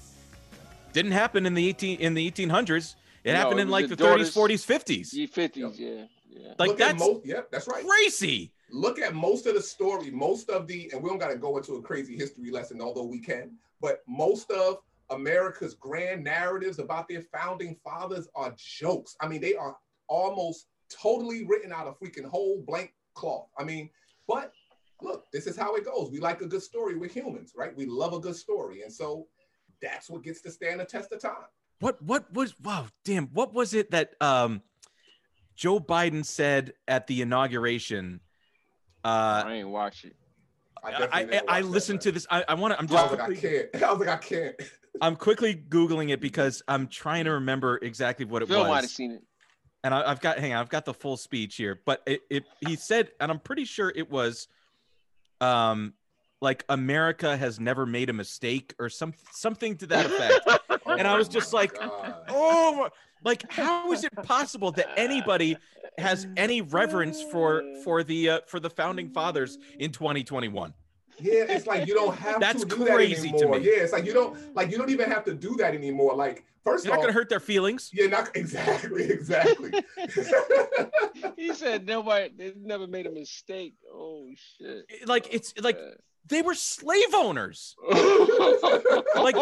didn't 0.92 1.10
happen 1.10 1.44
in 1.44 1.54
the 1.54 1.68
18 1.70 1.98
in 1.98 2.14
the 2.14 2.30
1800s. 2.30 2.94
It 3.24 3.32
No, 3.32 3.38
happened 3.38 3.58
in 3.58 3.68
like 3.68 3.88
the 3.88 3.96
the 3.96 4.04
30s, 4.04 4.32
daughters- 4.32 4.34
40s, 4.36 4.64
50s. 4.64 5.12
Ye 5.12 5.26
fifties, 5.26 5.80
yeah, 5.80 6.04
yeah. 6.30 6.54
Like 6.56 6.68
Look 6.68 6.78
that's 6.78 7.00
most, 7.00 7.22
yeah, 7.26 7.40
that's 7.50 7.66
right. 7.66 7.84
crazy. 7.84 8.52
look 8.70 9.00
at 9.00 9.12
most 9.12 9.48
of 9.48 9.54
the 9.56 9.60
story, 9.60 10.08
most 10.12 10.48
of 10.50 10.68
the, 10.68 10.88
and 10.92 11.02
we 11.02 11.08
don't 11.10 11.18
got 11.18 11.30
to 11.32 11.36
go 11.36 11.56
into 11.56 11.74
a 11.74 11.82
crazy 11.82 12.16
history 12.16 12.52
lesson, 12.52 12.80
although 12.80 13.02
we 13.02 13.18
can, 13.18 13.56
but 13.80 14.04
most 14.06 14.52
of 14.52 14.78
America's 15.10 15.74
grand 15.74 16.22
narratives 16.22 16.78
about 16.78 17.08
their 17.08 17.22
founding 17.22 17.74
fathers 17.82 18.28
are 18.36 18.54
jokes. 18.56 19.16
I 19.20 19.26
mean, 19.26 19.40
they 19.40 19.56
are 19.56 19.76
almost 20.06 20.66
totally 20.88 21.44
written 21.44 21.72
out 21.72 21.88
of 21.88 21.98
freaking 21.98 22.24
whole 22.24 22.62
blank 22.64 22.94
cloth. 23.14 23.48
I 23.58 23.64
mean, 23.64 23.90
but 24.28 24.52
look, 25.02 25.30
this 25.32 25.46
is 25.46 25.56
how 25.56 25.74
it 25.74 25.84
goes. 25.84 26.10
We 26.10 26.20
like 26.20 26.40
a 26.40 26.46
good 26.46 26.62
story. 26.62 26.96
We're 26.96 27.08
humans, 27.08 27.52
right? 27.56 27.74
We 27.76 27.86
love 27.86 28.12
a 28.12 28.20
good 28.20 28.36
story. 28.36 28.82
And 28.82 28.92
so 28.92 29.26
that's 29.80 30.08
what 30.08 30.22
gets 30.22 30.40
to 30.42 30.50
stand 30.50 30.80
the 30.80 30.84
test 30.84 31.12
of 31.12 31.20
time. 31.20 31.46
What 31.80 32.00
what 32.02 32.32
was 32.32 32.58
wow, 32.60 32.86
damn, 33.04 33.26
what 33.28 33.52
was 33.52 33.74
it 33.74 33.90
that 33.90 34.14
um 34.20 34.62
Joe 35.56 35.80
Biden 35.80 36.24
said 36.24 36.74
at 36.86 37.06
the 37.08 37.22
inauguration? 37.22 38.20
Uh 39.04 39.42
I 39.46 39.54
ain't 39.54 39.68
watch 39.68 40.04
it. 40.04 40.14
I, 40.84 40.90
definitely 40.90 41.12
I, 41.12 41.20
I 41.20 41.42
watched 41.42 41.46
that, 41.46 41.64
listened 41.64 42.00
to 42.02 42.12
this. 42.12 42.26
I, 42.30 42.44
I 42.48 42.54
want 42.54 42.74
to. 42.74 42.78
I'm 42.78 42.88
I 42.88 42.92
was 42.92 43.02
just 43.02 43.18
like, 43.18 43.30
I 43.30 43.34
can't. 43.34 43.68
I 43.82 43.92
was 43.92 44.00
like, 44.00 44.08
I 44.08 44.16
can't. 44.16 44.54
I'm 45.00 45.16
quickly 45.16 45.54
googling 45.54 46.10
it 46.10 46.20
because 46.20 46.62
I'm 46.68 46.86
trying 46.86 47.24
to 47.24 47.32
remember 47.32 47.78
exactly 47.82 48.24
what 48.24 48.42
it 48.42 48.48
Phil 48.48 48.60
might 48.60 48.74
have 48.74 48.82
was. 48.84 48.92
seen 48.92 49.12
it. 49.12 49.22
And 49.84 49.94
I, 49.94 50.08
I've 50.10 50.20
got 50.20 50.38
hang 50.38 50.52
on, 50.52 50.60
I've 50.60 50.68
got 50.68 50.84
the 50.84 50.94
full 50.94 51.16
speech 51.16 51.56
here. 51.56 51.80
But 51.84 52.02
it, 52.06 52.20
it 52.30 52.44
he 52.66 52.76
said, 52.76 53.10
and 53.20 53.30
I'm 53.30 53.40
pretty 53.40 53.64
sure 53.64 53.92
it 53.94 54.10
was, 54.10 54.48
um, 55.42 55.94
like 56.40 56.64
America 56.68 57.36
has 57.36 57.60
never 57.60 57.84
made 57.84 58.08
a 58.10 58.12
mistake 58.12 58.74
or 58.78 58.88
some 58.88 59.12
something 59.32 59.76
to 59.78 59.86
that 59.88 60.06
effect. 60.06 60.48
And 60.84 61.06
I 61.06 61.16
was 61.16 61.28
just 61.28 61.52
like, 61.54 61.78
God. 61.78 62.16
oh, 62.28 62.88
like 63.24 63.50
how 63.50 63.92
is 63.92 64.04
it 64.04 64.12
possible 64.24 64.72
that 64.72 64.88
anybody 64.96 65.56
has 65.96 66.26
any 66.36 66.60
reverence 66.60 67.22
for 67.22 67.62
for 67.84 68.02
the 68.02 68.28
uh, 68.28 68.40
for 68.46 68.60
the 68.60 68.68
founding 68.68 69.08
fathers 69.08 69.58
in 69.78 69.92
2021? 69.92 70.74
Yeah, 71.18 71.44
it's 71.48 71.66
like 71.66 71.86
you 71.86 71.94
don't 71.94 72.16
have 72.16 72.40
That's 72.40 72.62
to 72.62 72.68
do 72.68 72.84
crazy 72.84 73.30
that 73.30 73.38
to 73.38 73.44
anymore. 73.44 73.58
me. 73.60 73.66
Yeah, 73.66 73.82
it's 73.82 73.92
like 73.92 74.04
you 74.06 74.12
don't 74.12 74.54
like 74.56 74.70
you 74.70 74.78
don't 74.78 74.90
even 74.90 75.10
have 75.10 75.24
to 75.24 75.34
do 75.34 75.54
that 75.56 75.74
anymore. 75.74 76.14
Like 76.14 76.44
first 76.64 76.84
You're 76.84 76.94
of 76.94 76.98
not 76.98 77.00
all, 77.00 77.02
gonna 77.08 77.12
hurt 77.12 77.28
their 77.28 77.40
feelings. 77.40 77.90
you're 77.92 78.08
not 78.10 78.30
exactly, 78.36 79.04
exactly. 79.10 79.72
He 81.36 81.54
said 81.54 81.86
nobody 81.86 82.30
they 82.36 82.52
never 82.60 82.86
made 82.86 83.06
a 83.06 83.10
mistake. 83.10 83.74
Oh 83.92 84.28
shit. 84.58 84.86
Like 85.06 85.28
it's 85.32 85.54
like 85.60 85.78
they 86.28 86.40
were 86.42 86.54
slave 86.54 87.12
owners. 87.14 87.74
like 89.16 89.36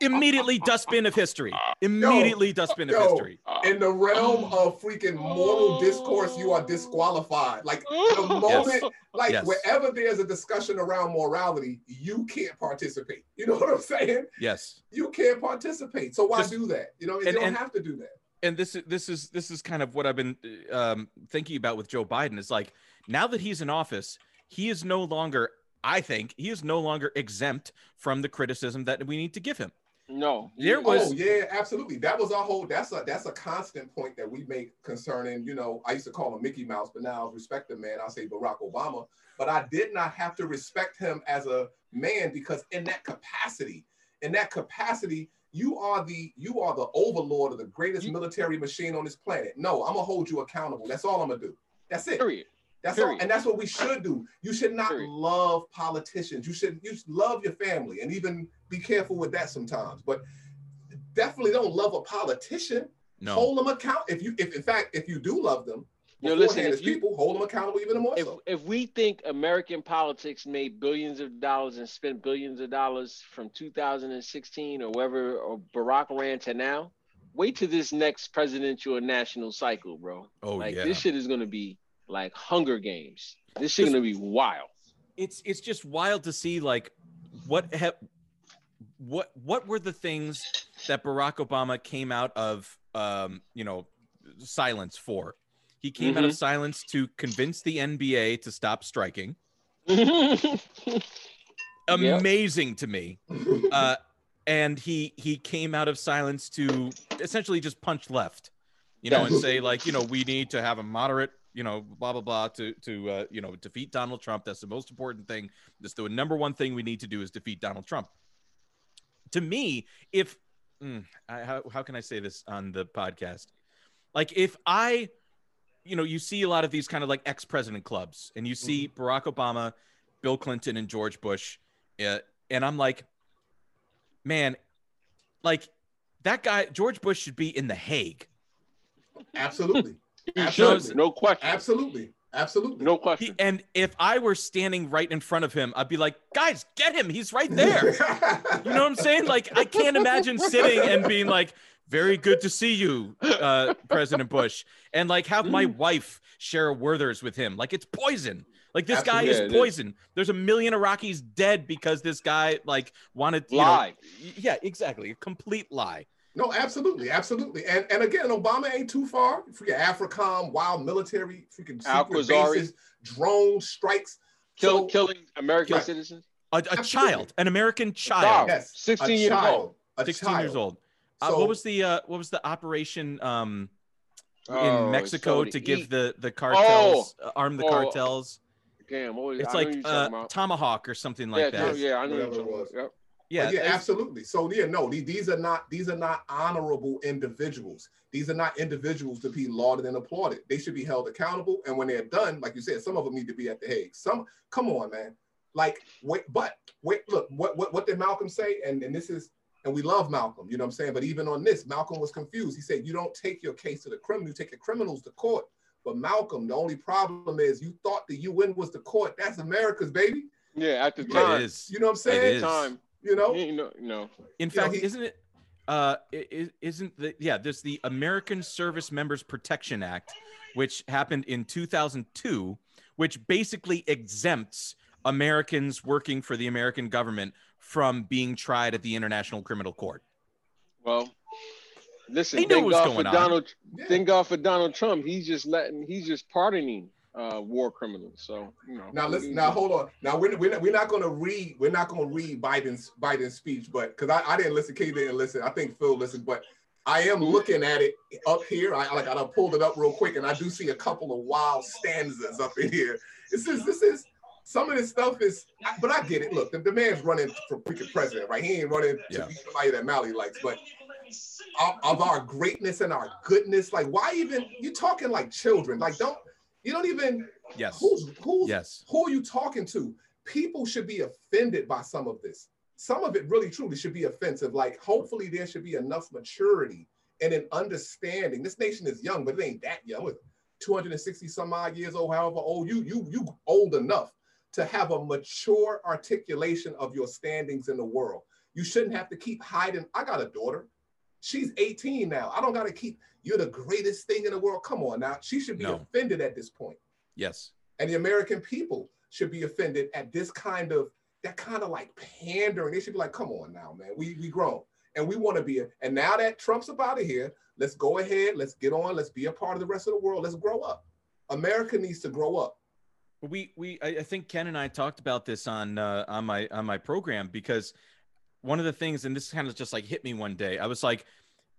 Immediately 0.00 0.58
dustbin 0.60 1.06
of 1.06 1.14
history. 1.14 1.52
Immediately 1.80 2.52
dustbin 2.52 2.90
of 2.90 2.94
yo. 2.96 3.08
history. 3.10 3.38
In 3.64 3.78
the 3.78 3.90
realm 3.90 4.44
of 4.52 4.80
freaking 4.80 5.14
moral 5.16 5.80
discourse, 5.80 6.36
you 6.38 6.52
are 6.52 6.62
disqualified. 6.64 7.64
Like 7.64 7.82
the 7.90 8.26
moment, 8.28 8.84
like 9.14 9.32
Yes. 9.32 9.46
wherever 9.46 9.90
there's 9.90 10.18
a 10.18 10.24
discussion 10.24 10.78
around 10.78 11.12
morality, 11.12 11.80
you 11.86 12.26
can't 12.26 12.58
participate. 12.58 13.24
You 13.36 13.46
know 13.46 13.56
what 13.56 13.70
I'm 13.72 13.80
saying? 13.80 14.26
Yes. 14.40 14.82
You 14.90 15.10
can't 15.10 15.40
participate. 15.40 16.14
So 16.14 16.24
why 16.24 16.38
Just- 16.38 16.50
do 16.52 16.66
that? 16.66 16.94
You 16.98 17.06
know, 17.06 17.20
you 17.20 17.26
and- 17.28 17.36
don't 17.36 17.44
and- 17.44 17.56
have 17.56 17.72
to 17.72 17.80
do 17.82 17.96
that. 17.96 18.12
and 18.42 18.56
this 18.56 18.74
is 18.76 18.84
this 18.86 19.08
is 19.08 19.30
this 19.30 19.50
is 19.50 19.62
kind 19.62 19.82
of 19.82 19.94
what 19.94 20.06
I've 20.06 20.14
been 20.16 20.36
um, 20.70 21.08
thinking 21.28 21.56
about 21.56 21.76
with 21.76 21.88
Joe 21.88 22.04
Biden 22.04 22.38
is 22.38 22.50
like 22.50 22.72
now 23.08 23.26
that 23.26 23.40
he's 23.40 23.60
in 23.60 23.70
office, 23.70 24.18
he 24.46 24.68
is 24.68 24.84
no 24.84 25.02
longer, 25.02 25.50
I 25.84 26.00
think, 26.00 26.34
he 26.36 26.50
is 26.50 26.64
no 26.64 26.80
longer 26.80 27.12
exempt 27.14 27.72
from 27.96 28.22
the 28.22 28.28
criticism 28.28 28.84
that 28.86 29.06
we 29.06 29.16
need 29.16 29.34
to 29.34 29.40
give 29.40 29.58
him. 29.58 29.72
no. 30.10 30.50
There 30.56 30.80
was- 30.80 31.10
oh 31.10 31.14
yeah, 31.14 31.44
absolutely. 31.50 31.98
That 31.98 32.18
was 32.18 32.32
our 32.32 32.42
whole. 32.42 32.66
That's 32.66 32.92
a 32.92 33.02
that's 33.06 33.26
a 33.26 33.32
constant 33.32 33.94
point 33.94 34.16
that 34.16 34.30
we 34.30 34.44
make 34.44 34.72
concerning. 34.82 35.44
You 35.46 35.54
know, 35.54 35.82
I 35.86 35.92
used 35.92 36.06
to 36.06 36.10
call 36.10 36.34
him 36.34 36.42
Mickey 36.42 36.64
Mouse, 36.64 36.88
but 36.94 37.02
now 37.02 37.28
I 37.28 37.32
respect 37.32 37.68
the 37.68 37.76
man. 37.76 37.98
I'll 38.00 38.08
say 38.08 38.26
Barack 38.26 38.56
Obama. 38.62 39.06
But 39.38 39.48
I 39.50 39.66
did 39.70 39.92
not 39.92 40.14
have 40.14 40.34
to 40.36 40.46
respect 40.46 40.98
him 40.98 41.22
as 41.26 41.46
a 41.46 41.68
man 41.92 42.32
because 42.32 42.64
in 42.70 42.84
that 42.84 43.04
capacity, 43.04 43.84
in 44.22 44.32
that 44.32 44.50
capacity, 44.50 45.30
you 45.52 45.78
are 45.78 46.02
the 46.04 46.32
you 46.36 46.60
are 46.60 46.74
the 46.74 46.86
overlord 46.94 47.52
of 47.52 47.58
the 47.58 47.66
greatest 47.66 48.06
You- 48.06 48.12
military 48.12 48.56
machine 48.58 48.94
on 48.94 49.04
this 49.04 49.16
planet. 49.16 49.54
No, 49.58 49.84
I'm 49.84 49.92
gonna 49.92 50.04
hold 50.04 50.30
you 50.30 50.40
accountable. 50.40 50.86
That's 50.88 51.04
all 51.04 51.20
I'm 51.22 51.28
gonna 51.28 51.40
do. 51.40 51.54
That's 51.90 52.08
it. 52.08 52.18
Period. 52.18 52.46
That's 52.82 52.98
all, 52.98 53.16
and 53.20 53.30
that's 53.30 53.44
what 53.44 53.58
we 53.58 53.66
should 53.66 54.02
do. 54.02 54.24
You 54.42 54.52
should 54.52 54.72
not 54.74 54.90
Period. 54.90 55.08
love 55.10 55.70
politicians. 55.70 56.46
You 56.46 56.52
should 56.52 56.78
you 56.82 56.94
should 56.96 57.08
love 57.08 57.42
your 57.42 57.54
family 57.54 58.00
and 58.00 58.12
even 58.12 58.46
be 58.68 58.78
careful 58.78 59.16
with 59.16 59.32
that 59.32 59.50
sometimes. 59.50 60.00
But 60.02 60.22
definitely 61.14 61.52
don't 61.52 61.72
love 61.74 61.94
a 61.94 62.00
politician. 62.02 62.88
No. 63.20 63.34
Hold 63.34 63.58
them 63.58 63.66
account. 63.66 64.00
If 64.08 64.22
you 64.22 64.34
if 64.38 64.54
in 64.54 64.62
fact 64.62 64.90
if 64.94 65.08
you 65.08 65.18
do 65.18 65.42
love 65.42 65.66
them, 65.66 65.86
Yo, 66.20 66.36
beforehand 66.36 66.40
listen, 66.40 66.66
as 66.72 66.80
if 66.80 66.86
you- 66.86 66.94
people, 66.94 67.16
hold 67.16 67.36
them 67.36 67.42
accountable 67.42 67.80
even 67.80 67.98
more 68.00 68.14
If 68.16 68.26
so. 68.26 68.40
if 68.46 68.62
we 68.62 68.86
think 68.86 69.22
American 69.24 69.82
politics 69.82 70.46
made 70.46 70.78
billions 70.78 71.18
of 71.20 71.40
dollars 71.40 71.78
and 71.78 71.88
spent 71.88 72.22
billions 72.22 72.60
of 72.60 72.70
dollars 72.70 73.22
from 73.32 73.50
2016 73.50 74.82
or 74.82 74.90
wherever 74.92 75.36
or 75.38 75.58
Barack 75.74 76.06
ran 76.10 76.38
to 76.40 76.54
now, 76.54 76.92
wait 77.34 77.56
to 77.56 77.66
this 77.66 77.92
next 77.92 78.28
presidential 78.28 78.96
and 78.96 79.06
national 79.06 79.50
cycle, 79.52 79.98
bro. 79.98 80.28
Oh 80.44 80.56
like 80.56 80.76
yeah. 80.76 80.84
this 80.84 81.00
shit 81.00 81.16
is 81.16 81.26
gonna 81.26 81.46
be 81.46 81.76
like 82.08 82.32
Hunger 82.34 82.78
Games. 82.78 83.36
This 83.58 83.72
shit 83.72 83.86
This- 83.86 83.92
gonna 83.94 84.02
be 84.02 84.14
wild. 84.16 84.68
it's 85.16 85.42
it's 85.44 85.60
just 85.60 85.84
wild 85.84 86.24
to 86.24 86.32
see 86.32 86.60
like 86.60 86.90
what 87.46 87.74
ha- 87.74 87.92
what 88.98 89.30
what 89.44 89.66
were 89.66 89.78
the 89.78 89.92
things 89.92 90.40
that 90.86 91.02
Barack 91.04 91.36
Obama 91.36 91.82
came 91.82 92.10
out 92.12 92.32
of 92.36 92.76
um 92.94 93.42
you 93.54 93.64
know 93.64 93.86
silence 94.38 94.96
for? 94.96 95.34
He 95.80 95.90
came 95.92 96.16
out 96.18 96.24
of 96.24 96.34
silence 96.34 96.82
to 96.90 97.06
convince 97.16 97.62
the 97.62 97.78
NBA 97.78 98.42
to 98.42 98.50
stop 98.50 98.82
striking. 98.82 99.36
Amazing 101.88 102.74
to 102.76 102.86
me. 102.86 103.18
Uh 103.72 103.96
and 104.46 104.78
he 104.78 105.12
he 105.16 105.36
came 105.36 105.74
out 105.74 105.88
of 105.88 105.98
silence 105.98 106.48
to 106.50 106.90
essentially 107.20 107.60
just 107.60 107.80
punch 107.80 108.10
left. 108.10 108.50
You 109.02 109.10
know 109.10 109.24
and 109.24 109.36
say 109.36 109.60
like 109.60 109.86
you 109.86 109.92
know 109.92 110.02
we 110.02 110.24
need 110.24 110.50
to 110.50 110.60
have 110.62 110.78
a 110.78 110.82
moderate 110.82 111.30
you 111.54 111.62
know 111.62 111.80
blah 111.80 112.12
blah 112.12 112.20
blah 112.20 112.48
to 112.48 112.72
to 112.82 113.10
uh, 113.10 113.24
you 113.30 113.40
know 113.40 113.56
defeat 113.56 113.90
donald 113.90 114.20
trump. 114.20 114.44
That's 114.44 114.60
the 114.60 114.66
most 114.66 114.90
important 114.90 115.26
thing. 115.26 115.50
That's 115.80 115.94
the 115.94 116.08
number 116.08 116.36
one 116.36 116.54
thing 116.54 116.74
we 116.74 116.82
need 116.82 117.00
to 117.00 117.06
do 117.06 117.22
is 117.22 117.30
defeat 117.30 117.60
donald 117.60 117.86
trump. 117.86 118.08
To 119.32 119.40
me 119.40 119.86
if 120.12 120.36
mm, 120.82 121.04
I, 121.28 121.42
how, 121.42 121.62
how 121.72 121.82
can 121.82 121.96
i 121.96 122.00
say 122.00 122.20
this 122.20 122.44
on 122.46 122.72
the 122.72 122.86
podcast? 122.86 123.46
Like 124.14 124.32
if 124.36 124.56
i 124.66 125.08
you 125.84 125.96
know 125.96 126.04
you 126.04 126.18
see 126.18 126.42
a 126.42 126.48
lot 126.48 126.64
of 126.64 126.70
these 126.70 126.86
kind 126.86 127.02
of 127.02 127.08
like 127.08 127.22
ex-president 127.24 127.84
clubs 127.84 128.30
and 128.36 128.46
you 128.46 128.54
see 128.54 128.88
barack 128.88 129.24
obama 129.24 129.72
bill 130.22 130.36
clinton 130.36 130.76
and 130.76 130.86
george 130.86 131.18
bush 131.20 131.58
uh, 132.04 132.18
and 132.50 132.62
i'm 132.64 132.76
like 132.76 133.04
man 134.24 134.54
like 135.42 135.66
that 136.24 136.42
guy 136.42 136.66
george 136.66 137.00
bush 137.00 137.18
should 137.18 137.36
be 137.36 137.56
in 137.56 137.68
the 137.68 137.74
hague. 137.74 138.26
Absolutely. 139.34 139.96
You 140.36 140.42
Absolutely. 140.42 140.88
should, 140.88 140.96
no 140.96 141.10
question. 141.10 141.48
Absolutely. 141.48 142.10
Absolutely. 142.34 142.84
No 142.84 142.92
He, 142.94 142.98
question. 142.98 143.34
and 143.38 143.62
if 143.74 143.94
I 143.98 144.18
were 144.18 144.34
standing 144.34 144.90
right 144.90 145.10
in 145.10 145.20
front 145.20 145.44
of 145.46 145.52
him, 145.54 145.72
I'd 145.74 145.88
be 145.88 145.96
like, 145.96 146.14
guys, 146.34 146.66
get 146.76 146.94
him. 146.94 147.08
He's 147.08 147.32
right 147.32 147.50
there. 147.50 147.94
You 148.64 148.74
know 148.74 148.82
what 148.82 148.90
I'm 148.90 148.94
saying? 148.96 149.24
Like, 149.26 149.56
I 149.56 149.64
can't 149.64 149.96
imagine 149.96 150.38
sitting 150.38 150.80
and 150.90 151.06
being 151.08 151.26
like, 151.26 151.54
very 151.88 152.16
good 152.18 152.42
to 152.42 152.50
see 152.50 152.74
you, 152.74 153.16
uh, 153.22 153.72
President 153.88 154.28
Bush, 154.28 154.64
and 154.92 155.08
like 155.08 155.26
have 155.28 155.46
my 155.46 155.64
wife 155.64 156.20
share 156.36 156.68
a 156.68 156.74
Werther's 156.74 157.22
with 157.22 157.34
him. 157.34 157.56
Like, 157.56 157.72
it's 157.72 157.86
poison. 157.86 158.44
Like, 158.74 158.84
this 158.86 159.02
guy 159.02 159.20
Absolutely. 159.26 159.30
is 159.30 159.38
Yeah, 159.38 159.44
it 159.44 159.50
is. 159.52 159.52
poison. 159.56 159.94
There's 160.14 160.28
a 160.28 160.34
million 160.34 160.74
Iraqis 160.74 161.22
dead 161.34 161.66
because 161.66 162.02
this 162.02 162.20
guy, 162.20 162.58
like, 162.66 162.92
wanted, 163.14 163.46
you 163.48 163.56
know- 163.58 163.64
Lie. 163.64 163.94
yeah, 164.36 164.56
exactly. 164.62 165.12
A 165.12 165.14
complete 165.14 165.72
lie. 165.72 166.06
No, 166.38 166.52
absolutely, 166.52 167.10
absolutely. 167.10 167.66
And 167.66 167.84
and 167.90 168.02
again, 168.04 168.28
Obama 168.28 168.72
ain't 168.72 168.88
too 168.88 169.04
far. 169.06 169.42
Freaking 169.52 169.76
AFRICOM, 169.78 170.52
wild 170.52 170.86
military, 170.86 171.46
freaking 171.58 171.82
secret 171.82 172.28
bases, 172.28 172.74
drone 173.02 173.60
strikes. 173.60 174.18
Kill, 174.56 174.78
So- 174.78 174.86
killing 174.86 175.16
American 175.36 175.74
Right. 175.74 175.84
citizens. 175.84 176.24
A, 176.52 176.62
a 176.70 176.82
child, 176.82 177.32
an 177.38 177.46
American 177.48 177.92
child, 177.92 178.48
Yes, 178.48 178.70
16 178.76 179.10
a 179.10 179.12
years 179.14 179.28
child, 179.30 179.54
old. 179.60 179.74
A 179.98 180.04
16 180.06 180.28
child. 180.28 180.40
years 180.42 180.56
old. 180.56 180.76
Uh, 181.20 181.32
what 181.32 181.48
was 181.48 181.62
the 181.62 181.82
uh, 181.82 182.00
what 182.06 182.18
was 182.18 182.30
the 182.30 182.44
operation 182.46 183.20
um, 183.22 183.68
Oh, 184.48 184.86
in 184.86 184.92
Mexico 184.92 185.44
so 185.44 185.50
to 185.50 185.60
give 185.60 185.90
the 185.90 186.14
the 186.18 186.30
cartels 186.30 187.14
uh, 187.22 187.30
arm 187.36 187.56
the 187.56 187.64
Oh. 187.66 187.68
cartels? 187.68 188.40
Damn, 188.88 189.16
what 189.16 189.26
was, 189.26 189.40
It's 189.40 189.50
I 189.54 189.62
like 189.64 189.76
uh, 189.84 190.06
about. 190.08 190.30
tomahawk 190.30 190.88
or 190.88 190.94
something 190.94 191.28
like 191.28 191.40
yeah, 191.40 191.50
that. 191.50 191.66
no, 191.66 191.72
yeah, 191.74 191.96
I 191.98 192.06
know 192.06 192.14
Whatever 192.14 192.34
you're 192.36 192.40
it 192.44 192.50
was. 192.50 192.68
Yep. 192.72 192.92
Yeah, 193.30 193.46
But 193.46 193.54
yeah, 193.54 193.60
absolutely. 193.74 194.24
So 194.24 194.50
yeah, 194.50 194.64
no, 194.66 194.88
these 194.88 195.28
are 195.28 195.36
not 195.38 195.68
these 195.70 195.88
are 195.88 195.96
not 195.96 196.22
honorable 196.28 196.98
individuals. 197.04 197.88
These 198.10 198.30
are 198.30 198.34
not 198.34 198.58
individuals 198.58 199.18
to 199.20 199.28
be 199.28 199.46
lauded 199.48 199.84
and 199.84 199.96
applauded. 199.96 200.40
They 200.48 200.58
should 200.58 200.74
be 200.74 200.84
held 200.84 201.08
accountable. 201.08 201.58
And 201.66 201.76
when 201.76 201.88
they're 201.88 202.04
done, 202.06 202.40
like 202.40 202.54
you 202.54 202.62
said, 202.62 202.80
some 202.82 202.96
of 202.96 203.04
them 203.04 203.14
need 203.14 203.28
to 203.28 203.34
be 203.34 203.50
at 203.50 203.60
the 203.60 203.66
Hague. 203.66 203.94
Some, 203.94 204.24
come 204.50 204.68
on, 204.70 204.90
man. 204.90 205.14
Like, 205.54 205.80
wait, 206.02 206.22
but 206.32 206.56
wait, 206.82 207.02
look, 207.10 207.26
what 207.30 207.56
what 207.58 207.72
what 207.74 207.86
did 207.86 207.98
Malcolm 207.98 208.28
say? 208.30 208.60
And 208.64 208.82
and 208.82 208.94
this 208.94 209.10
is, 209.10 209.30
and 209.64 209.74
we 209.74 209.82
love 209.82 210.10
Malcolm, 210.10 210.46
you 210.50 210.56
know 210.56 210.64
what 210.64 210.68
I'm 210.68 210.72
saying? 210.72 210.94
But 210.94 211.04
even 211.04 211.28
on 211.28 211.42
this, 211.44 211.66
Malcolm 211.66 212.00
was 212.00 212.12
confused. 212.12 212.56
He 212.56 212.62
said, 212.62 212.86
you 212.86 212.92
don't 212.94 213.12
take 213.12 213.42
your 213.42 213.54
case 213.54 213.82
to 213.82 213.90
the 213.90 213.96
criminal, 213.98 214.28
you 214.28 214.34
take 214.34 214.52
your 214.52 214.60
criminals 214.60 215.02
to 215.02 215.10
court. 215.10 215.44
But 215.84 215.96
Malcolm, 215.96 216.46
the 216.46 216.54
only 216.54 216.76
problem 216.76 217.40
is 217.40 217.60
you 217.60 217.74
thought 217.82 218.06
the 218.08 218.16
UN 218.16 218.54
was 218.54 218.70
the 218.70 218.78
court. 218.80 219.16
That's 219.18 219.38
America's 219.38 219.90
baby. 219.90 220.24
Yeah, 220.54 220.86
at 220.86 220.96
the 220.96 221.02
it 221.02 221.10
time. 221.10 221.42
is. 221.42 221.68
You 221.70 221.78
know 221.80 221.86
what 221.86 221.92
I'm 221.92 221.96
It 221.96 221.98
saying? 222.20 222.36
is. 222.36 222.42
Time. 222.42 222.78
You 223.02 223.16
know? 223.16 223.34
You 223.34 223.52
know, 223.52 223.70
you 223.80 223.86
know. 223.88 224.10
In 224.38 224.50
You 224.50 224.56
know, 224.56 224.62
fact, 224.62 224.74
he- 224.74 224.82
isn't 224.82 225.02
it? 225.02 225.16
Uh, 225.66 225.96
i- 226.14 226.26
i- 226.32 226.50
isn't 226.62 226.96
the 226.98 227.14
yeah? 227.18 227.36
There's 227.38 227.60
the 227.62 227.78
American 227.84 228.42
Service 228.42 228.90
Members 228.90 229.22
Protection 229.22 229.82
Act, 229.82 230.12
which 230.54 230.82
happened 230.88 231.24
in 231.26 231.44
2002, 231.44 232.58
which 232.96 233.26
basically 233.26 233.84
exempts 233.86 234.76
Americans 235.04 235.84
working 235.84 236.22
for 236.22 236.36
the 236.36 236.46
American 236.46 236.88
government 236.88 237.34
from 237.58 238.04
being 238.04 238.34
tried 238.34 238.74
at 238.74 238.82
the 238.82 238.94
International 238.96 239.42
Criminal 239.42 239.72
Court. 239.74 240.02
Well, 240.84 241.14
listen. 242.08 242.38
They 242.40 242.46
knew 242.46 242.54
thank 242.54 242.70
God 242.72 242.84
going 242.86 243.02
for 243.02 243.08
on. 243.08 243.14
Donald. 243.14 243.54
Yeah. 243.76 243.84
Thank 243.88 244.06
God 244.06 244.26
for 244.26 244.36
Donald 244.38 244.74
Trump. 244.74 245.04
He's 245.04 245.26
just 245.26 245.44
letting. 245.46 245.84
He's 245.86 246.06
just 246.06 246.28
pardoning 246.30 246.88
uh, 247.18 247.40
war 247.40 247.70
criminals. 247.70 248.14
So 248.16 248.52
you 248.66 248.78
know. 248.78 248.90
Now 248.92 249.08
listen. 249.08 249.28
he's 249.28 249.36
Now 249.36 249.50
hold 249.50 249.72
on. 249.72 249.88
Now 250.02 250.16
we're, 250.16 250.36
we're 250.36 250.52
not, 250.52 250.62
we're 250.62 250.72
not 250.72 250.88
going 250.88 251.02
to 251.02 251.08
read. 251.08 251.56
We're 251.58 251.70
not 251.70 251.88
going 251.88 252.08
to 252.08 252.14
read 252.14 252.40
Biden's 252.40 252.92
Biden's 253.00 253.34
speech, 253.34 253.70
but 253.72 253.96
because 253.96 254.10
I, 254.10 254.22
I 254.32 254.36
didn't 254.36 254.54
listen, 254.54 254.74
Kay 254.74 254.92
didn't 254.92 255.16
listen. 255.16 255.42
I 255.42 255.50
think 255.50 255.78
Phil 255.78 255.96
listened, 255.96 256.24
but 256.24 256.44
I 256.86 257.02
am 257.02 257.22
looking 257.22 257.62
at 257.62 257.82
it 257.82 257.96
up 258.26 258.44
here. 258.44 258.74
I 258.74 258.92
like 258.94 259.08
I 259.08 259.24
pulled 259.24 259.54
it 259.54 259.62
up 259.62 259.76
real 259.76 259.92
quick, 259.92 260.16
and 260.16 260.26
I 260.26 260.34
do 260.34 260.48
see 260.48 260.68
a 260.68 260.74
couple 260.74 261.12
of 261.12 261.18
wild 261.24 261.64
stanzas 261.64 262.40
up 262.40 262.52
in 262.58 262.70
here. 262.72 262.98
This 263.30 263.46
is 263.48 263.64
this 263.66 263.82
is 263.82 264.04
some 264.44 264.70
of 264.70 264.78
this 264.78 264.88
stuff 264.88 265.20
is, 265.20 265.44
but 265.80 265.90
I 265.90 266.02
get 266.04 266.22
it. 266.22 266.32
Look, 266.32 266.52
the, 266.52 266.58
the 266.60 266.72
man's 266.72 267.02
running 267.02 267.30
for 267.48 267.58
freaking 267.60 267.92
president, 267.92 268.30
right? 268.30 268.42
He 268.42 268.60
ain't 268.60 268.70
running 268.70 268.96
to 269.10 269.26
be 269.26 269.34
somebody 269.34 269.70
that 269.72 269.84
Mally 269.84 270.12
likes, 270.12 270.38
but 270.42 270.58
of, 271.60 271.74
of 271.82 272.00
our 272.00 272.20
greatness 272.20 272.80
and 272.80 272.92
our 272.92 273.10
goodness, 273.24 273.72
like 273.72 273.86
why 273.88 274.12
even 274.14 274.46
you 274.60 274.72
talking 274.72 275.10
like 275.10 275.30
children? 275.30 275.78
Like 275.78 275.98
don't 275.98 276.16
you 276.62 276.72
don't 276.72 276.86
even 276.86 277.28
Yes. 277.56 277.78
who's 277.80 278.08
who's 278.22 278.48
Yes. 278.48 278.84
who 278.88 279.06
are 279.06 279.10
you 279.10 279.22
talking 279.22 279.64
to? 279.66 279.94
People 280.24 280.66
should 280.66 280.86
be 280.86 281.00
offended 281.00 281.66
by 281.66 281.82
some 281.82 282.06
of 282.06 282.20
this. 282.22 282.48
Some 282.76 283.02
of 283.04 283.16
it 283.16 283.28
really 283.28 283.50
truly 283.50 283.76
should 283.76 283.94
be 283.94 284.04
offensive. 284.04 284.54
Like, 284.54 284.78
hopefully, 284.80 285.28
there 285.28 285.46
should 285.46 285.64
be 285.64 285.74
enough 285.74 286.12
maturity 286.12 286.88
and 287.20 287.32
an 287.32 287.48
understanding. 287.50 288.42
This 288.42 288.58
nation 288.58 288.86
is 288.86 289.02
young, 289.02 289.24
but 289.24 289.38
it 289.38 289.42
ain't 289.42 289.62
that 289.62 289.80
young. 289.86 290.04
What, 290.04 290.16
260 290.60 291.28
some 291.28 291.52
odd 291.52 291.76
years 291.76 291.94
old, 291.94 292.14
however 292.14 292.36
old 292.36 292.68
you 292.68 292.82
you 292.82 293.06
you 293.10 293.26
old 293.46 293.74
enough 293.74 294.12
to 294.52 294.64
have 294.64 294.90
a 294.90 295.04
mature 295.04 295.80
articulation 295.84 296.74
of 296.78 296.94
your 296.94 297.06
standings 297.06 297.68
in 297.68 297.76
the 297.76 297.84
world. 297.84 298.22
You 298.54 298.64
shouldn't 298.64 298.94
have 298.94 299.08
to 299.10 299.16
keep 299.16 299.42
hiding. 299.42 299.86
I 299.94 300.04
got 300.04 300.20
a 300.20 300.26
daughter. 300.30 300.68
She's 301.20 301.52
18 301.56 302.08
now. 302.08 302.32
I 302.34 302.40
don't 302.40 302.52
got 302.52 302.66
to 302.66 302.72
keep, 302.72 302.98
you're 303.22 303.38
the 303.38 303.46
greatest 303.46 304.06
thing 304.06 304.24
in 304.24 304.30
the 304.32 304.38
world. 304.38 304.62
Come 304.64 304.82
on 304.82 305.00
now. 305.00 305.18
She 305.20 305.40
should 305.40 305.58
be 305.58 305.64
No. 305.64 305.76
offended 305.76 306.20
at 306.20 306.34
this 306.34 306.50
point 306.50 306.78
Yes. 307.16 307.52
and 307.78 307.90
the 307.90 307.94
American 307.96 308.40
people 308.40 308.90
should 309.10 309.30
be 309.30 309.42
offended 309.42 309.88
at 309.94 310.12
this 310.12 310.30
kind 310.30 310.72
of 310.72 310.88
that 311.24 311.36
kind 311.36 311.64
of 311.64 311.70
like 311.70 311.90
pandering. 311.96 312.72
They 312.72 312.78
should 312.80 312.92
be 312.92 312.98
like, 313.00 313.12
come 313.12 313.30
on 313.30 313.52
now, 313.52 313.74
man. 313.76 313.90
We 313.96 314.16
we 314.20 314.28
grown 314.28 314.62
and 314.94 315.08
we 315.08 315.16
want 315.16 315.36
to 315.36 315.42
be. 315.42 315.58
A, 315.58 315.66
and 315.82 315.92
now 315.94 316.16
that 316.16 316.38
Trump's 316.38 316.68
up 316.68 316.80
out 316.80 317.00
of 317.00 317.06
here, 317.06 317.32
let's 317.58 317.74
go 317.74 317.98
ahead. 317.98 318.36
Let's 318.36 318.54
get 318.54 318.72
on. 318.72 318.94
Let's 318.94 319.10
be 319.10 319.24
a 319.26 319.32
part 319.32 319.54
of 319.54 319.60
the 319.60 319.66
rest 319.66 319.88
of 319.88 319.94
the 319.94 319.98
world. 320.00 320.22
Let's 320.22 320.36
grow 320.36 320.60
up. 320.60 320.86
America 321.30 321.76
needs 321.76 321.98
to 322.00 322.08
grow 322.08 322.36
up. 322.36 322.56
we 323.20 323.52
we 323.56 323.80
I, 323.82 323.88
I 323.88 324.02
think 324.04 324.28
Ken 324.28 324.46
and 324.46 324.56
I 324.56 324.68
talked 324.68 325.00
about 325.00 325.24
this 325.26 325.48
on 325.48 325.76
uh, 325.76 326.04
on 326.06 326.24
my 326.24 326.46
on 326.52 326.64
my 326.64 326.78
program 326.78 327.28
because 327.32 327.74
one 328.42 328.58
of 328.58 328.64
the 328.64 328.72
things 328.72 329.04
and 329.04 329.14
this 329.16 329.30
kind 329.32 329.48
of 329.48 329.54
just 329.54 329.72
like 329.72 329.84
hit 329.84 330.04
me 330.04 330.14
one 330.14 330.34
day 330.34 330.58
I 330.58 330.66
was 330.66 330.82
like 330.82 331.04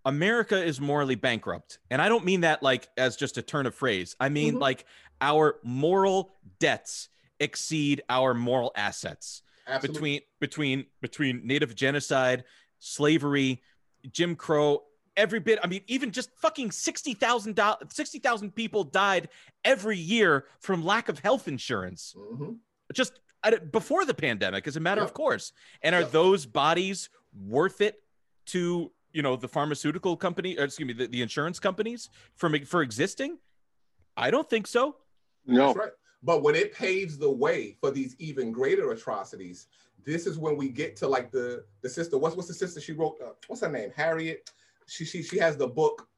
America 0.05 0.61
is 0.63 0.79
morally 0.79 1.15
bankrupt 1.15 1.79
and 1.89 2.01
I 2.01 2.07
don't 2.09 2.23
mean 2.25 2.41
that 2.41 2.63
like 2.63 2.87
as 2.97 3.15
just 3.15 3.37
a 3.37 3.41
turn 3.41 3.65
of 3.65 3.75
phrase 3.75 4.15
I 4.19 4.29
mean 4.29 4.55
Mhm. 4.55 4.61
like 4.61 4.85
our 5.21 5.57
moral 5.63 6.35
debts 6.59 7.09
exceed 7.39 8.01
our 8.09 8.33
moral 8.33 8.71
assets 8.75 9.41
Absolutely. 9.67 9.93
between 9.93 10.21
between 10.39 10.85
between 11.01 11.47
native 11.47 11.75
genocide 11.75 12.43
slavery 12.79 13.61
Jim 14.11 14.35
Crow 14.35 14.83
every 15.17 15.39
bit 15.41 15.59
I 15.61 15.67
mean 15.67 15.81
even 15.87 16.11
just 16.11 16.29
fucking 16.37 16.71
60,000 16.71 17.59
60,000 17.89 18.55
people 18.55 18.85
died 18.85 19.27
every 19.65 19.97
year 19.97 20.45
from 20.59 20.85
lack 20.85 21.09
of 21.09 21.19
health 21.19 21.47
insurance 21.49 22.15
Mhm. 22.17 22.57
just 22.93 23.19
before 23.71 24.05
the 24.05 24.13
pandemic 24.13 24.67
as 24.67 24.75
a 24.75 24.79
matter 24.79 25.01
of 25.01 25.13
course 25.13 25.53
and 25.81 25.95
are 25.95 26.01
Yep. 26.01 26.11
those 26.11 26.45
bodies 26.45 27.09
worth 27.47 27.81
it 27.81 28.01
to 28.47 28.91
you 29.13 29.21
know 29.21 29.35
the 29.35 29.47
pharmaceutical 29.47 30.17
company 30.17 30.57
or 30.57 30.65
excuse 30.65 30.87
me 30.87 30.93
the, 30.93 31.07
the 31.07 31.21
insurance 31.21 31.59
companies 31.59 32.09
for 32.35 32.49
for 32.65 32.81
existing 32.81 33.37
i 34.17 34.29
don't 34.31 34.49
think 34.49 34.67
so 34.67 34.95
No. 35.45 35.67
That's 35.67 35.77
right. 35.79 35.91
But 36.21 36.43
when 36.43 36.53
it 36.53 36.73
paves 36.73 37.17
the 37.17 37.31
way 37.31 37.77
for 37.79 37.91
these 37.91 38.13
even 38.19 38.51
greater 38.51 38.91
atrocities, 38.91 39.67
this 40.03 40.27
is 40.27 40.37
when 40.37 40.57
we 40.57 40.67
get 40.67 40.97
to 40.97 41.07
like 41.07 41.31
the 41.31 41.63
the 41.81 41.87
sister. 41.89 42.17
What's 42.17 42.35
what's 42.35 42.49
the 42.49 42.53
sister 42.53 42.81
she 42.81 42.91
wrote? 42.91 43.15
Uh, 43.25 43.29
what's 43.47 43.61
her 43.61 43.71
name? 43.71 43.91
Harriet. 43.95 44.51
She 44.85 45.05
she 45.05 45.23
she 45.23 45.37
has 45.39 45.55
the 45.55 45.67
book 45.67 46.09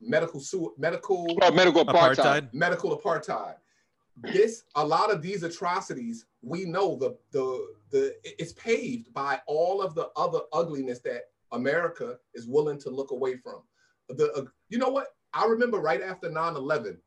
medical 0.00 0.38
su- 0.38 0.74
medical 0.78 1.26
Oh, 1.42 1.50
medical 1.50 1.84
apartheid. 1.84 2.14
apartheid 2.16 2.54
medical 2.54 2.96
apartheid. 2.96 3.56
This 4.22 4.64
a 4.74 4.84
lot 4.84 5.12
of 5.12 5.22
these 5.22 5.42
atrocities 5.42 6.26
we 6.42 6.64
know 6.64 6.96
the 6.96 7.16
the 7.32 7.74
the 7.90 8.14
it's 8.22 8.52
paved 8.52 9.12
by 9.12 9.40
all 9.46 9.82
of 9.82 9.94
the 9.94 10.08
other 10.16 10.40
ugliness 10.52 11.00
that 11.00 11.22
America 11.52 12.18
is 12.34 12.46
willing 12.46 12.78
to 12.80 12.90
look 12.90 13.10
away 13.10 13.36
from. 13.36 13.62
The 14.08 14.32
uh, 14.32 14.44
you 14.68 14.78
know 14.78 14.88
what 14.88 15.08
I 15.34 15.46
remember 15.46 15.78
right 15.78 16.02
after 16.02 16.28
9/11, 16.30 16.98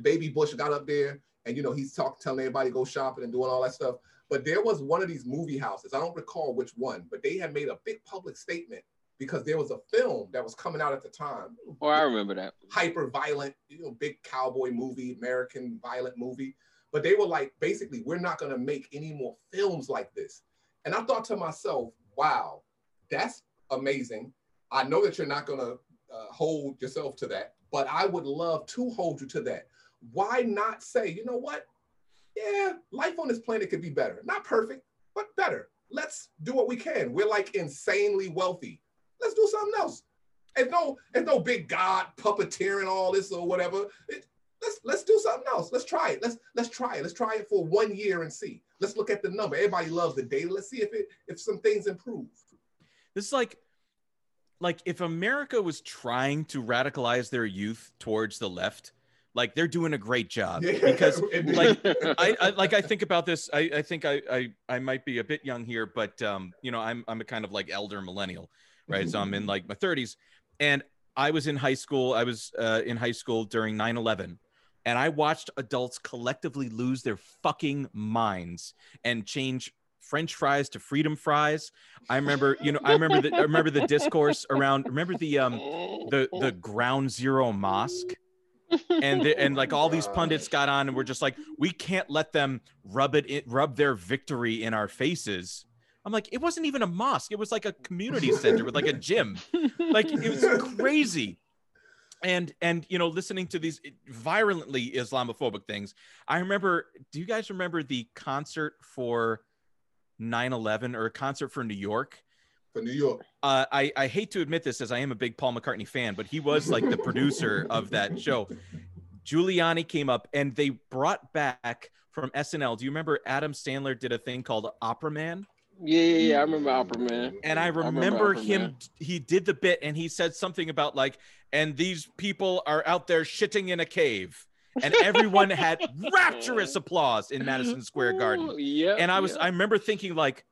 Baby 0.00 0.28
Bush 0.28 0.54
got 0.54 0.72
up 0.72 0.86
there 0.86 1.20
and 1.46 1.56
you 1.56 1.62
know 1.62 1.72
he's 1.72 1.94
talking 1.94 2.18
telling 2.20 2.40
everybody 2.40 2.70
go 2.70 2.84
shopping 2.84 3.24
and 3.24 3.32
doing 3.32 3.50
all 3.50 3.62
that 3.62 3.74
stuff. 3.74 3.96
But 4.30 4.44
there 4.44 4.62
was 4.62 4.80
one 4.80 5.02
of 5.02 5.08
these 5.08 5.26
movie 5.26 5.58
houses. 5.58 5.92
I 5.92 6.00
don't 6.00 6.16
recall 6.16 6.54
which 6.54 6.70
one, 6.76 7.04
but 7.10 7.22
they 7.22 7.36
had 7.36 7.52
made 7.52 7.68
a 7.68 7.78
big 7.84 8.02
public 8.04 8.36
statement 8.36 8.82
because 9.18 9.44
there 9.44 9.58
was 9.58 9.70
a 9.70 9.78
film 9.92 10.28
that 10.32 10.42
was 10.42 10.54
coming 10.54 10.80
out 10.80 10.92
at 10.92 11.02
the 11.02 11.08
time 11.08 11.56
Oh, 11.80 11.88
I 11.88 12.02
remember 12.02 12.34
that. 12.34 12.54
hyper 12.70 13.08
violent, 13.08 13.54
you 13.68 13.80
know, 13.82 13.92
big 13.92 14.22
cowboy 14.22 14.70
movie, 14.70 15.16
American 15.18 15.78
violent 15.82 16.16
movie. 16.18 16.56
But 16.92 17.02
they 17.02 17.14
were 17.14 17.26
like, 17.26 17.52
basically, 17.60 18.02
we're 18.04 18.18
not 18.18 18.38
going 18.38 18.52
to 18.52 18.58
make 18.58 18.88
any 18.92 19.12
more 19.14 19.34
films 19.52 19.88
like 19.88 20.12
this. 20.14 20.42
And 20.84 20.94
I 20.94 21.02
thought 21.02 21.24
to 21.26 21.36
myself, 21.36 21.92
wow, 22.16 22.62
that's 23.10 23.42
amazing. 23.70 24.32
I 24.70 24.82
know 24.84 25.02
that 25.04 25.16
you're 25.16 25.26
not 25.26 25.46
going 25.46 25.60
to 25.60 25.78
uh, 26.14 26.26
hold 26.30 26.80
yourself 26.82 27.16
to 27.16 27.26
that, 27.28 27.54
but 27.70 27.86
I 27.90 28.04
would 28.06 28.24
love 28.24 28.66
to 28.66 28.90
hold 28.90 29.20
you 29.22 29.26
to 29.28 29.40
that. 29.42 29.68
Why 30.12 30.42
not 30.46 30.82
say, 30.82 31.08
you 31.08 31.24
know 31.24 31.38
what? 31.38 31.64
Yeah, 32.36 32.72
life 32.90 33.18
on 33.18 33.28
this 33.28 33.38
planet 33.38 33.70
could 33.70 33.80
be 33.82 33.90
better. 33.90 34.20
Not 34.24 34.44
perfect, 34.44 34.84
but 35.14 35.34
better. 35.36 35.68
Let's 35.90 36.28
do 36.42 36.52
what 36.52 36.68
we 36.68 36.76
can. 36.76 37.12
We're 37.12 37.28
like 37.28 37.54
insanely 37.54 38.28
wealthy. 38.28 38.81
Let's 39.22 39.34
do 39.34 39.48
something 39.50 39.80
else. 39.80 40.02
There's 40.56 40.70
no, 40.70 40.98
there's 41.14 41.26
no 41.26 41.38
big 41.38 41.68
God 41.68 42.06
puppeteering 42.16 42.86
all 42.86 43.12
this 43.12 43.32
or 43.32 43.46
whatever. 43.46 43.86
It- 44.08 44.26
let's 44.62 44.80
let's 44.84 45.02
do 45.02 45.18
something 45.22 45.46
else. 45.52 45.72
Let's 45.72 45.84
try 45.84 46.10
it. 46.10 46.22
Let's 46.22 46.36
let's 46.54 46.68
try 46.68 46.96
it. 46.96 47.02
Let's 47.02 47.14
try 47.14 47.34
it 47.34 47.48
for 47.48 47.64
one 47.64 47.94
year 47.94 48.22
and 48.22 48.32
see. 48.32 48.62
Let's 48.80 48.96
look 48.96 49.10
at 49.10 49.20
the 49.20 49.28
number. 49.30 49.56
Everybody 49.56 49.90
loves 49.90 50.14
the 50.14 50.22
data. 50.22 50.52
Let's 50.52 50.70
see 50.70 50.82
if 50.82 50.92
it 50.94 51.08
if 51.26 51.40
some 51.40 51.58
things 51.58 51.86
improve. 51.88 52.26
this 53.14 53.26
is 53.26 53.32
like 53.32 53.58
like 54.60 54.80
if 54.84 55.00
america 55.00 55.60
was 55.60 55.80
trying 55.80 56.44
to 56.44 56.62
radicalize 56.62 57.28
their 57.30 57.44
youth 57.44 57.90
towards 57.98 58.38
the 58.38 58.48
left 58.48 58.92
like 59.34 59.54
they're 59.56 59.66
doing 59.66 59.94
a 59.94 59.98
great 59.98 60.28
job 60.28 60.62
because 60.62 61.20
like, 61.44 61.80
I, 61.84 62.36
I 62.40 62.50
like 62.50 62.72
I 62.74 62.82
think 62.82 63.02
about 63.02 63.26
this. 63.26 63.48
I, 63.52 63.70
I 63.76 63.82
think 63.82 64.04
I, 64.04 64.20
I 64.30 64.52
I 64.68 64.78
might 64.78 65.04
be 65.04 65.18
a 65.18 65.24
bit 65.24 65.44
young 65.44 65.64
here, 65.64 65.86
but 65.86 66.20
um, 66.22 66.52
you 66.62 66.70
know, 66.70 66.80
I'm 66.80 67.02
I'm 67.08 67.20
a 67.20 67.24
kind 67.24 67.44
of 67.44 67.50
like 67.50 67.70
elder 67.70 68.02
millennial, 68.02 68.50
right? 68.88 69.08
So 69.08 69.20
I'm 69.20 69.34
in 69.34 69.46
like 69.46 69.68
my 69.68 69.74
30s, 69.74 70.16
and 70.60 70.82
I 71.16 71.30
was 71.30 71.46
in 71.46 71.56
high 71.56 71.74
school. 71.74 72.14
I 72.14 72.24
was 72.24 72.52
uh, 72.58 72.82
in 72.84 72.96
high 72.96 73.12
school 73.12 73.44
during 73.44 73.76
9/11, 73.76 74.38
and 74.84 74.98
I 74.98 75.08
watched 75.10 75.50
adults 75.56 75.98
collectively 75.98 76.68
lose 76.68 77.02
their 77.02 77.18
fucking 77.42 77.88
minds 77.92 78.74
and 79.04 79.26
change 79.26 79.72
French 80.00 80.34
fries 80.34 80.68
to 80.70 80.80
freedom 80.80 81.16
fries. 81.16 81.70
I 82.10 82.16
remember, 82.16 82.56
you 82.60 82.72
know, 82.72 82.80
I 82.84 82.92
remember 82.92 83.20
the 83.20 83.34
I 83.34 83.42
remember 83.42 83.70
the 83.70 83.86
discourse 83.86 84.44
around. 84.50 84.86
Remember 84.86 85.16
the 85.16 85.38
um 85.38 85.52
the 86.10 86.28
the 86.40 86.52
Ground 86.52 87.10
Zero 87.10 87.52
mosque 87.52 88.14
and 88.90 89.22
the, 89.22 89.38
and 89.38 89.56
like 89.56 89.72
all 89.72 89.88
these 89.88 90.06
pundits 90.08 90.48
got 90.48 90.68
on 90.68 90.88
and 90.88 90.96
were 90.96 91.04
just 91.04 91.22
like 91.22 91.36
we 91.58 91.70
can't 91.70 92.08
let 92.10 92.32
them 92.32 92.60
rub 92.84 93.14
it 93.14 93.26
in, 93.26 93.42
rub 93.46 93.76
their 93.76 93.94
victory 93.94 94.62
in 94.62 94.74
our 94.74 94.88
faces 94.88 95.64
I'm 96.04 96.12
like, 96.12 96.28
it 96.32 96.40
wasn't 96.40 96.66
even 96.66 96.82
a 96.82 96.86
mosque. 96.86 97.32
It 97.32 97.38
was 97.38 97.52
like 97.52 97.64
a 97.64 97.72
community 97.72 98.32
center 98.36 98.64
with 98.64 98.74
like 98.74 98.86
a 98.86 98.92
gym. 98.92 99.38
Like 99.78 100.10
it 100.12 100.28
was 100.28 100.44
crazy. 100.76 101.38
And 102.24 102.52
and 102.60 102.86
you 102.88 102.98
know, 102.98 103.08
listening 103.08 103.46
to 103.48 103.58
these 103.58 103.80
violently 104.08 104.92
Islamophobic 104.92 105.66
things. 105.66 105.94
I 106.28 106.38
remember, 106.38 106.86
do 107.10 107.18
you 107.18 107.26
guys 107.26 107.50
remember 107.50 107.82
the 107.82 108.08
concert 108.14 108.74
for 108.82 109.40
9-11 110.20 110.94
or 110.94 111.06
a 111.06 111.10
concert 111.10 111.48
for 111.48 111.64
New 111.64 111.74
York? 111.74 112.22
For 112.72 112.80
New 112.80 112.92
York. 112.92 113.22
uh, 113.42 113.66
I, 113.70 113.92
I 113.96 114.06
hate 114.06 114.30
to 114.30 114.40
admit 114.40 114.62
this 114.62 114.80
as 114.80 114.92
I 114.92 114.98
am 114.98 115.12
a 115.12 115.14
big 115.14 115.36
Paul 115.36 115.52
McCartney 115.52 115.86
fan, 115.86 116.14
but 116.14 116.26
he 116.26 116.40
was 116.40 116.70
like 116.70 116.88
the 116.88 116.96
producer 116.96 117.66
of 117.68 117.90
that 117.90 118.18
show. 118.18 118.48
Giuliani 119.26 119.86
came 119.86 120.08
up 120.08 120.26
and 120.32 120.54
they 120.54 120.70
brought 120.70 121.32
back 121.32 121.90
from 122.12 122.30
SNL. 122.30 122.78
Do 122.78 122.84
you 122.84 122.90
remember 122.90 123.20
Adam 123.26 123.52
Sandler 123.52 123.98
did 123.98 124.12
a 124.12 124.18
thing 124.18 124.42
called 124.42 124.70
Opera 124.80 125.10
Man? 125.10 125.46
Yeah, 125.84 126.00
yeah, 126.00 126.16
yeah. 126.18 126.38
I 126.38 126.42
remember 126.42 126.70
Opera 126.70 126.98
Man. 127.00 127.34
And 127.42 127.58
I 127.58 127.66
remember 127.68 128.00
remember 128.00 128.34
him, 128.34 128.62
Man. 128.62 128.74
he 128.96 129.18
did 129.18 129.44
the 129.44 129.54
bit 129.54 129.80
and 129.82 129.96
he 129.96 130.08
said 130.08 130.34
something 130.34 130.70
about 130.70 130.94
like, 130.94 131.18
and 131.52 131.76
these 131.76 132.08
people 132.16 132.62
are 132.66 132.82
out 132.86 133.06
there 133.06 133.22
shitting 133.22 133.68
in 133.68 133.80
a 133.80 133.84
cave. 133.86 134.46
And 134.82 134.94
everyone 135.02 135.50
had 135.50 135.80
rapturous 136.14 136.76
applause 136.76 137.30
in 137.30 137.44
Madison 137.44 137.82
Square 137.82 138.14
Garden. 138.14 138.54
Yeah. 138.58 138.96
And 138.98 139.10
I 139.10 139.20
was, 139.20 139.36
I 139.36 139.48
remember 139.48 139.76
thinking, 139.76 140.14
like, 140.14 140.46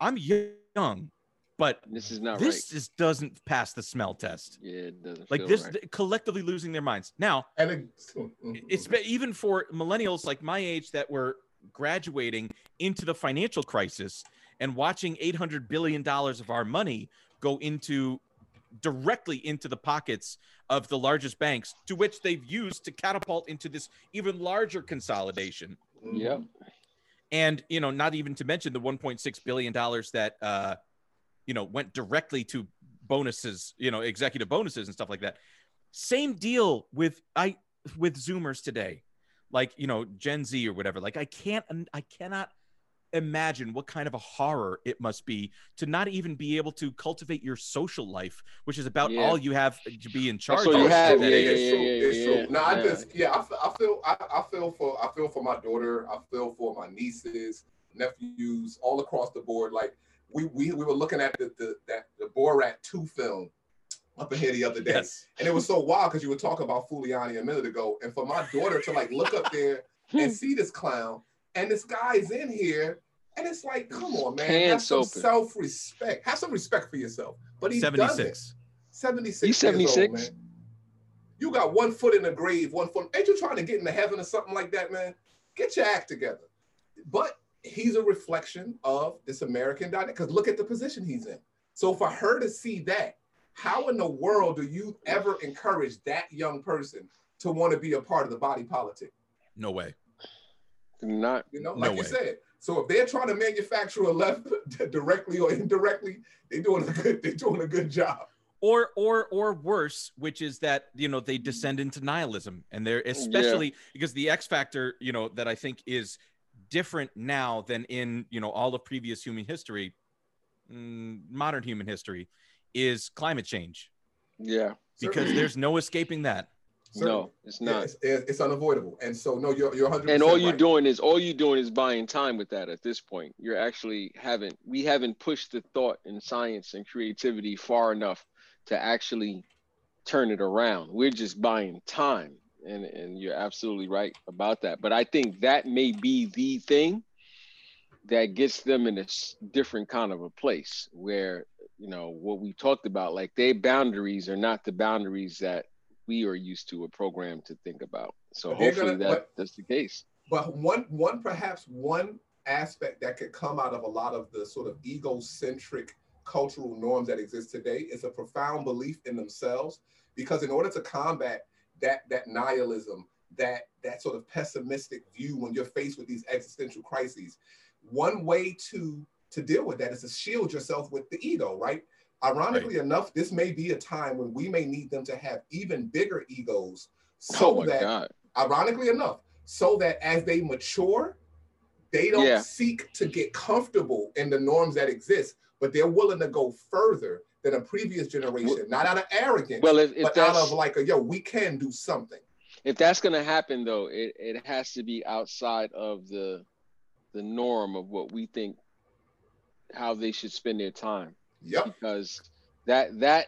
I'm 0.00 0.16
young, 0.16 1.10
but 1.56 1.80
This 1.88 2.10
is 2.10 2.20
not 2.20 2.40
this 2.40 2.56
right. 2.56 2.76
just 2.76 2.96
doesn't 2.96 3.44
pass 3.44 3.72
the 3.72 3.84
smell 3.84 4.14
test. 4.14 4.58
Yeah, 4.60 4.80
it 4.80 5.02
doesn't. 5.02 5.30
Like 5.30 5.42
feel 5.42 5.48
this, 5.48 5.64
right. 5.64 5.90
collectively 5.92 6.42
losing 6.42 6.72
their 6.72 6.82
minds. 6.82 7.12
Now, 7.18 7.44
And 7.56 7.70
it, 7.70 7.88
mm, 8.16 8.62
it's 8.68 8.88
been, 8.88 9.02
even 9.04 9.32
for 9.32 9.66
millennials 9.72 10.26
like 10.26 10.42
my 10.42 10.58
age 10.58 10.90
that 10.90 11.08
were 11.08 11.36
graduating 11.72 12.50
into 12.78 13.04
the 13.04 13.14
financial 13.14 13.62
crisis 13.62 14.24
and 14.60 14.74
watching 14.74 15.16
800 15.20 15.68
billion 15.68 16.02
dollars 16.02 16.40
of 16.40 16.50
our 16.50 16.64
money 16.64 17.08
go 17.40 17.58
into 17.58 18.20
directly 18.80 19.36
into 19.46 19.68
the 19.68 19.76
pockets 19.76 20.38
of 20.68 20.88
the 20.88 20.98
largest 20.98 21.38
banks 21.38 21.74
to 21.86 21.94
which 21.94 22.20
they've 22.22 22.44
used 22.44 22.84
to 22.84 22.90
catapult 22.90 23.48
into 23.48 23.68
this 23.68 23.88
even 24.12 24.38
larger 24.38 24.82
consolidation. 24.82 25.76
Yep. 26.12 26.42
and 27.32 27.64
you 27.68 27.80
know 27.80 27.90
not 27.90 28.14
even 28.14 28.34
to 28.36 28.44
mention 28.44 28.72
the 28.72 28.80
1.6 28.80 29.44
billion 29.44 29.72
dollars 29.72 30.10
that 30.12 30.36
uh 30.40 30.76
you 31.46 31.54
know 31.54 31.64
went 31.64 31.92
directly 31.92 32.44
to 32.44 32.66
bonuses 33.08 33.74
you 33.78 33.90
know 33.90 34.02
executive 34.02 34.48
bonuses 34.48 34.86
and 34.88 34.94
stuff 34.94 35.08
like 35.10 35.20
that. 35.20 35.36
Same 35.92 36.34
deal 36.34 36.86
with 36.92 37.22
i 37.34 37.56
with 37.96 38.16
zoomers 38.16 38.62
today. 38.62 39.02
Like 39.50 39.72
you 39.76 39.86
know 39.86 40.04
gen 40.04 40.44
z 40.44 40.68
or 40.68 40.72
whatever. 40.74 41.00
Like 41.00 41.16
i 41.16 41.24
can't 41.24 41.64
i 41.92 42.02
cannot 42.02 42.50
imagine 43.16 43.72
what 43.72 43.86
kind 43.86 44.06
of 44.06 44.14
a 44.14 44.18
horror 44.18 44.80
it 44.84 45.00
must 45.00 45.26
be 45.26 45.50
to 45.76 45.86
not 45.86 46.08
even 46.08 46.34
be 46.34 46.56
able 46.56 46.72
to 46.72 46.92
cultivate 46.92 47.42
your 47.42 47.56
social 47.56 48.08
life 48.10 48.42
which 48.64 48.78
is 48.78 48.86
about 48.86 49.10
Yeah. 49.10 49.22
all 49.22 49.36
you 49.38 49.52
have 49.52 49.80
to 49.82 50.08
be 50.10 50.28
in 50.28 50.38
charge 50.38 50.66
all 50.66 50.74
of 50.74 50.80
you 50.82 50.88
have, 50.88 51.20
that 51.20 51.30
yeah, 51.30 51.36
age. 51.36 51.48
it's 51.48 51.60
yeah, 51.62 51.70
true. 51.70 51.80
yeah, 51.80 52.08
it's 52.08 52.18
yeah, 52.18 52.24
true. 52.44 52.46
No, 52.52 52.62
I 52.64 52.82
just 52.82 53.14
yeah, 53.14 53.30
I, 53.32 53.38
f- 53.40 53.52
I 53.62 53.70
feel 53.78 54.00
I, 54.04 54.16
I 54.38 54.42
feel 54.50 54.70
for 54.70 55.02
I 55.02 55.08
feel 55.14 55.28
for 55.28 55.42
my 55.42 55.56
daughter. 55.60 56.08
I 56.08 56.18
feel 56.30 56.54
for 56.56 56.74
my 56.74 56.88
nieces, 56.88 57.64
nephews, 57.94 58.78
all 58.82 59.00
across 59.00 59.30
the 59.32 59.40
board. 59.40 59.72
Like 59.72 59.96
we 60.30 60.44
we, 60.46 60.72
we 60.72 60.84
were 60.84 60.92
looking 60.92 61.20
at 61.20 61.36
the 61.38 61.52
the 61.58 61.76
that 61.88 62.06
the 62.18 62.26
Borat 62.36 62.74
two 62.82 63.06
film 63.06 63.50
up 64.18 64.32
in 64.32 64.38
here 64.38 64.52
the 64.52 64.64
other 64.64 64.80
day, 64.80 64.92
yes 64.92 65.26
and 65.38 65.46
it 65.46 65.52
was 65.52 65.66
so 65.66 65.78
wild 65.78 66.10
because 66.10 66.22
you 66.22 66.30
were 66.30 66.36
talking 66.36 66.64
about 66.64 66.88
Giuliani 66.88 67.38
a 67.40 67.44
minute 67.44 67.66
ago, 67.66 67.98
and 68.02 68.14
for 68.14 68.24
my 68.26 68.46
daughter 68.52 68.80
to 68.80 68.92
like 68.92 69.10
look 69.10 69.34
up 69.34 69.52
there 69.52 69.82
and 70.12 70.32
see 70.32 70.54
this 70.54 70.70
clown, 70.70 71.20
and 71.54 71.70
this 71.70 71.84
guy's 71.84 72.30
in 72.30 72.48
here. 72.50 73.00
And 73.36 73.46
it's 73.46 73.64
like, 73.64 73.90
come 73.90 74.14
on, 74.16 74.36
man. 74.36 74.70
Have 74.70 74.82
some 74.82 75.00
open. 75.00 75.08
self-respect. 75.20 76.26
Have 76.26 76.38
some 76.38 76.50
respect 76.50 76.90
for 76.90 76.96
yourself. 76.96 77.36
But 77.60 77.72
he 77.72 77.80
doesn't. 77.80 77.98
76 78.36 78.54
76. 78.90 79.40
He's 79.40 79.62
years 79.62 79.74
old, 79.74 79.90
76? 79.90 80.30
You 81.38 81.50
got 81.50 81.74
one 81.74 81.92
foot 81.92 82.14
in 82.14 82.22
the 82.22 82.32
grave, 82.32 82.72
one 82.72 82.88
foot. 82.88 83.14
Ain't 83.14 83.28
you 83.28 83.38
trying 83.38 83.56
to 83.56 83.62
get 83.62 83.78
into 83.78 83.92
heaven 83.92 84.18
or 84.18 84.24
something 84.24 84.54
like 84.54 84.72
that, 84.72 84.90
man? 84.90 85.14
Get 85.54 85.76
your 85.76 85.84
act 85.84 86.08
together. 86.08 86.48
But 87.10 87.32
he's 87.62 87.94
a 87.96 88.02
reflection 88.02 88.78
of 88.84 89.18
this 89.26 89.42
American 89.42 89.90
dynamic. 89.90 90.16
Because 90.16 90.30
look 90.32 90.48
at 90.48 90.56
the 90.56 90.64
position 90.64 91.04
he's 91.04 91.26
in. 91.26 91.38
So 91.74 91.92
for 91.92 92.08
her 92.08 92.40
to 92.40 92.48
see 92.48 92.80
that, 92.80 93.18
how 93.52 93.88
in 93.88 93.98
the 93.98 94.08
world 94.08 94.56
do 94.56 94.62
you 94.62 94.98
ever 95.04 95.36
encourage 95.42 96.02
that 96.04 96.24
young 96.32 96.62
person 96.62 97.06
to 97.40 97.52
want 97.52 97.72
to 97.72 97.78
be 97.78 97.92
a 97.92 98.00
part 98.00 98.24
of 98.24 98.30
the 98.30 98.38
body 98.38 98.64
politic? 98.64 99.12
no 99.58 99.70
way 99.70 99.94
Not. 101.02 101.46
You 101.50 101.60
know, 101.60 101.74
No 101.74 101.80
like 101.80 101.92
you 101.92 101.98
way. 101.98 102.02
said. 102.04 102.36
So 102.58 102.80
if 102.80 102.88
they're 102.88 103.06
trying 103.06 103.28
to 103.28 103.34
manufacture 103.34 104.02
a 104.04 104.12
left 104.12 104.46
directly 104.90 105.38
or 105.38 105.52
indirectly, 105.52 106.18
they're 106.50 106.62
doing 106.62 106.88
a 106.88 106.92
good, 106.92 107.22
they're 107.22 107.32
doing 107.34 107.60
a 107.62 107.66
good 107.66 107.90
job. 107.90 108.28
or 108.60 108.90
or 108.96 109.26
or 109.26 109.52
worse 109.52 110.12
which 110.16 110.40
is 110.40 110.58
that 110.60 110.86
you 110.94 111.08
know 111.08 111.20
they 111.20 111.36
descend 111.38 111.78
into 111.78 112.02
nihilism 112.02 112.64
and 112.72 112.86
they're 112.86 113.02
especially 113.04 113.74
because 113.92 114.14
the 114.14 114.30
x 114.30 114.46
factor 114.46 114.94
you 114.98 115.12
know 115.12 115.28
that 115.28 115.46
i 115.46 115.54
think 115.54 115.82
is 115.86 116.16
different 116.70 117.10
now 117.14 117.60
than 117.68 117.84
in 117.84 118.24
you 118.30 118.40
know 118.40 118.50
all 118.50 118.74
of 118.74 118.82
previous 118.82 119.22
human 119.22 119.44
history 119.44 119.92
mm, 120.72 121.20
modern 121.30 121.62
human 121.62 121.86
history 121.86 122.28
is 122.72 123.10
climate 123.10 123.44
change 123.44 123.90
Yeah. 124.38 124.72
because 125.00 125.14
Certainly. 125.16 125.36
there's 125.36 125.56
no 125.58 125.76
escaping 125.76 126.22
that 126.22 126.48
No, 127.04 127.32
it's 127.44 127.60
not. 127.60 127.84
it's, 127.84 127.96
it's 128.02 128.40
unavoidable. 128.40 128.98
And 129.02 129.16
so, 129.16 129.36
no, 129.36 129.50
you're, 129.50 129.74
you're 129.74 129.88
100 129.88 130.10
and 130.10 130.22
all 130.22 130.38
you're 130.38 130.52
doing 130.52 130.86
is 130.86 131.00
all 131.00 131.18
you're 131.18 131.34
doing 131.34 131.58
is 131.58 131.70
buying 131.70 132.06
time 132.06 132.36
with 132.36 132.48
that 132.50 132.68
at 132.68 132.82
this 132.82 133.00
point. 133.00 133.34
You're 133.38 133.58
actually 133.58 134.12
haven't 134.16 134.58
we 134.64 134.84
haven't 134.84 135.18
pushed 135.18 135.52
the 135.52 135.62
thought 135.74 135.98
in 136.04 136.20
science 136.20 136.74
and 136.74 136.86
creativity 136.86 137.56
far 137.56 137.92
enough 137.92 138.24
to 138.66 138.80
actually 138.80 139.44
turn 140.04 140.30
it 140.30 140.40
around. 140.40 140.90
We're 140.90 141.10
just 141.10 141.40
buying 141.40 141.80
time 141.86 142.36
and 142.66 142.84
and 142.84 143.20
you're 143.20 143.34
absolutely 143.34 143.88
right 143.88 144.16
about 144.28 144.62
that. 144.62 144.80
But 144.80 144.92
i 144.92 145.04
think 145.04 145.40
that 145.40 145.66
may 145.66 145.92
be 145.92 146.26
the 146.26 146.58
thing 146.58 147.02
that 148.06 148.34
gets 148.34 148.62
them 148.62 148.86
in 148.86 148.98
a 148.98 149.06
different 149.52 149.88
kind 149.88 150.12
of 150.12 150.22
a 150.22 150.30
place 150.30 150.88
where 150.92 151.46
you 151.78 151.88
know 151.88 152.08
what 152.08 152.40
we 152.40 152.52
talked 152.52 152.86
about 152.86 153.14
like 153.14 153.34
their 153.34 153.54
boundaries 153.54 154.28
are 154.28 154.36
not 154.36 154.64
the 154.64 154.72
boundaries 154.72 155.38
that 155.38 155.66
we 156.06 156.24
are 156.24 156.34
used 156.34 156.68
to 156.70 156.84
a 156.84 156.88
program 156.88 157.42
to 157.46 157.54
think 157.64 157.82
about 157.82 158.14
so 158.32 158.54
hopefully 158.54 158.92
gonna- 158.92 158.98
that 158.98 159.08
but- 159.08 159.30
that's 159.36 159.54
the 159.56 159.62
case 159.62 160.04
But 160.30 160.56
one, 160.56 160.86
one 160.88 161.22
perhaps 161.22 161.66
one 161.68 162.18
aspect 162.46 163.00
that 163.00 163.16
could 163.16 163.32
come 163.32 163.60
out 163.60 163.74
of 163.74 163.82
a 163.84 163.88
lot 163.88 164.12
of 164.14 164.30
the 164.32 164.44
sort 164.44 164.66
of 164.68 164.76
egocentric 164.84 165.96
cultural 166.24 166.74
norms 166.76 167.06
that 167.08 167.20
exist 167.20 167.50
today 167.52 167.78
is 167.80 168.02
a 168.02 168.10
profound 168.10 168.64
belief 168.64 168.98
in 169.04 169.14
themselves. 169.16 169.78
Because 170.16 170.42
in 170.42 170.50
order 170.50 170.68
to 170.70 170.80
combat 170.80 171.46
that 171.80 172.08
that 172.08 172.26
nihilism, 172.26 173.06
that 173.36 173.68
that 173.84 174.02
sort 174.02 174.16
of 174.16 174.26
pessimistic 174.26 175.04
view 175.16 175.36
when 175.36 175.52
you're 175.54 175.64
faced 175.64 175.96
with 175.98 176.08
these 176.08 176.24
existential 176.28 176.82
crises, 176.82 177.38
one 177.82 178.24
way 178.24 178.52
to 178.70 179.06
to 179.30 179.42
deal 179.42 179.64
with 179.64 179.78
that 179.78 179.92
is 179.92 180.00
to 180.00 180.08
shield 180.08 180.52
yourself 180.52 180.90
with 180.90 181.08
the 181.10 181.18
ego, 181.24 181.56
right? 181.56 181.84
Ironically 182.26 182.76
enough, 182.78 183.12
this 183.14 183.30
may 183.32 183.52
be 183.52 183.70
a 183.70 183.76
time 183.76 184.16
when 184.18 184.32
we 184.34 184.48
may 184.48 184.64
need 184.64 184.90
them 184.90 185.04
to 185.04 185.16
have 185.16 185.42
even 185.50 185.86
bigger 185.86 186.24
egos 186.28 186.88
oh 186.88 187.34
so 187.34 187.60
oh 187.62 187.64
that 187.66 187.80
god 187.80 188.08
ironically 188.36 188.88
enough, 188.88 189.20
so 189.46 189.76
that 189.78 189.98
as 190.02 190.24
they 190.24 190.40
mature, 190.42 191.16
they 191.92 192.10
don't 192.10 192.26
Yeah. 192.26 192.40
seek 192.40 192.92
to 192.94 193.06
get 193.06 193.32
comfortable 193.32 194.12
in 194.16 194.28
the 194.28 194.38
norms 194.38 194.74
that 194.74 194.88
exist, 194.90 195.36
but 195.60 195.72
they're 195.72 195.86
willing 195.86 196.18
to 196.20 196.28
go 196.28 196.54
further 196.70 197.22
than 197.42 197.54
a 197.54 197.60
previous 197.60 198.08
generation, 198.08 198.66
not 198.68 198.84
out 198.86 198.98
of 198.98 199.04
arrogance, 199.12 199.62
well 199.62 199.78
if, 199.78 199.92
if 199.96 200.02
but 200.02 200.18
out 200.18 200.36
of 200.36 200.50
like 200.52 200.76
a 200.76 200.84
yo, 200.84 200.98
we 200.98 201.20
can 201.20 201.56
do 201.58 201.70
something. 201.70 202.18
if 202.64 202.76
that's 202.76 203.00
gonna 203.00 203.22
happen 203.22 203.64
though 203.64 203.86
it, 203.86 204.12
it 204.18 204.44
has 204.46 204.72
to 204.72 204.82
be 204.82 205.04
outside 205.06 205.70
of 205.72 206.08
the 206.08 206.44
the 207.12 207.22
norm 207.22 207.76
of 207.76 207.88
what 207.88 208.10
we 208.12 208.26
think 208.26 208.56
how 209.74 209.94
they 209.94 210.12
should 210.12 210.32
spend 210.32 210.58
their 210.60 210.70
time 210.72 211.14
Yep. 211.42 211.64
because 211.66 212.20
that 212.66 212.98
that 213.00 213.26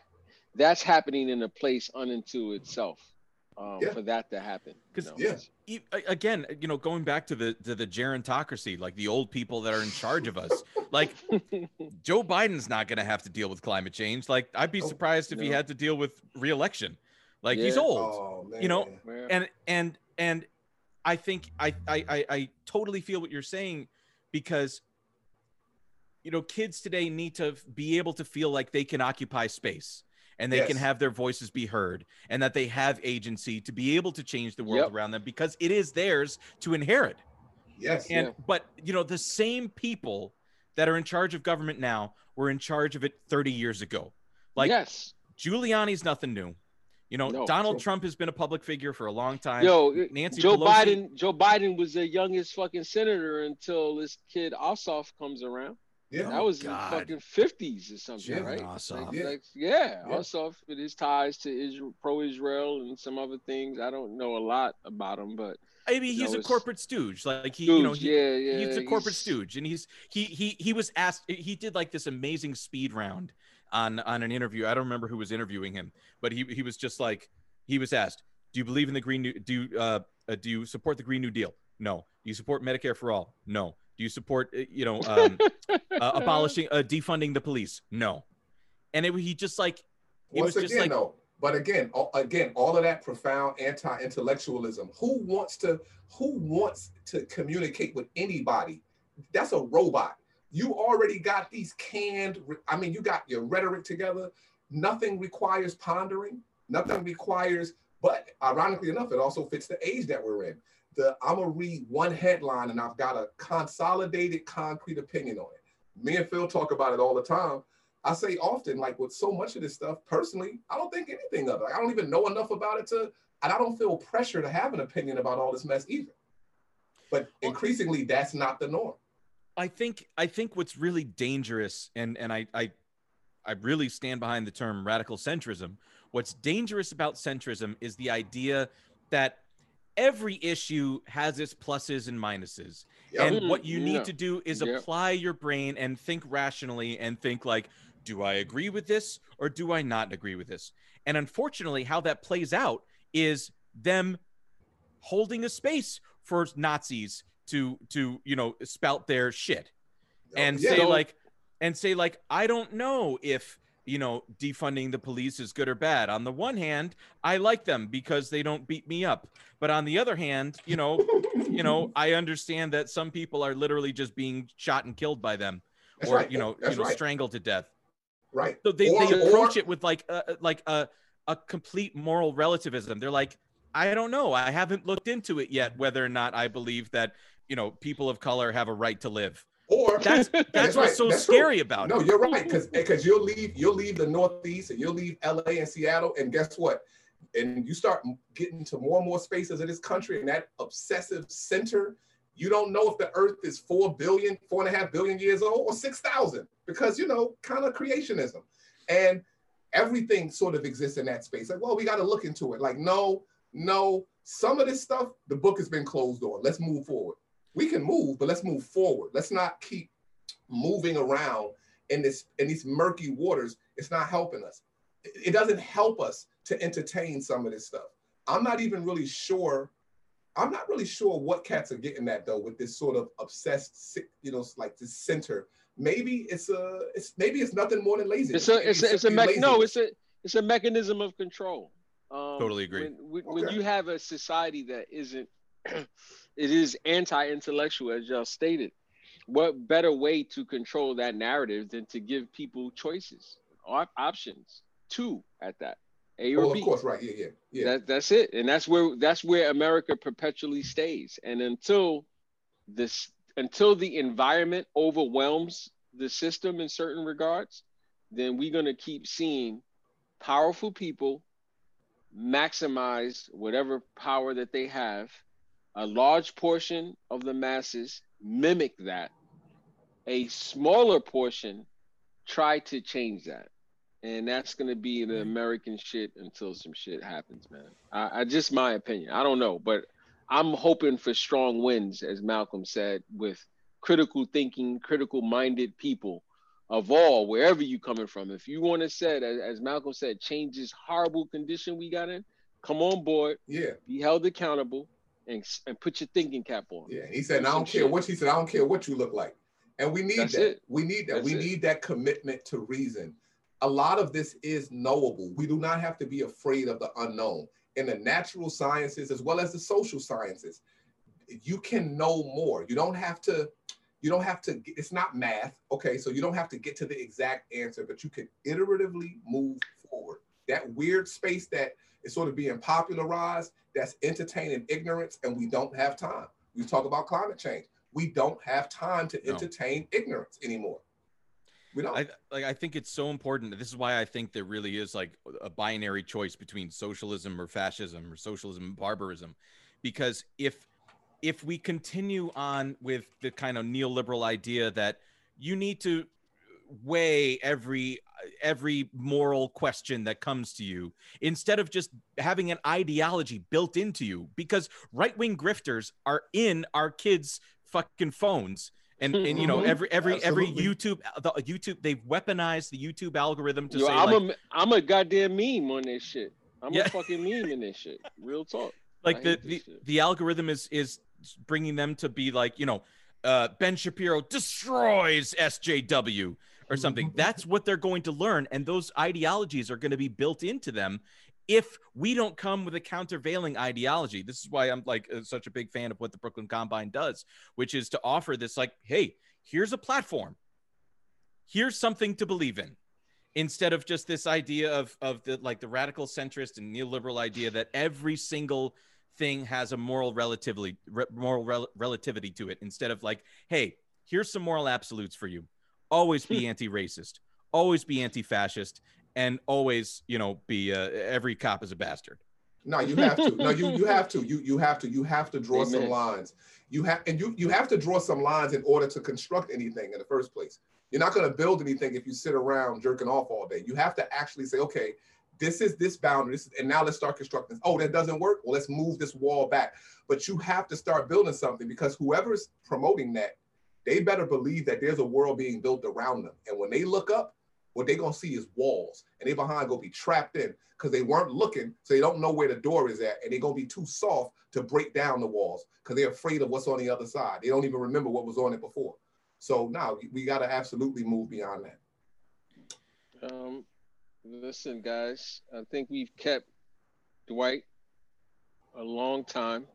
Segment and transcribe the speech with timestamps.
[0.55, 3.01] that's happening in a place unto itself
[3.57, 3.93] um, Yeah.
[3.93, 5.39] for that to happen you 'Cause- know?
[5.67, 5.79] Yeah.
[5.93, 9.61] A- again you know going back to the to the gerontocracy like the old people
[9.63, 11.15] that are in charge of us like
[12.03, 14.89] joe biden's not going to have to deal with climate change like i'd be Oh,
[14.89, 16.97] surprised if he had to deal with reelection
[17.43, 18.63] like he's old Oh man.
[18.63, 20.47] You know, Well, and and and
[21.05, 23.89] i think I, I i i totally feel what you're saying
[24.33, 24.81] because
[26.29, 30.03] you know kids today need to be able to feel like they can occupy space
[30.39, 33.97] and they can have their voices be heard and that they have agency to be
[33.97, 34.93] able to change the world Yep.
[34.93, 37.17] around them because it is theirs to inherit
[37.79, 38.07] yes.
[38.11, 38.33] and Yeah.
[38.47, 40.35] but you know the same people
[40.77, 44.13] that are in charge of government now were in charge of it 30 years ago.
[44.55, 46.55] Like yes, Giuliani's nothing new.
[47.09, 47.85] You know, No, Donald true.
[47.85, 49.65] Trump has been a public figure for a long time.
[49.65, 51.15] yo, uh, Nancy Joe Pelosi- Biden.
[51.15, 55.79] Joe Biden was the youngest fucking senator until this kid Ossoff comes around.
[56.11, 56.31] Yeah.
[56.31, 56.93] that was God.
[56.93, 58.61] in fucking fifties or something, Jim right?
[58.61, 59.07] Ossoff.
[59.07, 59.25] Like, Yeah.
[59.25, 60.17] like, yeah, Yeah.
[60.17, 63.79] Ossoff with his ties to Israel, pro-Israel, and some other things.
[63.79, 67.25] I don't know a lot about him, but I mean, he's know, a corporate stooge.
[67.27, 70.25] Like he, you know, he, yeah, yeah, he's a corporate he's- stooge, and he's he
[70.25, 71.23] he he was asked.
[71.29, 73.33] He did like this amazing speed round
[73.73, 74.67] on on an interview.
[74.67, 77.29] I don't remember who was interviewing him, but he he was just like
[77.67, 79.33] he was asked, "Do you believe in the green new?
[79.35, 81.55] Do uh, uh do you support the Green New Deal?
[81.79, 82.07] No.
[82.25, 83.35] Do you support Medicare for all?
[83.47, 83.77] No.
[83.99, 85.39] Do you support uh, you know um,
[85.69, 85.79] uh,
[86.15, 87.83] abolishing uh, defunding the police?
[87.91, 88.25] No."
[88.95, 89.81] And it, he just like
[90.33, 93.61] it Once was just again, like though, but again, all, again, all of that profound
[93.61, 94.91] anti-intellectualism.
[95.01, 95.81] Who wants to?
[96.17, 98.83] Who wants to communicate with anybody?
[99.33, 100.17] That's a robot.
[100.53, 102.41] You already got these canned.
[102.69, 104.31] I mean, you got your rhetoric together.
[104.71, 106.41] Nothing requires pondering.
[106.69, 107.75] Nothing requires.
[108.01, 110.57] But ironically enough, it also fits the age that we're in.
[110.99, 116.05] The I'm gonna read one headline and I've got a consolidated, concrete opinion on it.
[116.05, 117.63] Me and Phil talk about it all the time.
[118.03, 121.49] I say often, like with so much of this stuff, personally, I don't think anything
[121.51, 121.69] of it.
[121.73, 124.75] I don't even know enough about it to, and I don't feel pressure to have
[124.75, 126.11] an opinion about all this mess either.
[127.13, 128.95] But increasingly, that's not the norm.
[129.57, 132.73] I think I think what's really dangerous, and and I I
[133.47, 135.77] I really stand behind the term radical centrism.
[136.11, 138.69] What's dangerous about centrism is the idea
[139.11, 139.39] that
[139.99, 142.87] every issue has its pluses and minuses.
[143.13, 143.27] Yep.
[143.33, 144.03] And Mm, what you need yeah.
[144.05, 144.79] to do is Yep.
[144.81, 147.69] apply your brain and think rationally and think like,
[148.05, 150.73] do I agree with this or do I not agree with this?
[151.05, 154.19] And unfortunately, how that plays out is them
[155.01, 159.73] holding a space for Nazis to to you know spout their shit
[160.37, 160.71] and Yeah.
[160.71, 161.15] say So- like
[161.61, 165.75] and say like I don't know if you know defunding the police is good or
[165.75, 166.11] bad.
[166.11, 169.29] On the one hand, I like them because they don't beat me up,
[169.61, 171.05] but on the other hand, you know,
[171.51, 175.37] you know, I understand that some people are literally just being shot and killed by
[175.37, 175.63] them,
[176.01, 176.31] That's or right.
[176.31, 176.93] you know, That's you know, right.
[176.95, 177.67] strangled to death.
[178.33, 178.57] right.
[178.65, 180.89] So they, Or- they approach or- it with like a, like a
[181.27, 182.99] a complete moral relativism.
[183.01, 183.37] They're like,
[183.75, 187.13] I don't know, I haven't looked into it yet whether or not I believe that
[187.49, 189.45] you know people of color have a right to live.
[189.69, 190.97] Or That's that's, That's what's right.
[190.97, 191.37] so That's true.
[191.37, 191.99] scary about no, it.
[192.01, 192.45] No, you're right.
[192.45, 196.33] Because because you'll leave you'll leave the Northeast and you'll leave LA and Seattle, and
[196.33, 196.83] guess what?
[197.35, 198.03] And you start
[198.35, 201.97] getting to more and more spaces of this country and that obsessive center.
[202.35, 205.43] You don't know if the Earth is four billion, four and a half billion years
[205.43, 208.43] old, or six thousand, because you know, kind of creationism,
[208.89, 209.23] and
[209.75, 211.51] everything sort of exists in that space.
[211.51, 212.61] Like, well, we got to look into it.
[212.61, 216.41] Like, no, no, some of this stuff, the book has been closed on.
[216.43, 217.17] Let's move forward.
[217.59, 219.11] We can move, but let's move forward.
[219.13, 219.91] Let's not keep
[220.49, 221.51] moving around
[221.91, 223.57] in this in these murky waters.
[223.77, 224.63] It's not helping us.
[225.05, 227.89] It it doesn't help us to entertain some of this stuff.
[228.29, 229.73] I'm not even really sure.
[230.37, 233.99] I'm not really sure what cats are getting at though with this sort of obsessed,
[234.23, 235.49] you know, like this center.
[235.77, 238.49] Maybe it's a, it's maybe it's nothing more than laziness.
[238.49, 239.89] It's a Maybe it's a, it's a simply mech, no, it's a
[240.23, 241.73] it's a mechanism of control.
[242.11, 242.85] Um, Totally agree.
[242.85, 245.29] When, when, when you have a society that isn't,
[246.37, 248.73] it is anti-intellectual, as y'all stated.
[249.27, 255.23] What better way to control that narrative than to give people choices, op- options, two
[255.43, 255.79] at that,
[256.19, 256.61] A or oh, Well, B.
[256.61, 257.03] of course, right?
[257.03, 257.65] Yeah, yeah, yeah.
[257.65, 261.19] That that's it, and that's where that's where America perpetually stays.
[261.23, 262.07] And until
[262.67, 267.65] this, until the environment overwhelms the system in certain regards,
[268.11, 269.61] then we're gonna keep seeing
[270.21, 271.23] powerful people
[272.17, 275.11] maximize whatever power that they have.
[275.79, 279.11] A large portion of the masses mimic that.
[280.07, 281.67] A smaller portion
[282.27, 283.49] try to change that
[284.03, 285.23] and that's gonna be the mm-hmm.
[285.23, 287.65] American shit until some shit happens, man.
[287.93, 289.11] I, I just my opinion.
[289.11, 289.87] I don't know, but
[290.29, 293.45] I'm hoping for strong winds, as Malcolm said, with
[293.81, 296.23] critical thinking, critical minded people
[296.71, 298.31] of all, wherever you coming from.
[298.31, 302.11] If you want to said, as, as Malcolm said, change this horrible condition we got
[302.11, 302.25] in,
[302.63, 304.87] come on board, yeah, be held accountable,
[305.29, 306.87] and and put your thinking cap on.
[306.89, 307.07] yeah.
[307.11, 307.91] He said, "I don't care shit.
[307.91, 309.37] what." He said, "I don't care what you look like,"
[309.79, 310.51] and we need That's that.
[310.51, 310.63] it.
[310.69, 311.17] We need that.
[311.17, 311.39] That's we it.
[311.39, 313.15] need that commitment to reason.
[313.61, 315.33] A lot of this is knowable.
[315.35, 317.47] We do not have to be afraid of the unknown.
[317.77, 320.63] In the natural sciences as well as the social sciences,
[321.29, 322.65] you can know more.
[322.69, 323.49] You don't have to.
[324.01, 324.61] You don't have to.
[324.65, 325.99] It's not math, okay?
[325.99, 329.59] So you don't have to get to the exact answer, but you can iteratively move
[329.91, 330.19] forward.
[330.49, 331.75] That weird space that
[332.05, 336.27] is sort of being popularized, that's entertaining ignorance, and we don't have time.
[336.57, 337.67] We talk about climate change.
[337.95, 339.33] we don't have time to No.
[339.33, 340.81] entertain ignorance anymore.
[341.75, 341.97] We don't.
[341.97, 343.59] I like I think it's so important.
[343.59, 347.47] This is why I think there really is like a binary choice between socialism or
[347.47, 349.35] fascism or socialism and barbarism.
[349.83, 350.67] Because if
[351.23, 355.01] if we continue on with the kind of neoliberal idea that
[355.39, 356.07] you need to
[356.85, 358.01] weigh every
[358.43, 364.05] every moral question that comes to you instead of just having an ideology built into
[364.05, 367.41] you because right-wing grifters are in our kids
[367.71, 369.67] fucking phones and and you know Mhm.
[369.67, 374.27] every every every youtube the youtube they've weaponized the youtube algorithm to Yo, say I'm
[374.27, 376.33] like, a I'm a goddamn meme on this shit.
[376.63, 376.87] I'm Yeah.
[376.87, 378.01] a fucking meme in this shit.
[378.21, 378.73] Real talk.
[379.05, 379.87] like I the the, shit.
[379.87, 380.99] the algorithm is is
[381.47, 382.83] bringing them to be like you know
[383.23, 386.37] uh ben shapiro destroys sjw
[386.71, 387.13] or something.
[387.15, 390.73] That's what they're going to learn and those ideologies are going to be built into
[390.73, 391.01] them
[391.47, 394.23] if we don't come with a countervailing ideology.
[394.23, 396.91] This is why i'm like uh, such a big fan of what the brooklyn combine
[396.91, 399.15] does which is to offer this like hey
[399.51, 400.37] here's a platform.
[401.47, 402.77] Here's something to believe in.
[403.35, 407.51] Instead of just this idea of of the like the radical centrist and neoliberal idea
[407.51, 408.75] that every single
[409.17, 413.75] thing has a moral relatively re- moral rel- relativity to it instead of like hey
[414.07, 415.45] here's some moral absolutes for you
[415.91, 417.21] always be anti-racist
[417.53, 418.81] always be anti-fascist
[419.17, 422.19] and always you know be uh, every cop is a bastard
[422.65, 423.31] No, you have to.
[423.37, 424.23] No, you you have to.
[424.23, 424.89] You you have to.
[424.89, 426.35] You have to draw some lines.
[426.69, 429.93] You have and you you have to draw some lines in order to construct anything
[429.93, 430.59] in the first place.
[430.91, 433.63] You're not going to build anything if you sit around jerking off all day.
[433.67, 434.95] You have to actually say, okay,
[435.39, 437.61] this is this boundary, this is, and now let's start constructing.
[437.63, 438.39] Oh, that doesn't work.
[438.45, 439.75] Well, let's move this wall back.
[440.09, 443.33] But you have to start building something because whoever's promoting that,
[443.89, 446.35] they better believe that there's a world being built around them.
[446.47, 447.35] And when they look up,
[447.73, 451.03] what they're gonna see is walls, and they behind gonna be trapped in because they
[451.03, 453.67] weren't looking, so they don't know where the door is at, and they're gonna be
[453.67, 457.07] too soft to break down the walls because they're afraid of what's on the other
[457.07, 457.39] side.
[457.43, 458.95] They don't even remember what was on it before.
[459.39, 463.33] So now we, gotta absolutely move beyond that.
[463.33, 463.65] Um,
[464.25, 466.47] listen, guys, I think we've kept
[467.27, 467.65] Dwight
[468.77, 469.67] a long time.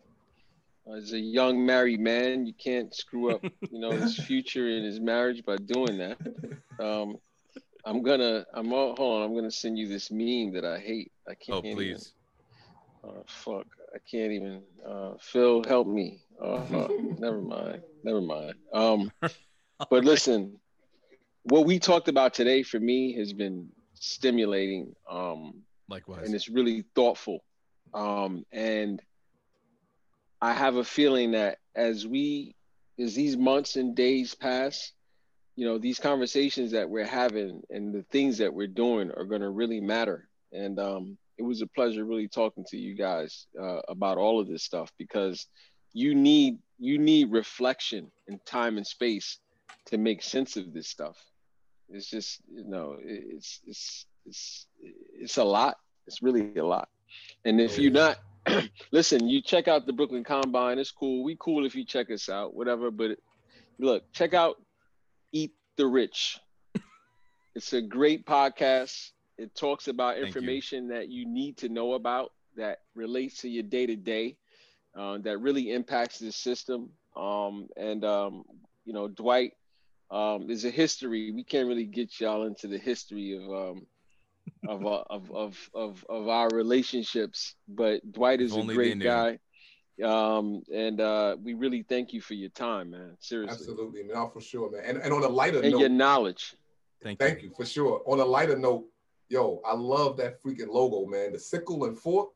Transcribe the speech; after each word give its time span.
As 0.92 1.14
a 1.14 1.20
young 1.20 1.66
married 1.66 2.00
man, 2.00 2.46
you 2.46 2.54
can't 2.54 2.94
screw 2.94 3.34
up, 3.34 3.44
you 3.72 3.80
know, 3.80 3.92
his 3.92 4.18
future 4.18 4.68
in 4.70 4.84
his 4.84 5.00
marriage 5.00 5.44
by 5.46 5.56
doing 5.58 5.98
that. 5.98 6.18
Um, 6.80 7.18
I'm 7.86 8.02
gonna, 8.02 8.46
I'm 8.54 8.74
all, 8.74 8.96
hold 8.96 9.22
on, 9.22 9.30
I'm 9.30 9.36
gonna 9.36 9.52
send 9.52 9.78
you 9.78 9.88
this 9.88 10.12
meme 10.12 10.54
that 10.54 10.66
I 10.66 10.80
hate. 10.80 11.12
I 11.28 11.36
can't. 11.36 11.58
oh 11.58 11.60
even- 11.60 11.76
please 11.76 12.14
Oh 13.06 13.24
fuck! 13.28 13.68
I 13.94 13.98
can't 14.10 14.32
even. 14.32 14.62
Uh, 14.88 15.12
Phil, 15.20 15.64
help 15.68 15.88
me. 15.88 16.22
Uh, 16.42 16.54
uh, 16.56 16.88
never 17.20 17.42
mind. 17.42 17.82
Never 18.04 18.22
mind. 18.22 18.54
Um, 18.74 19.12
but 19.90 20.06
listen, 20.06 20.58
what 21.44 21.66
we 21.66 21.80
talked 21.80 22.08
about 22.08 22.34
today 22.34 22.64
for 22.64 22.80
me 22.80 23.14
has 23.16 23.34
been 23.34 23.68
stimulating, 23.96 24.96
um, 25.10 25.64
likewise 25.90 26.26
and 26.26 26.34
it's 26.34 26.48
really 26.48 26.86
thoughtful. 26.96 27.44
Um, 27.94 28.46
and 28.54 29.02
I 30.44 30.52
have 30.52 30.76
a 30.76 30.84
feeling 30.84 31.32
that 31.32 31.60
as 31.74 32.06
we, 32.06 32.54
as 33.00 33.16
these 33.16 33.38
months 33.38 33.78
and 33.78 33.96
days 33.96 34.36
pass, 34.36 34.92
you 35.56 35.66
know, 35.66 35.78
these 35.78 36.00
conversations 36.00 36.72
that 36.72 36.90
we're 36.90 37.06
having 37.06 37.62
and 37.70 37.94
the 37.94 38.04
things 38.12 38.40
that 38.40 38.54
we're 38.54 38.68
doing 38.68 39.10
are 39.12 39.24
going 39.24 39.40
to 39.40 39.50
really 39.50 39.80
matter. 39.80 40.28
And 40.52 40.78
um, 40.80 41.18
it 41.38 41.44
was 41.44 41.62
a 41.62 41.68
pleasure 41.68 42.04
really 42.04 42.28
talking 42.28 42.66
to 42.72 42.78
you 42.78 42.94
guys 42.94 43.48
uh, 43.58 43.80
about 43.88 44.18
all 44.18 44.42
of 44.42 44.50
this 44.50 44.64
stuff 44.64 44.92
because 44.98 45.48
you 45.94 46.14
need 46.14 46.58
you 46.78 46.98
need 46.98 47.32
reflection 47.32 48.12
and 48.28 48.46
time 48.46 48.76
and 48.76 48.86
space 48.86 49.40
to 49.86 49.98
make 49.98 50.22
sense 50.22 50.58
of 50.58 50.74
this 50.74 50.90
stuff. 50.90 51.24
It's 51.88 52.10
just 52.10 52.42
you 52.54 52.66
know 52.66 52.98
it's 53.02 53.62
it's 53.66 54.06
it's 54.26 54.68
it's 55.18 55.38
a 55.38 55.44
lot. 55.46 55.78
It's 56.06 56.22
really 56.22 56.54
a 56.58 56.66
lot. 56.66 56.90
And 57.46 57.62
if 57.62 57.80
you're 57.80 57.92
not 57.92 58.18
listen, 58.92 59.28
you 59.28 59.42
check 59.42 59.68
out 59.68 59.86
the 59.86 59.94
Brooklyn 59.94 60.24
Combine. 60.24 60.80
It's 60.80 60.92
cool. 60.92 61.24
We 61.24 61.38
cool 61.40 61.66
if 61.66 61.76
you 61.76 61.86
check 61.86 62.12
us 62.12 62.30
out, 62.30 62.54
whatever. 62.54 62.92
But 62.92 63.18
look, 63.80 64.12
check 64.12 64.34
out 64.34 64.58
Eat 65.32 65.54
the 65.78 65.88
Rich. 65.88 66.40
It's 67.56 67.74
a 67.74 67.82
great 67.82 68.26
podcast. 68.26 69.12
It 69.38 69.56
talks 69.56 69.88
about 69.88 70.16
Thank 70.16 70.22
you. 70.22 70.28
information 70.28 70.88
that 70.90 71.10
you 71.10 71.26
need 71.28 71.58
to 71.58 71.70
know 71.70 71.94
about 71.94 72.32
that 72.56 72.80
relates 72.96 73.42
to 73.42 73.50
your 73.50 73.64
day 73.64 73.86
to 73.86 73.96
day, 73.96 74.38
that 74.96 75.38
really 75.40 75.72
impacts 75.72 76.20
the 76.20 76.32
system. 76.32 76.90
Um, 77.16 77.68
and 77.78 78.04
um, 78.04 78.44
you 78.86 78.94
know, 78.94 79.08
Dwight, 79.08 79.54
um, 80.12 80.48
there's 80.48 80.66
a 80.66 80.70
history. 80.70 81.32
We 81.32 81.44
can't 81.44 81.68
really 81.68 81.86
get 81.86 82.20
y'all 82.20 82.46
into 82.46 82.68
the 82.68 82.78
history 82.78 83.38
of 83.38 83.44
um, 83.52 83.86
of, 84.68 84.86
uh, 84.86 85.04
of 85.10 85.32
of 85.32 85.70
of 85.74 86.06
of 86.10 86.28
our 86.28 86.50
relationships, 86.50 87.56
but 87.68 88.00
Dwight 88.12 88.42
is 88.42 88.56
If 88.56 88.64
a 88.70 88.74
great 88.74 89.00
guy. 89.00 89.40
Um, 90.04 90.64
and 90.74 91.00
uh, 91.00 91.36
we 91.42 91.54
really 91.54 91.84
thank 91.88 92.14
you 92.14 92.22
for 92.22 92.34
your 92.34 92.50
time, 92.50 92.90
man. 92.92 93.16
Seriously, 93.20 93.54
Absolutely, 93.56 94.04
man. 94.04 94.28
For 94.34 94.42
sure, 94.42 94.72
man. 94.72 94.82
And, 94.86 94.98
and 94.98 95.14
on 95.14 95.24
a 95.24 95.28
lighter 95.28 95.62
and 95.62 95.72
note, 95.72 95.80
your 95.80 95.90
knowledge. 95.90 96.56
thank 97.04 97.22
you 97.22 97.28
thank 97.28 97.44
you 97.44 97.52
for 97.56 97.64
sure. 97.66 98.02
On 98.08 98.20
a 98.20 98.26
lighter 98.26 98.58
note, 98.58 98.86
yo, 99.30 99.62
I 99.64 99.76
love 99.76 100.18
that 100.18 100.42
freaking 100.42 100.68
logo, 100.70 101.06
man. 101.06 101.34
The 101.34 101.40
sickle 101.40 101.86
and 101.86 101.98
fork. 101.98 102.30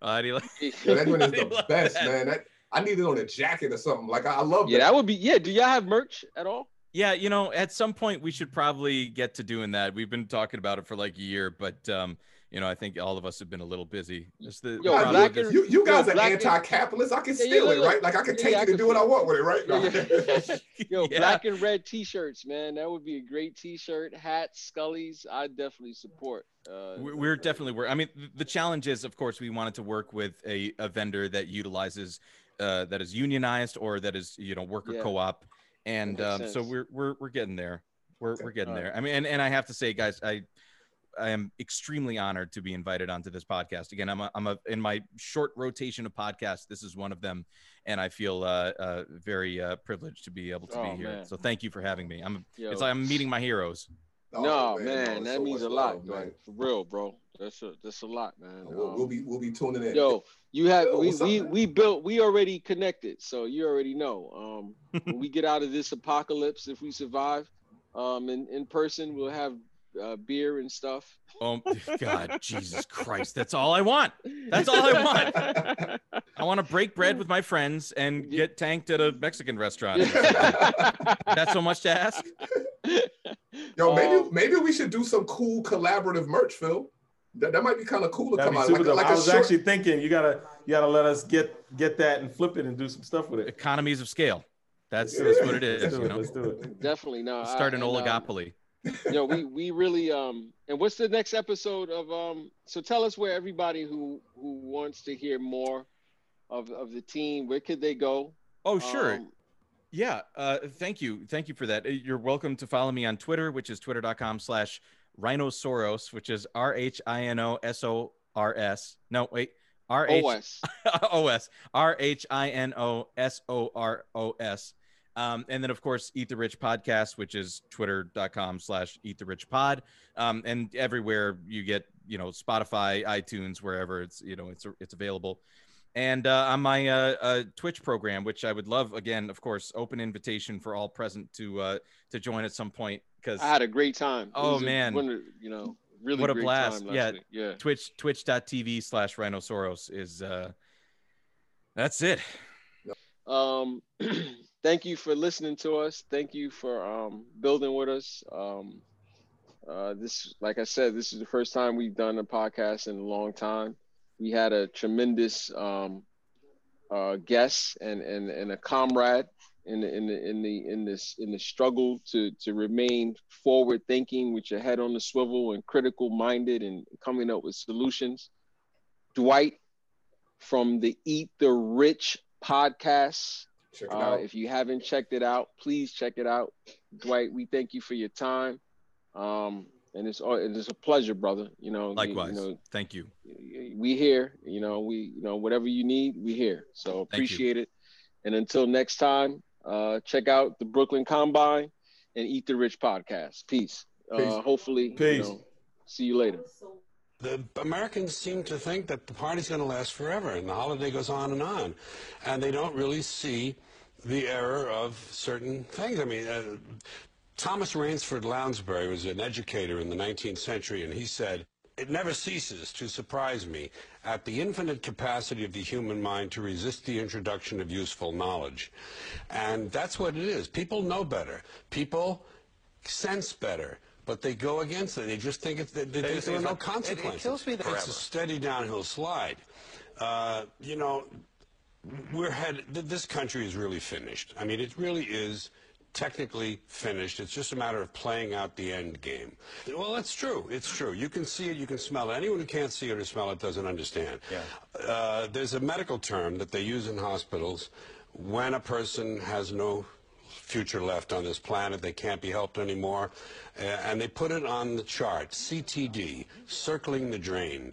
Uh, 0.00 0.14
how 0.14 0.22
do 0.22 0.34
like- 0.34 0.44
Yo, 0.84 0.94
that 0.94 1.08
one 1.08 1.20
is 1.22 1.32
the 1.32 1.64
best, 1.68 1.94
that. 1.94 2.04
man. 2.06 2.26
That 2.26 2.44
I 2.70 2.80
need 2.80 3.00
it 3.00 3.02
on 3.04 3.18
a 3.18 3.24
jacket 3.26 3.72
or 3.72 3.76
something. 3.78 4.06
Like 4.06 4.24
I, 4.26 4.34
I 4.34 4.42
love 4.42 4.70
Yeah, 4.70 4.78
that. 4.78 4.84
that 4.84 4.94
would 4.94 5.06
be. 5.06 5.14
Yeah, 5.14 5.38
do 5.38 5.50
y'all 5.50 5.64
have 5.64 5.86
merch 5.86 6.24
at 6.36 6.46
all? 6.46 6.68
Yeah, 6.92 7.12
you 7.12 7.30
know, 7.30 7.52
at 7.52 7.72
some 7.72 7.92
point 7.94 8.20
we 8.20 8.30
should 8.30 8.52
probably 8.52 9.06
get 9.06 9.34
to 9.34 9.42
doing 9.44 9.70
that. 9.72 9.94
We've 9.94 10.10
been 10.10 10.26
talking 10.26 10.58
about 10.58 10.78
it 10.78 10.86
for 10.86 10.96
like 10.96 11.16
a 11.16 11.20
year, 11.20 11.50
but 11.50 11.88
um, 11.88 12.16
you 12.50 12.58
know, 12.58 12.68
I 12.68 12.74
think 12.74 12.98
all 13.00 13.16
of 13.16 13.24
us 13.24 13.38
have 13.38 13.48
been 13.48 13.60
a 13.60 13.64
little 13.64 13.84
busy. 13.84 14.26
Just 14.42 14.62
the, 14.64 14.70
the 14.70 14.80
Yo, 14.82 15.10
Black 15.10 15.34
with 15.36 15.44
this- 15.44 15.52
You, 15.54 15.64
you 15.66 15.86
guys 15.86 16.08
Yo, 16.08 16.14
are 16.14 16.20
anti-capitalist. 16.20 17.12
I 17.12 17.20
can 17.20 17.36
Yeah, 17.36 17.44
yeah, 17.44 17.50
steal 17.50 17.64
look, 17.66 17.76
it, 17.76 17.80
look. 17.80 17.88
right? 17.92 18.02
Like 18.02 18.16
I 18.16 18.22
can 18.24 18.34
Yeah, 18.36 18.42
take 18.42 18.52
yeah, 18.54 18.58
I 18.58 18.62
it 18.62 18.68
and 18.70 18.78
do 18.78 18.88
what 18.88 18.96
I 18.96 19.04
want 19.04 19.26
with 19.28 19.36
it, 19.38 19.42
right? 19.42 19.62
Yeah. 19.68 20.56
Yo, 20.90 21.06
Yeah. 21.12 21.18
black 21.18 21.44
and 21.44 21.60
red 21.62 21.86
T-shirts, 21.86 22.44
man. 22.44 22.74
That 22.74 22.90
would 22.90 23.04
be 23.04 23.18
a 23.18 23.22
great 23.22 23.54
T-shirt. 23.56 24.12
Hats, 24.16 24.72
Scullies. 24.76 25.26
I 25.30 25.46
definitely 25.46 25.94
support. 25.94 26.46
Uh, 26.68 26.96
We- 26.98 27.14
We're 27.14 27.36
definitely 27.36 27.72
work. 27.74 27.88
I 27.88 27.94
mean, 27.94 28.08
the 28.34 28.44
challenge 28.44 28.88
is, 28.88 29.04
of 29.04 29.16
course, 29.16 29.38
we 29.38 29.48
wanted 29.50 29.74
to 29.74 29.84
work 29.84 30.12
with 30.12 30.34
a, 30.44 30.72
a 30.80 30.88
vendor 30.88 31.28
that 31.28 31.46
utilizes 31.46 32.18
uh, 32.58 32.84
that 32.86 33.00
is 33.00 33.14
unionized 33.14 33.78
or 33.80 34.00
that 34.00 34.14
is 34.16 34.34
you 34.38 34.54
know 34.54 34.62
worker 34.64 34.92
Yeah. 34.92 35.02
co-op, 35.02 35.46
and 35.86 36.20
um, 36.20 36.46
so 36.48 36.62
we're 36.62 36.86
we're 36.90 37.14
we're 37.20 37.28
getting 37.30 37.56
there. 37.56 37.82
We're 38.18 38.32
Okay. 38.34 38.44
we're 38.44 38.52
getting 38.52 38.74
All 38.74 38.80
there. 38.80 38.94
I 38.94 39.00
mean, 39.00 39.14
and, 39.14 39.26
and 39.26 39.40
I 39.40 39.48
have 39.48 39.66
to 39.66 39.74
say, 39.74 39.92
guys, 39.92 40.20
I 40.22 40.42
I 41.18 41.30
am 41.30 41.50
extremely 41.58 42.18
honored 42.18 42.52
to 42.52 42.62
be 42.62 42.72
invited 42.72 43.10
onto 43.10 43.30
this 43.30 43.44
podcast 43.44 43.92
again. 43.92 44.08
I'm 44.08 44.20
a, 44.20 44.30
I'm 44.34 44.46
a 44.46 44.56
in 44.68 44.80
my 44.80 45.00
short 45.18 45.52
rotation 45.56 46.06
of 46.06 46.14
podcasts. 46.14 46.66
This 46.68 46.82
is 46.82 46.96
one 46.96 47.12
of 47.12 47.20
them, 47.20 47.44
and 47.86 48.00
I 48.00 48.08
feel 48.08 48.44
uh, 48.44 48.72
uh, 48.78 49.04
very 49.24 49.60
uh, 49.60 49.76
privileged 49.76 50.24
to 50.24 50.30
be 50.30 50.50
able 50.52 50.68
to 50.68 50.78
Oh, 50.78 50.82
be 50.82 50.96
here. 50.98 51.16
man. 51.16 51.24
So 51.24 51.36
thank 51.36 51.62
you 51.62 51.70
for 51.70 51.80
having 51.82 52.06
me. 52.06 52.20
I'm 52.20 52.44
Yo, 52.56 52.70
it's 52.70 52.80
like 52.80 52.90
I'm 52.90 53.08
meeting 53.08 53.28
my 53.28 53.40
heroes. 53.40 53.88
Oh, 54.32 54.42
no, 54.42 54.76
man, 54.78 54.84
man, 54.84 55.24
that 55.24 55.36
so 55.36 55.42
means 55.42 55.62
a 55.62 55.68
lot, 55.68 55.96
love, 55.96 56.04
man. 56.04 56.18
man. 56.18 56.32
For 56.44 56.52
real, 56.52 56.84
bro. 56.84 57.16
That's 57.38 57.62
a 57.62 57.72
that's 57.82 58.02
a 58.02 58.06
lot, 58.06 58.34
man. 58.38 58.66
We'll, 58.66 58.90
Um, 58.90 58.96
we'll 58.96 59.06
be 59.06 59.22
we'll 59.22 59.40
be 59.40 59.50
tuning 59.50 59.82
in. 59.82 59.94
Yo, 59.94 60.22
you 60.52 60.68
have 60.68 60.86
Yo, 60.86 60.98
we, 61.00 61.06
what's 61.06 61.20
up, 61.20 61.26
we 61.26 61.40
man? 61.40 61.50
we 61.50 61.66
built 61.66 62.04
we 62.04 62.20
already 62.20 62.60
connected, 62.60 63.20
so 63.20 63.46
you 63.46 63.66
already 63.66 63.94
know. 63.94 64.74
Um, 64.92 65.00
when 65.04 65.18
we 65.18 65.28
get 65.28 65.44
out 65.44 65.62
of 65.62 65.72
this 65.72 65.90
apocalypse, 65.92 66.68
if 66.68 66.82
we 66.82 66.92
survive, 66.92 67.50
um, 67.94 68.28
in 68.28 68.46
in 68.48 68.66
person, 68.66 69.14
we'll 69.14 69.30
have 69.30 69.54
uh, 70.00 70.16
beer 70.16 70.58
and 70.58 70.70
stuff. 70.70 71.18
Oh 71.40 71.62
God, 71.98 72.38
Jesus 72.40 72.84
Christ! 72.86 73.34
That's 73.34 73.54
all 73.54 73.72
I 73.72 73.80
want. 73.80 74.12
That's 74.48 74.68
all 74.68 74.76
I 74.96 75.04
want. 75.04 76.00
I 76.36 76.44
want 76.44 76.58
to 76.58 76.70
break 76.70 76.94
bread 76.94 77.18
with 77.18 77.28
my 77.28 77.40
friends 77.40 77.92
and 77.92 78.30
get 78.30 78.56
tanked 78.56 78.90
at 78.90 79.00
a 79.00 79.12
Mexican 79.12 79.58
restaurant. 79.58 80.02
That's 81.26 81.52
so 81.52 81.62
much 81.62 81.80
to 81.82 81.90
ask. 81.90 82.24
Yo, 83.76 83.94
maybe 83.94 84.14
Um, 84.16 84.28
maybe 84.32 84.56
we 84.56 84.72
should 84.72 84.90
do 84.90 85.04
some 85.04 85.24
cool 85.24 85.62
collaborative 85.62 86.26
merch, 86.26 86.54
Phil. 86.54 86.90
That, 87.36 87.52
that 87.52 87.62
might 87.62 87.78
be 87.78 87.84
kind 87.84 88.04
of 88.04 88.10
cool 88.10 88.30
to 88.30 88.36
That'd 88.36 88.52
come 88.52 88.54
be 88.54 88.60
out 88.60 88.66
super 88.66 88.78
like, 88.80 88.86
dope. 88.86 88.96
like 88.96 89.06
I 89.06 89.12
a 89.12 89.14
was 89.14 89.24
short. 89.24 89.36
actually 89.36 89.58
thinking 89.58 90.00
you 90.00 90.08
gotta 90.08 90.40
you 90.66 90.72
gotta 90.72 90.88
let 90.88 91.04
us 91.06 91.22
get 91.22 91.54
get 91.76 91.96
that 91.98 92.20
and 92.20 92.30
flip 92.32 92.56
it 92.56 92.66
and 92.66 92.76
do 92.76 92.88
some 92.88 93.02
stuff 93.02 93.30
with 93.30 93.40
it. 93.40 93.48
Economies 93.48 94.00
of 94.00 94.08
scale. 94.08 94.44
That's 94.90 95.16
that's 95.16 95.40
what 95.42 95.54
it 95.54 95.62
is. 95.62 95.82
Let's 95.82 95.94
do 95.94 96.00
You 96.00 96.06
it. 96.06 96.08
know, 96.08 96.16
Let's 96.16 96.30
do 96.30 96.42
it. 96.42 96.80
Definitely 96.80 97.22
no. 97.22 97.42
I- 97.42 97.44
start 97.44 97.68
an 97.74 97.74
and, 97.74 97.84
um, 97.84 97.88
know, 99.10 99.24
we 99.24 99.44
we 99.44 99.70
really 99.70 100.10
um. 100.10 100.52
And 100.68 100.78
what's 100.78 100.96
the 100.96 101.08
next 101.08 101.34
episode 101.34 101.90
of 101.90 102.10
um? 102.10 102.50
So 102.66 102.80
tell 102.80 103.04
us 103.04 103.18
where 103.18 103.32
everybody 103.32 103.82
who 103.82 104.20
who 104.34 104.60
wants 104.60 105.02
to 105.02 105.14
hear 105.14 105.38
more 105.38 105.86
of 106.48 106.70
of 106.70 106.92
the 106.92 107.02
team, 107.02 107.46
where 107.46 107.60
could 107.60 107.80
they 107.80 107.94
go? 107.94 108.32
Oh 108.64 108.78
sure. 108.78 109.14
Um, 109.14 109.32
Yeah, 109.92 110.20
uh, 110.36 110.58
thank 110.78 111.02
you. 111.02 111.26
Thank 111.26 111.48
you 111.48 111.54
for 111.54 111.66
that. 111.66 111.84
Uh, 111.84 111.90
You're 111.90 112.18
welcome 112.18 112.56
to 112.56 112.66
follow 112.66 112.92
me 112.92 113.04
on 113.04 113.16
Twitter, 113.16 113.50
which 113.50 113.70
is 113.70 113.80
twitter.com 113.80 114.38
slash 114.38 114.80
rhinosaurus, 115.20 116.12
which 116.12 116.30
is 116.30 116.46
R 116.54 116.74
H 116.74 117.00
I 117.06 117.22
N 117.24 117.38
O 117.38 117.58
S 117.62 117.82
O 117.84 118.12
R 118.34 118.56
S. 118.56 118.96
No, 119.10 119.28
wait. 119.30 119.50
R 119.88 120.06
H 120.08 120.24
OS. 120.24 120.60
O 121.10 121.26
S. 121.26 121.50
R 121.74 121.96
H 121.98 122.24
I 122.30 122.50
N 122.50 122.72
O 122.76 123.08
S 123.16 123.40
O 123.48 123.70
R 123.74 124.04
O 124.14 124.36
S. 124.38 124.74
Um, 125.20 125.44
and 125.48 125.62
then, 125.62 125.70
of 125.70 125.80
course, 125.80 126.10
Eat 126.14 126.28
the 126.28 126.36
Rich 126.36 126.58
Podcast, 126.58 127.18
which 127.18 127.34
is 127.34 127.62
twitter.com 127.70 128.58
slash 128.58 128.98
Eat 129.02 129.18
the 129.18 129.24
Rich 129.24 129.48
Pod. 129.50 129.82
Um, 130.16 130.42
and 130.44 130.74
everywhere 130.74 131.38
you 131.46 131.62
get, 131.62 131.84
you 132.06 132.18
know, 132.18 132.28
Spotify, 132.28 133.04
iTunes, 133.04 133.58
wherever 133.58 134.02
it's, 134.02 134.20
you 134.20 134.36
know, 134.36 134.48
it's, 134.48 134.66
it's 134.80 134.94
available 134.94 135.40
and 135.94 136.26
uh, 136.26 136.46
on 136.48 136.60
my 136.60 136.88
uh, 136.88 137.14
uh, 137.20 137.42
Twitch 137.56 137.82
program, 137.82 138.24
which 138.24 138.44
I 138.44 138.52
would 138.52 138.68
love 138.68 138.92
again, 138.92 139.28
of 139.28 139.40
course, 139.40 139.72
open 139.74 140.00
invitation 140.00 140.60
for 140.60 140.74
all 140.74 140.88
present 140.88 141.32
to 141.34 141.60
uh, 141.60 141.78
to 142.12 142.20
join 142.20 142.44
at 142.44 142.52
some 142.52 142.70
point 142.70 143.02
because 143.16 143.40
I 143.40 143.46
had 143.46 143.62
a 143.62 143.66
great 143.66 143.96
time. 143.96 144.30
Oh, 144.34 144.54
was 144.54 144.62
a 144.62 144.64
man. 144.64 144.94
you 145.40 145.50
know, 145.50 145.76
really 146.02 146.20
What 146.20 146.30
a 146.30 146.34
blast. 146.34 146.84
Yeah. 146.84 147.12
week. 147.12 147.22
yeah. 147.30 147.54
Twitch 147.54 147.96
twitch.tv 147.96 148.82
slash 148.82 149.18
rhinoceros 149.18 149.90
is 149.92 150.22
uh, 150.22 150.52
that's 151.74 152.02
it. 152.02 152.20
Um, 153.26 153.82
thank 154.62 154.84
you 154.84 154.96
for 154.96 155.14
listening 155.14 155.56
to 155.56 155.76
us. 155.78 156.04
Thank 156.10 156.34
you 156.34 156.50
for 156.50 156.84
um, 156.84 157.24
building 157.40 157.74
with 157.74 157.88
us. 157.88 158.22
Um, 158.32 158.82
uh, 159.68 159.94
this, 159.94 160.34
like 160.40 160.58
I 160.58 160.64
said, 160.64 160.94
this 160.94 161.12
is 161.12 161.20
the 161.20 161.26
first 161.26 161.52
time 161.52 161.76
we've 161.76 161.94
done 161.94 162.18
a 162.18 162.24
podcast 162.24 162.88
in 162.88 162.98
a 162.98 163.04
long 163.04 163.32
time. 163.32 163.76
We 164.18 164.30
had 164.30 164.52
a 164.52 164.66
tremendous 164.66 165.50
um, 165.54 166.02
uh, 166.90 167.16
guest 167.16 167.78
and, 167.80 168.00
and 168.02 168.30
and 168.30 168.52
a 168.52 168.56
comrade 168.56 169.26
in 169.66 169.80
the 169.80 169.94
in 169.94 170.06
the 170.06 170.28
in 170.28 170.42
the 170.42 170.68
in 170.68 170.84
this 170.84 171.14
in 171.18 171.30
the 171.30 171.38
struggle 171.38 172.00
to 172.10 172.30
to 172.40 172.54
remain 172.54 173.14
forward 173.44 173.80
thinking 173.86 174.32
with 174.32 174.50
your 174.50 174.60
head 174.60 174.80
on 174.80 174.92
the 174.92 175.00
swivel 175.00 175.52
and 175.52 175.64
critical 175.66 176.10
minded 176.10 176.62
and 176.62 176.86
coming 177.02 177.30
up 177.30 177.44
with 177.44 177.54
solutions. 177.54 178.30
Dwight 179.14 179.54
from 180.38 180.80
the 180.80 180.96
Eat 181.04 181.30
the 181.38 181.50
Rich 181.50 182.18
podcast. 182.44 183.46
Check 183.72 183.88
it 183.90 183.94
Uh, 183.94 183.98
out. 183.98 184.20
if 184.20 184.34
you 184.34 184.48
haven't 184.48 184.82
checked 184.82 185.12
it 185.12 185.22
out, 185.22 185.50
please 185.60 185.92
check 185.92 186.14
it 186.16 186.26
out. 186.26 186.52
Dwight, 186.98 187.32
we 187.32 187.46
thank 187.46 187.72
you 187.74 187.80
for 187.80 187.94
your 187.94 188.08
time. 188.08 188.60
Um, 189.14 189.66
and 189.94 190.06
it's 190.06 190.20
it 190.20 190.56
is 190.56 190.68
a 190.68 190.74
pleasure, 190.74 191.14
brother. 191.14 191.48
You 191.58 191.70
know, 191.72 191.90
Likewise. 191.92 192.36
You, 192.36 192.58
Thank 192.70 192.94
you. 192.94 193.06
we 193.76 193.96
here. 193.96 194.36
You 194.44 194.60
know, 194.60 194.80
we 194.80 194.96
you 195.16 195.22
know 195.22 195.36
whatever 195.36 195.66
you 195.66 195.82
need, 195.84 196.14
we 196.16 196.34
here. 196.34 196.66
So 196.74 197.00
appreciate 197.00 197.56
it. 197.56 197.68
And 198.24 198.34
until 198.34 198.66
next 198.66 198.96
time, 198.98 199.42
uh, 199.64 200.00
check 200.04 200.28
out 200.28 200.58
the 200.58 200.64
Brooklyn 200.64 201.04
Combine 201.04 201.70
and 202.14 202.26
Eat 202.26 202.46
the 202.46 202.54
Rich 202.54 202.78
podcast. 202.78 203.46
Peace. 203.48 203.86
Peace. 204.16 204.32
Uh, 204.32 204.40
hopefully, 204.42 204.90
Peace. 204.90 205.26
You 205.26 205.32
know, 205.34 205.44
see 205.86 206.04
you 206.04 206.16
later. 206.16 206.40
The 207.20 207.42
Americans 207.60 208.16
seem 208.16 208.42
to 208.44 208.58
think 208.58 208.86
that 208.86 209.06
the 209.06 209.12
party's 209.12 209.48
going 209.48 209.60
to 209.60 209.66
last 209.66 209.92
forever 209.92 210.30
and 210.30 210.48
the 210.48 210.54
holiday 210.54 210.90
goes 210.90 211.10
on 211.10 211.32
and 211.32 211.42
on. 211.42 211.74
And 212.24 212.42
they 212.42 212.50
don't 212.50 212.74
really 212.74 213.02
see 213.02 213.56
the 214.04 214.26
error 214.28 214.68
of 214.70 214.96
certain 215.10 215.64
things. 215.64 216.00
I 216.00 216.04
mean, 216.04 216.26
uh, 216.26 216.56
Thomas 217.36 217.74
Raynesford 217.74 218.24
Lounsbury 218.24 218.88
was 218.88 219.04
an 219.04 219.20
educator 219.20 219.80
in 219.80 219.88
the 219.88 219.96
19th 219.96 220.38
century, 220.38 220.84
and 220.84 220.92
he 220.92 221.04
said, 221.04 221.46
It 221.76 221.90
never 221.90 222.12
ceases 222.12 222.72
to 222.74 222.88
surprise 222.88 223.46
me 223.46 223.70
at 224.04 224.24
the 224.24 224.40
infinite 224.40 224.82
capacity 224.82 225.44
of 225.44 225.52
the 225.52 225.62
human 225.62 226.00
mind 226.02 226.32
to 226.32 226.42
resist 226.42 226.84
the 226.84 226.98
introduction 226.98 227.60
of 227.60 227.70
useful 227.70 228.12
knowledge. 228.12 228.72
And 229.30 229.70
that's 229.70 229.98
what 229.98 230.16
it 230.16 230.24
is. 230.24 230.48
People 230.48 230.82
know 230.82 231.04
better. 231.04 231.42
People 231.70 232.24
sense 232.84 233.32
better. 233.32 233.78
But 234.06 234.22
they 234.22 234.34
go 234.34 234.60
against 234.60 234.98
it. 234.98 235.06
They 235.06 235.16
just 235.16 235.40
think 235.40 235.60
it's, 235.60 235.72
that, 235.72 235.92
that 235.92 236.02
there 236.24 236.36
are 236.36 236.40
no 236.40 236.56
consequences. 236.56 237.20
It 237.20 237.22
kills 237.22 237.46
me 237.46 237.54
that- 237.56 237.66
It's 237.68 237.86
a 237.88 237.92
steady 237.92 238.38
downhill 238.38 238.82
slide. 238.82 239.36
Uh, 239.98 240.44
you 240.60 240.76
know, 240.76 241.04
we're 242.12 242.30
head. 242.30 242.64
This 242.72 243.06
country 243.06 243.46
is 243.46 243.54
really 243.56 243.80
finished. 243.80 244.34
I 244.38 244.44
mean, 244.44 244.60
it 244.60 244.76
really 244.78 245.04
is 245.04 245.50
technically 245.92 246.60
finished. 246.66 247.20
It's 247.20 247.32
just 247.32 247.52
a 247.52 247.56
matter 247.56 247.82
of 247.82 247.92
playing 247.92 248.32
out 248.32 248.56
the 248.56 248.72
end 248.72 249.00
game. 249.00 249.36
Well, 249.76 249.92
that's 249.92 250.14
true. 250.14 250.48
It's 250.50 250.68
true. 250.74 250.92
You 250.92 251.08
can 251.08 251.24
see 251.24 251.50
it. 251.50 251.56
You 251.56 251.66
can 251.66 251.78
smell 251.78 252.10
it. 252.10 252.14
Anyone 252.16 252.38
who 252.38 252.44
can't 252.46 252.72
see 252.72 252.90
it 252.90 252.96
or 252.98 253.04
smell 253.04 253.30
it 253.32 253.38
doesn't 253.40 253.66
understand. 253.66 254.20
Yeah. 254.30 254.40
Uh, 254.86 255.26
there's 255.32 255.54
a 255.54 255.60
medical 255.60 255.98
term 255.98 256.38
that 256.38 256.50
they 256.52 256.60
use 256.62 256.86
in 256.88 256.96
hospitals 256.96 257.70
when 258.12 258.54
a 258.54 258.60
person 258.60 259.18
has 259.20 259.52
no 259.52 259.84
future 260.50 260.82
left 260.82 261.12
on 261.12 261.22
this 261.22 261.38
planet. 261.38 261.80
They 261.80 261.92
can't 261.92 262.20
be 262.20 262.30
helped 262.30 262.58
anymore. 262.58 263.12
Uh, 263.58 263.62
and 263.62 264.00
they 264.00 264.08
put 264.08 264.32
it 264.32 264.44
on 264.44 264.74
the 264.74 264.82
chart, 264.82 265.30
CTD, 265.30 266.26
circling 266.46 267.10
the 267.10 267.18
drain. 267.18 267.72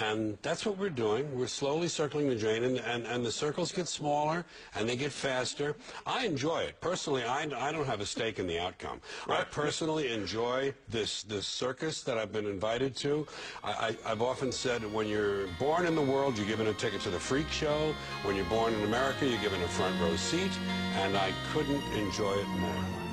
And 0.00 0.38
that's 0.42 0.64
what 0.64 0.78
we're 0.78 0.90
doing. 0.90 1.36
We're 1.36 1.48
slowly 1.48 1.88
circling 1.88 2.28
the 2.28 2.36
drain, 2.36 2.62
and, 2.62 2.78
and, 2.78 3.04
and 3.04 3.26
the 3.26 3.32
circles 3.32 3.72
get 3.72 3.88
smaller 3.88 4.44
and 4.76 4.88
they 4.88 4.94
get 4.94 5.10
faster. 5.10 5.74
I 6.06 6.24
enjoy 6.24 6.60
it. 6.60 6.80
Personally, 6.80 7.24
I, 7.24 7.48
I 7.56 7.72
don't 7.72 7.86
have 7.86 8.00
a 8.00 8.06
stake 8.06 8.38
in 8.38 8.46
the 8.46 8.60
outcome. 8.60 9.00
I 9.28 9.42
personally 9.42 10.12
enjoy 10.12 10.72
this, 10.88 11.24
this 11.24 11.48
circus 11.48 12.02
that 12.02 12.16
I've 12.16 12.32
been 12.32 12.46
invited 12.46 12.94
to. 12.96 13.26
I, 13.64 13.96
I, 14.06 14.12
I've 14.12 14.22
often 14.22 14.52
said 14.52 14.82
when 14.92 15.08
you're 15.08 15.48
born 15.58 15.84
in 15.84 15.96
the 15.96 16.02
world, 16.02 16.38
you're 16.38 16.46
given 16.46 16.68
a 16.68 16.74
ticket 16.74 17.00
to 17.02 17.10
the 17.10 17.18
freak 17.18 17.48
show. 17.48 17.92
When 18.22 18.36
you're 18.36 18.44
born 18.44 18.74
in 18.74 18.84
America, 18.84 19.26
you're 19.26 19.40
given 19.40 19.60
a 19.62 19.68
front 19.68 20.00
row 20.00 20.14
seat, 20.14 20.52
and 20.94 21.16
I 21.16 21.32
couldn't 21.52 21.82
enjoy 21.94 22.34
it 22.34 22.46
more. 22.46 23.07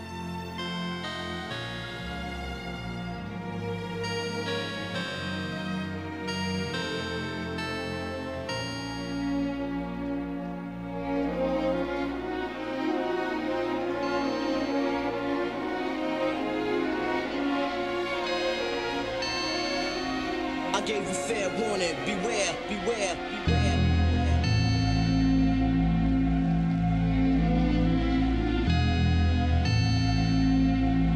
Beware, 22.68 23.16
beware, 23.16 23.78
beware. 23.78 24.86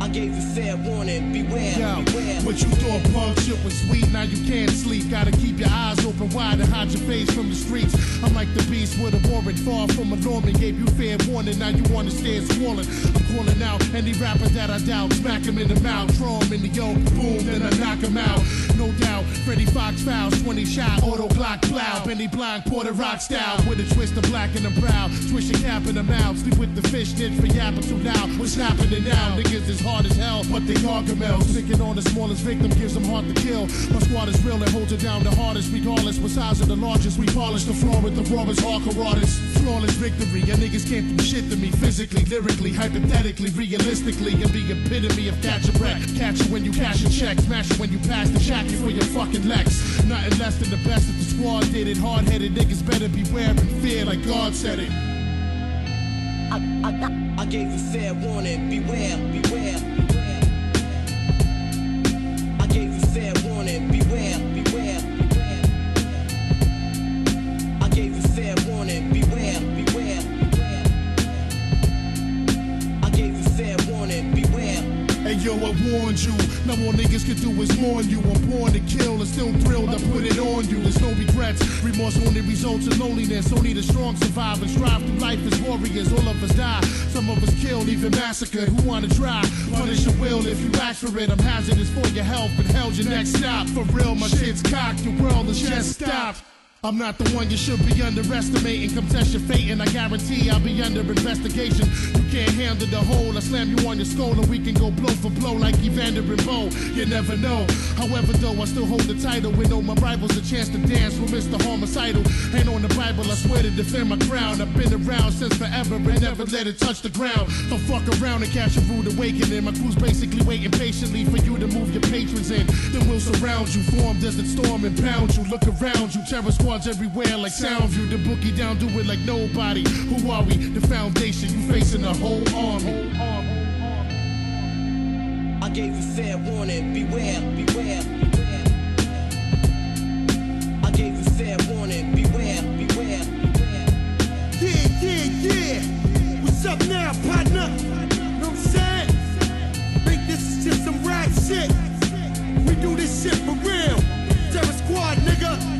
I 0.01 0.07
gave 0.07 0.33
you 0.33 0.41
fair 0.55 0.77
warning. 0.77 1.31
Beware, 1.33 1.77
Yo, 1.77 2.01
beware. 2.03 2.41
what 2.41 2.61
you 2.61 2.69
thought 2.69 3.03
punk 3.13 3.37
shit 3.39 3.61
was 3.63 3.77
sweet, 3.81 4.09
now 4.11 4.21
you 4.21 4.37
can't 4.47 4.71
sleep. 4.71 5.09
Gotta 5.09 5.31
keep 5.31 5.59
your 5.59 5.69
eyes 5.69 6.03
open 6.05 6.29
wide 6.29 6.59
and 6.59 6.69
hide 6.69 6.89
your 6.91 7.01
face 7.01 7.29
from 7.31 7.49
the 7.49 7.55
streets. 7.55 7.93
I'm 8.23 8.33
like 8.33 8.51
the 8.53 8.63
beast 8.71 8.97
with 9.03 9.13
a 9.13 9.27
warrant, 9.29 9.59
far 9.59 9.87
from 9.89 10.13
a 10.13 10.15
Norman. 10.15 10.53
Gave 10.53 10.79
you 10.79 10.87
fair 10.95 11.17
warning, 11.27 11.59
now 11.59 11.69
you 11.69 11.83
wanna 11.93 12.11
stand 12.11 12.49
swollen. 12.53 12.85
I'm 13.15 13.25
calling 13.35 13.61
out 13.61 13.83
any 13.93 14.13
rapper 14.13 14.47
that 14.49 14.69
I 14.69 14.79
doubt. 14.79 15.11
Smack 15.13 15.41
him 15.41 15.57
in 15.57 15.67
the 15.67 15.79
mouth, 15.81 16.15
throw 16.17 16.39
him 16.39 16.53
in 16.53 16.61
the 16.61 16.69
yoke, 16.69 16.95
boom, 17.15 17.45
then 17.45 17.61
I 17.61 17.69
knock 17.77 17.99
him 17.99 18.17
out. 18.17 18.39
No 18.79 18.89
doubt, 18.93 19.25
Freddie 19.43 19.65
Fox 19.65 20.01
fouls, 20.03 20.41
20 20.41 20.63
shot, 20.63 21.03
auto 21.03 21.27
clock 21.35 21.61
plow. 21.63 22.01
Benny 22.05 22.27
Blanc, 22.27 22.63
Porter 22.63 22.93
Rock 22.93 23.19
style, 23.19 23.57
with 23.67 23.77
a 23.81 23.93
twist 23.93 24.15
of 24.15 24.23
black 24.31 24.55
in 24.55 24.63
the 24.63 24.69
brow. 24.79 25.09
Twist 25.29 25.51
your 25.51 25.59
cap 25.59 25.85
in 25.85 25.95
the 25.95 26.03
mouth, 26.03 26.37
sleep 26.37 26.57
with 26.57 26.73
the 26.75 26.87
fish 26.87 27.09
snitch 27.09 27.37
for 27.41 27.47
yapping 27.47 27.81
too 27.81 27.97
loud. 27.97 28.39
What's 28.39 28.55
happening 28.55 29.03
now? 29.03 29.35
Niggas 29.35 29.67
is 29.67 29.81
hard 29.81 30.05
as 30.05 30.15
hell, 30.15 30.45
but 30.49 30.65
they 30.65 30.75
gargamels. 30.75 31.53
Picking 31.53 31.81
on 31.81 31.97
the 31.97 32.01
smallest 32.03 32.41
victim 32.43 32.71
gives 32.79 32.93
them 32.93 33.03
hard 33.03 33.27
to 33.27 33.33
kill. 33.41 33.67
My 33.91 33.99
squad 33.99 34.29
is 34.29 34.41
real 34.45 34.55
and 34.55 34.71
holds 34.71 34.93
it 34.93 35.01
down 35.01 35.25
the 35.25 35.35
hardest, 35.35 35.73
regardless. 35.73 36.17
What 36.17 36.31
size 36.31 36.61
of 36.61 36.69
the 36.69 36.77
largest, 36.77 37.19
we 37.19 37.25
polish 37.27 37.65
the 37.65 37.73
floor 37.73 37.99
with 37.99 38.15
the 38.15 38.23
rawest 38.33 38.61
hardcore 38.61 39.05
artists. 39.05 39.59
Flawless 39.59 39.91
victory, 39.99 40.39
and 40.39 40.63
niggas 40.63 40.87
can't 40.89 41.17
do 41.17 41.21
shit 41.21 41.49
to 41.49 41.57
me 41.57 41.69
physically, 41.69 42.23
lyrically, 42.31 42.71
hypothetically, 42.71 43.49
realistically, 43.49 44.39
and 44.39 44.51
the 44.55 44.71
epitome 44.71 45.27
of 45.27 45.35
catch 45.41 45.67
a 45.67 45.71
wreck. 45.83 45.99
Catch 46.15 46.39
it 46.39 46.49
when 46.49 46.63
you 46.63 46.71
cash 46.71 47.03
a 47.03 47.09
check, 47.09 47.37
smash 47.39 47.69
it 47.71 47.77
when 47.77 47.91
you 47.91 47.99
pass 48.07 48.29
the 48.29 48.39
for 48.77 48.89
your 48.89 49.03
fucking 49.05 49.47
Lex. 49.47 50.03
Nothing 50.05 50.39
less 50.39 50.57
than 50.57 50.69
the 50.69 50.89
best 50.89 51.09
if 51.09 51.17
the 51.17 51.23
squad 51.23 51.71
did 51.71 51.87
it. 51.87 51.97
Hard 51.97 52.25
headed 52.27 52.53
niggas 52.53 52.85
better 52.85 53.09
beware 53.09 53.49
and 53.49 53.81
fear 53.81 54.05
like 54.05 54.25
God 54.25 54.53
said 54.55 54.79
it. 54.79 54.91
I, 56.51 56.57
I, 56.83 57.41
I, 57.41 57.45
gave 57.45 57.71
you 57.71 57.77
fair 57.77 58.13
warning, 58.13 58.69
beware, 58.69 59.17
beware, 59.17 59.79
beware. 59.79 60.41
I 62.59 62.67
gave 62.67 62.93
you 62.93 63.01
fair 63.13 63.33
warning, 63.45 63.87
beware, 63.87 63.98
yo, 75.43 75.55
I 75.55 75.71
warned 75.91 76.19
you. 76.19 76.33
Now 76.65 76.75
all 76.83 76.93
niggas 76.93 77.25
can 77.25 77.35
do 77.37 77.49
is 77.61 77.77
mourn 77.79 78.07
you. 78.09 78.19
I'm 78.19 78.49
born 78.49 78.71
to 78.73 78.79
kill 78.81 79.15
and 79.15 79.27
still 79.27 79.53
thrilled. 79.63 79.89
I 79.89 79.97
put 80.11 80.23
it 80.23 80.37
on 80.39 80.67
you. 80.67 80.81
There's 80.81 80.99
no 81.01 81.11
regrets. 81.13 81.61
Remorse 81.83 82.17
only 82.27 82.41
results 82.41 82.87
in 82.87 82.99
loneliness. 82.99 83.51
Only 83.51 83.73
the 83.73 83.83
strong 83.83 84.15
survive 84.17 84.61
and 84.61 84.69
strive 84.71 85.03
through 85.03 85.19
life 85.19 85.39
as 85.51 85.61
warriors. 85.61 86.11
All 86.11 86.27
of 86.27 86.43
us 86.43 86.55
die. 86.55 86.81
Some 87.09 87.29
of 87.29 87.41
us 87.43 87.53
killed, 87.61 87.87
even 87.87 88.11
massacred. 88.11 88.69
Who 88.69 88.87
wanna 88.87 89.07
try? 89.09 89.41
Punish 89.71 90.05
your 90.05 90.15
will 90.15 90.45
if 90.45 90.59
you 90.59 90.71
ask 90.79 91.05
for 91.05 91.17
it. 91.19 91.29
I'm 91.29 91.39
hazardous 91.39 91.89
for 91.89 92.07
your 92.09 92.25
health, 92.25 92.51
but 92.57 92.65
hell's 92.67 92.97
your 92.97 93.09
next 93.09 93.35
stop. 93.35 93.67
For 93.67 93.83
real, 93.95 94.15
my 94.15 94.27
shit's 94.27 94.61
cocked. 94.61 95.01
Your 95.01 95.21
world 95.21 95.47
is 95.47 95.61
just 95.61 95.99
stopped. 95.99 96.43
I'm 96.81 96.97
not 96.97 97.17
the 97.17 97.27
one 97.35 97.49
you 97.51 97.57
should 97.57 97.85
be 97.85 98.01
underestimating. 98.01 98.95
Come 98.95 99.05
test 99.09 99.33
your 99.33 99.41
fate, 99.41 99.69
and 99.69 99.81
I 99.81 99.85
guarantee 99.87 100.49
I'll 100.49 100.61
be 100.61 100.81
under 100.81 101.01
investigation. 101.01 101.85
You 102.15 102.23
can't 102.31 102.55
handle 102.55 102.87
the 102.87 103.03
whole. 103.03 103.35
I 103.35 103.41
slam 103.41 103.75
you 103.75 103.85
on 103.85 103.97
your 103.97 104.05
skull, 104.05 104.31
and 104.31 104.49
we 104.49 104.59
can 104.59 104.75
go 104.75 104.89
blow 104.89 105.11
for 105.19 105.29
blow 105.29 105.51
like 105.51 105.75
Evander 105.83 106.21
and 106.21 106.45
Bowe. 106.45 106.69
You 106.95 107.05
never 107.05 107.35
know. 107.35 107.67
However, 107.99 108.31
though, 108.39 108.55
I 108.61 108.63
still 108.63 108.85
hold 108.85 109.01
the 109.11 109.19
title. 109.19 109.51
We 109.51 109.67
know 109.67 109.81
my 109.81 109.93
rivals 109.95 110.37
a 110.37 110.41
chance 110.41 110.69
to 110.69 110.77
dance 110.87 111.19
with 111.19 111.31
Mr. 111.35 111.61
Homicidal. 111.61 112.23
Ain't 112.55 112.69
on 112.69 112.81
the 112.81 112.93
Bible, 112.95 113.29
I 113.29 113.35
swear 113.35 113.61
to 113.61 113.71
defend 113.71 114.07
my 114.07 114.17
crown. 114.31 114.61
I've 114.61 114.71
been 114.71 114.93
around 115.03 115.33
since 115.33 115.57
forever 115.57 115.95
and 115.95 116.21
never 116.21 116.45
let 116.45 116.65
it 116.65 116.79
touch 116.79 117.01
the 117.01 117.09
ground. 117.09 117.51
Don't 117.67 117.83
fuck 117.91 118.07
around 118.21 118.43
and 118.43 118.51
catch 118.53 118.77
a 118.77 118.81
rude 118.87 119.11
awakening. 119.11 119.65
My 119.65 119.73
crew's 119.73 119.95
basically 119.95 120.45
waiting 120.47 120.71
patiently 120.71 121.25
for 121.25 121.43
you 121.43 121.59
to 121.59 121.67
move 121.67 121.91
your 121.91 122.03
patrons 122.07 122.51
in. 122.51 122.65
Then 122.95 123.03
we'll 123.09 123.19
surround 123.19 123.67
you, 123.75 123.83
form 123.99 124.17
desert 124.21 124.47
storm 124.47 124.85
and 124.85 124.95
pound 125.03 125.35
you. 125.35 125.43
Look 125.51 125.67
around 125.67 126.15
you, 126.15 126.23
terror 126.29 126.51
squads 126.69 126.87
everywhere 126.87 127.35
like 127.35 127.51
Soundview. 127.51 128.11
The 128.11 128.17
bookie 128.29 128.55
down, 128.55 128.77
do 128.77 128.87
it 128.99 129.07
like 129.07 129.17
nobody. 129.21 129.83
Who 129.89 130.29
are 130.29 130.43
we? 130.43 130.53
The 130.53 130.85
foundation. 130.87 131.49
You 131.49 131.67
facing 131.67 132.03
a 132.03 132.13
whole 132.13 132.47
army. 132.55 133.09
I 135.63 135.69
gave 135.69 135.95
you 135.95 136.01
fair 136.15 136.37
warning, 136.37 136.93
beware, 136.93 137.41
beware, 137.57 138.03
beware. 138.03 138.61
I 140.83 140.91
gave 140.91 141.17
you 141.17 141.23
fair 141.39 141.57
warning, 141.73 142.13
beware, 142.13 142.61
beware, 142.61 143.25
beware. 143.25 143.87
Yeah, 144.61 145.01
yeah, 145.01 145.25
yeah. 145.49 145.81
What's 146.43 146.63
up 146.67 146.79
now, 146.87 147.13
partner? 147.25 147.67
You 148.13 148.29
know 148.37 148.49
what 148.49 148.49
I'm 148.49 148.55
saying? 148.55 149.09
Think 150.05 150.27
this 150.27 150.41
is 150.41 150.65
just 150.65 150.83
some 150.83 151.03
rap 151.03 151.31
shit. 151.31 151.71
We 152.67 152.75
do 152.75 152.95
this 152.95 153.23
shit 153.23 153.39
for 153.41 153.57
real. 153.65 153.97
Terror 154.51 154.73
squad, 154.73 155.17
nigga. 155.25 155.78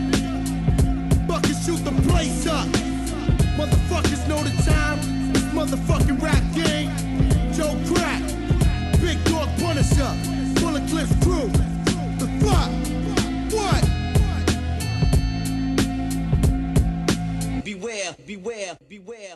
Shoot 1.69 1.85
the 1.85 1.91
place 2.09 2.47
up. 2.47 2.67
Motherfuckers 3.55 4.27
know 4.27 4.41
the 4.41 4.49
time. 4.63 4.97
This 5.31 5.43
motherfucking 5.53 6.19
rap 6.19 6.41
game. 6.55 6.89
Joe 7.53 7.77
Crack. 7.85 8.23
Big 8.99 9.23
Dog 9.25 9.49
Punisher. 9.59 10.11
Bullet 10.59 10.89
Cliff 10.89 11.09
Crew. 11.21 11.47
The 12.17 12.27
fuck? 12.41 12.71
What? 13.53 13.83
Beware, 17.63 18.15
beware, 18.25 18.75
beware. 18.87 19.35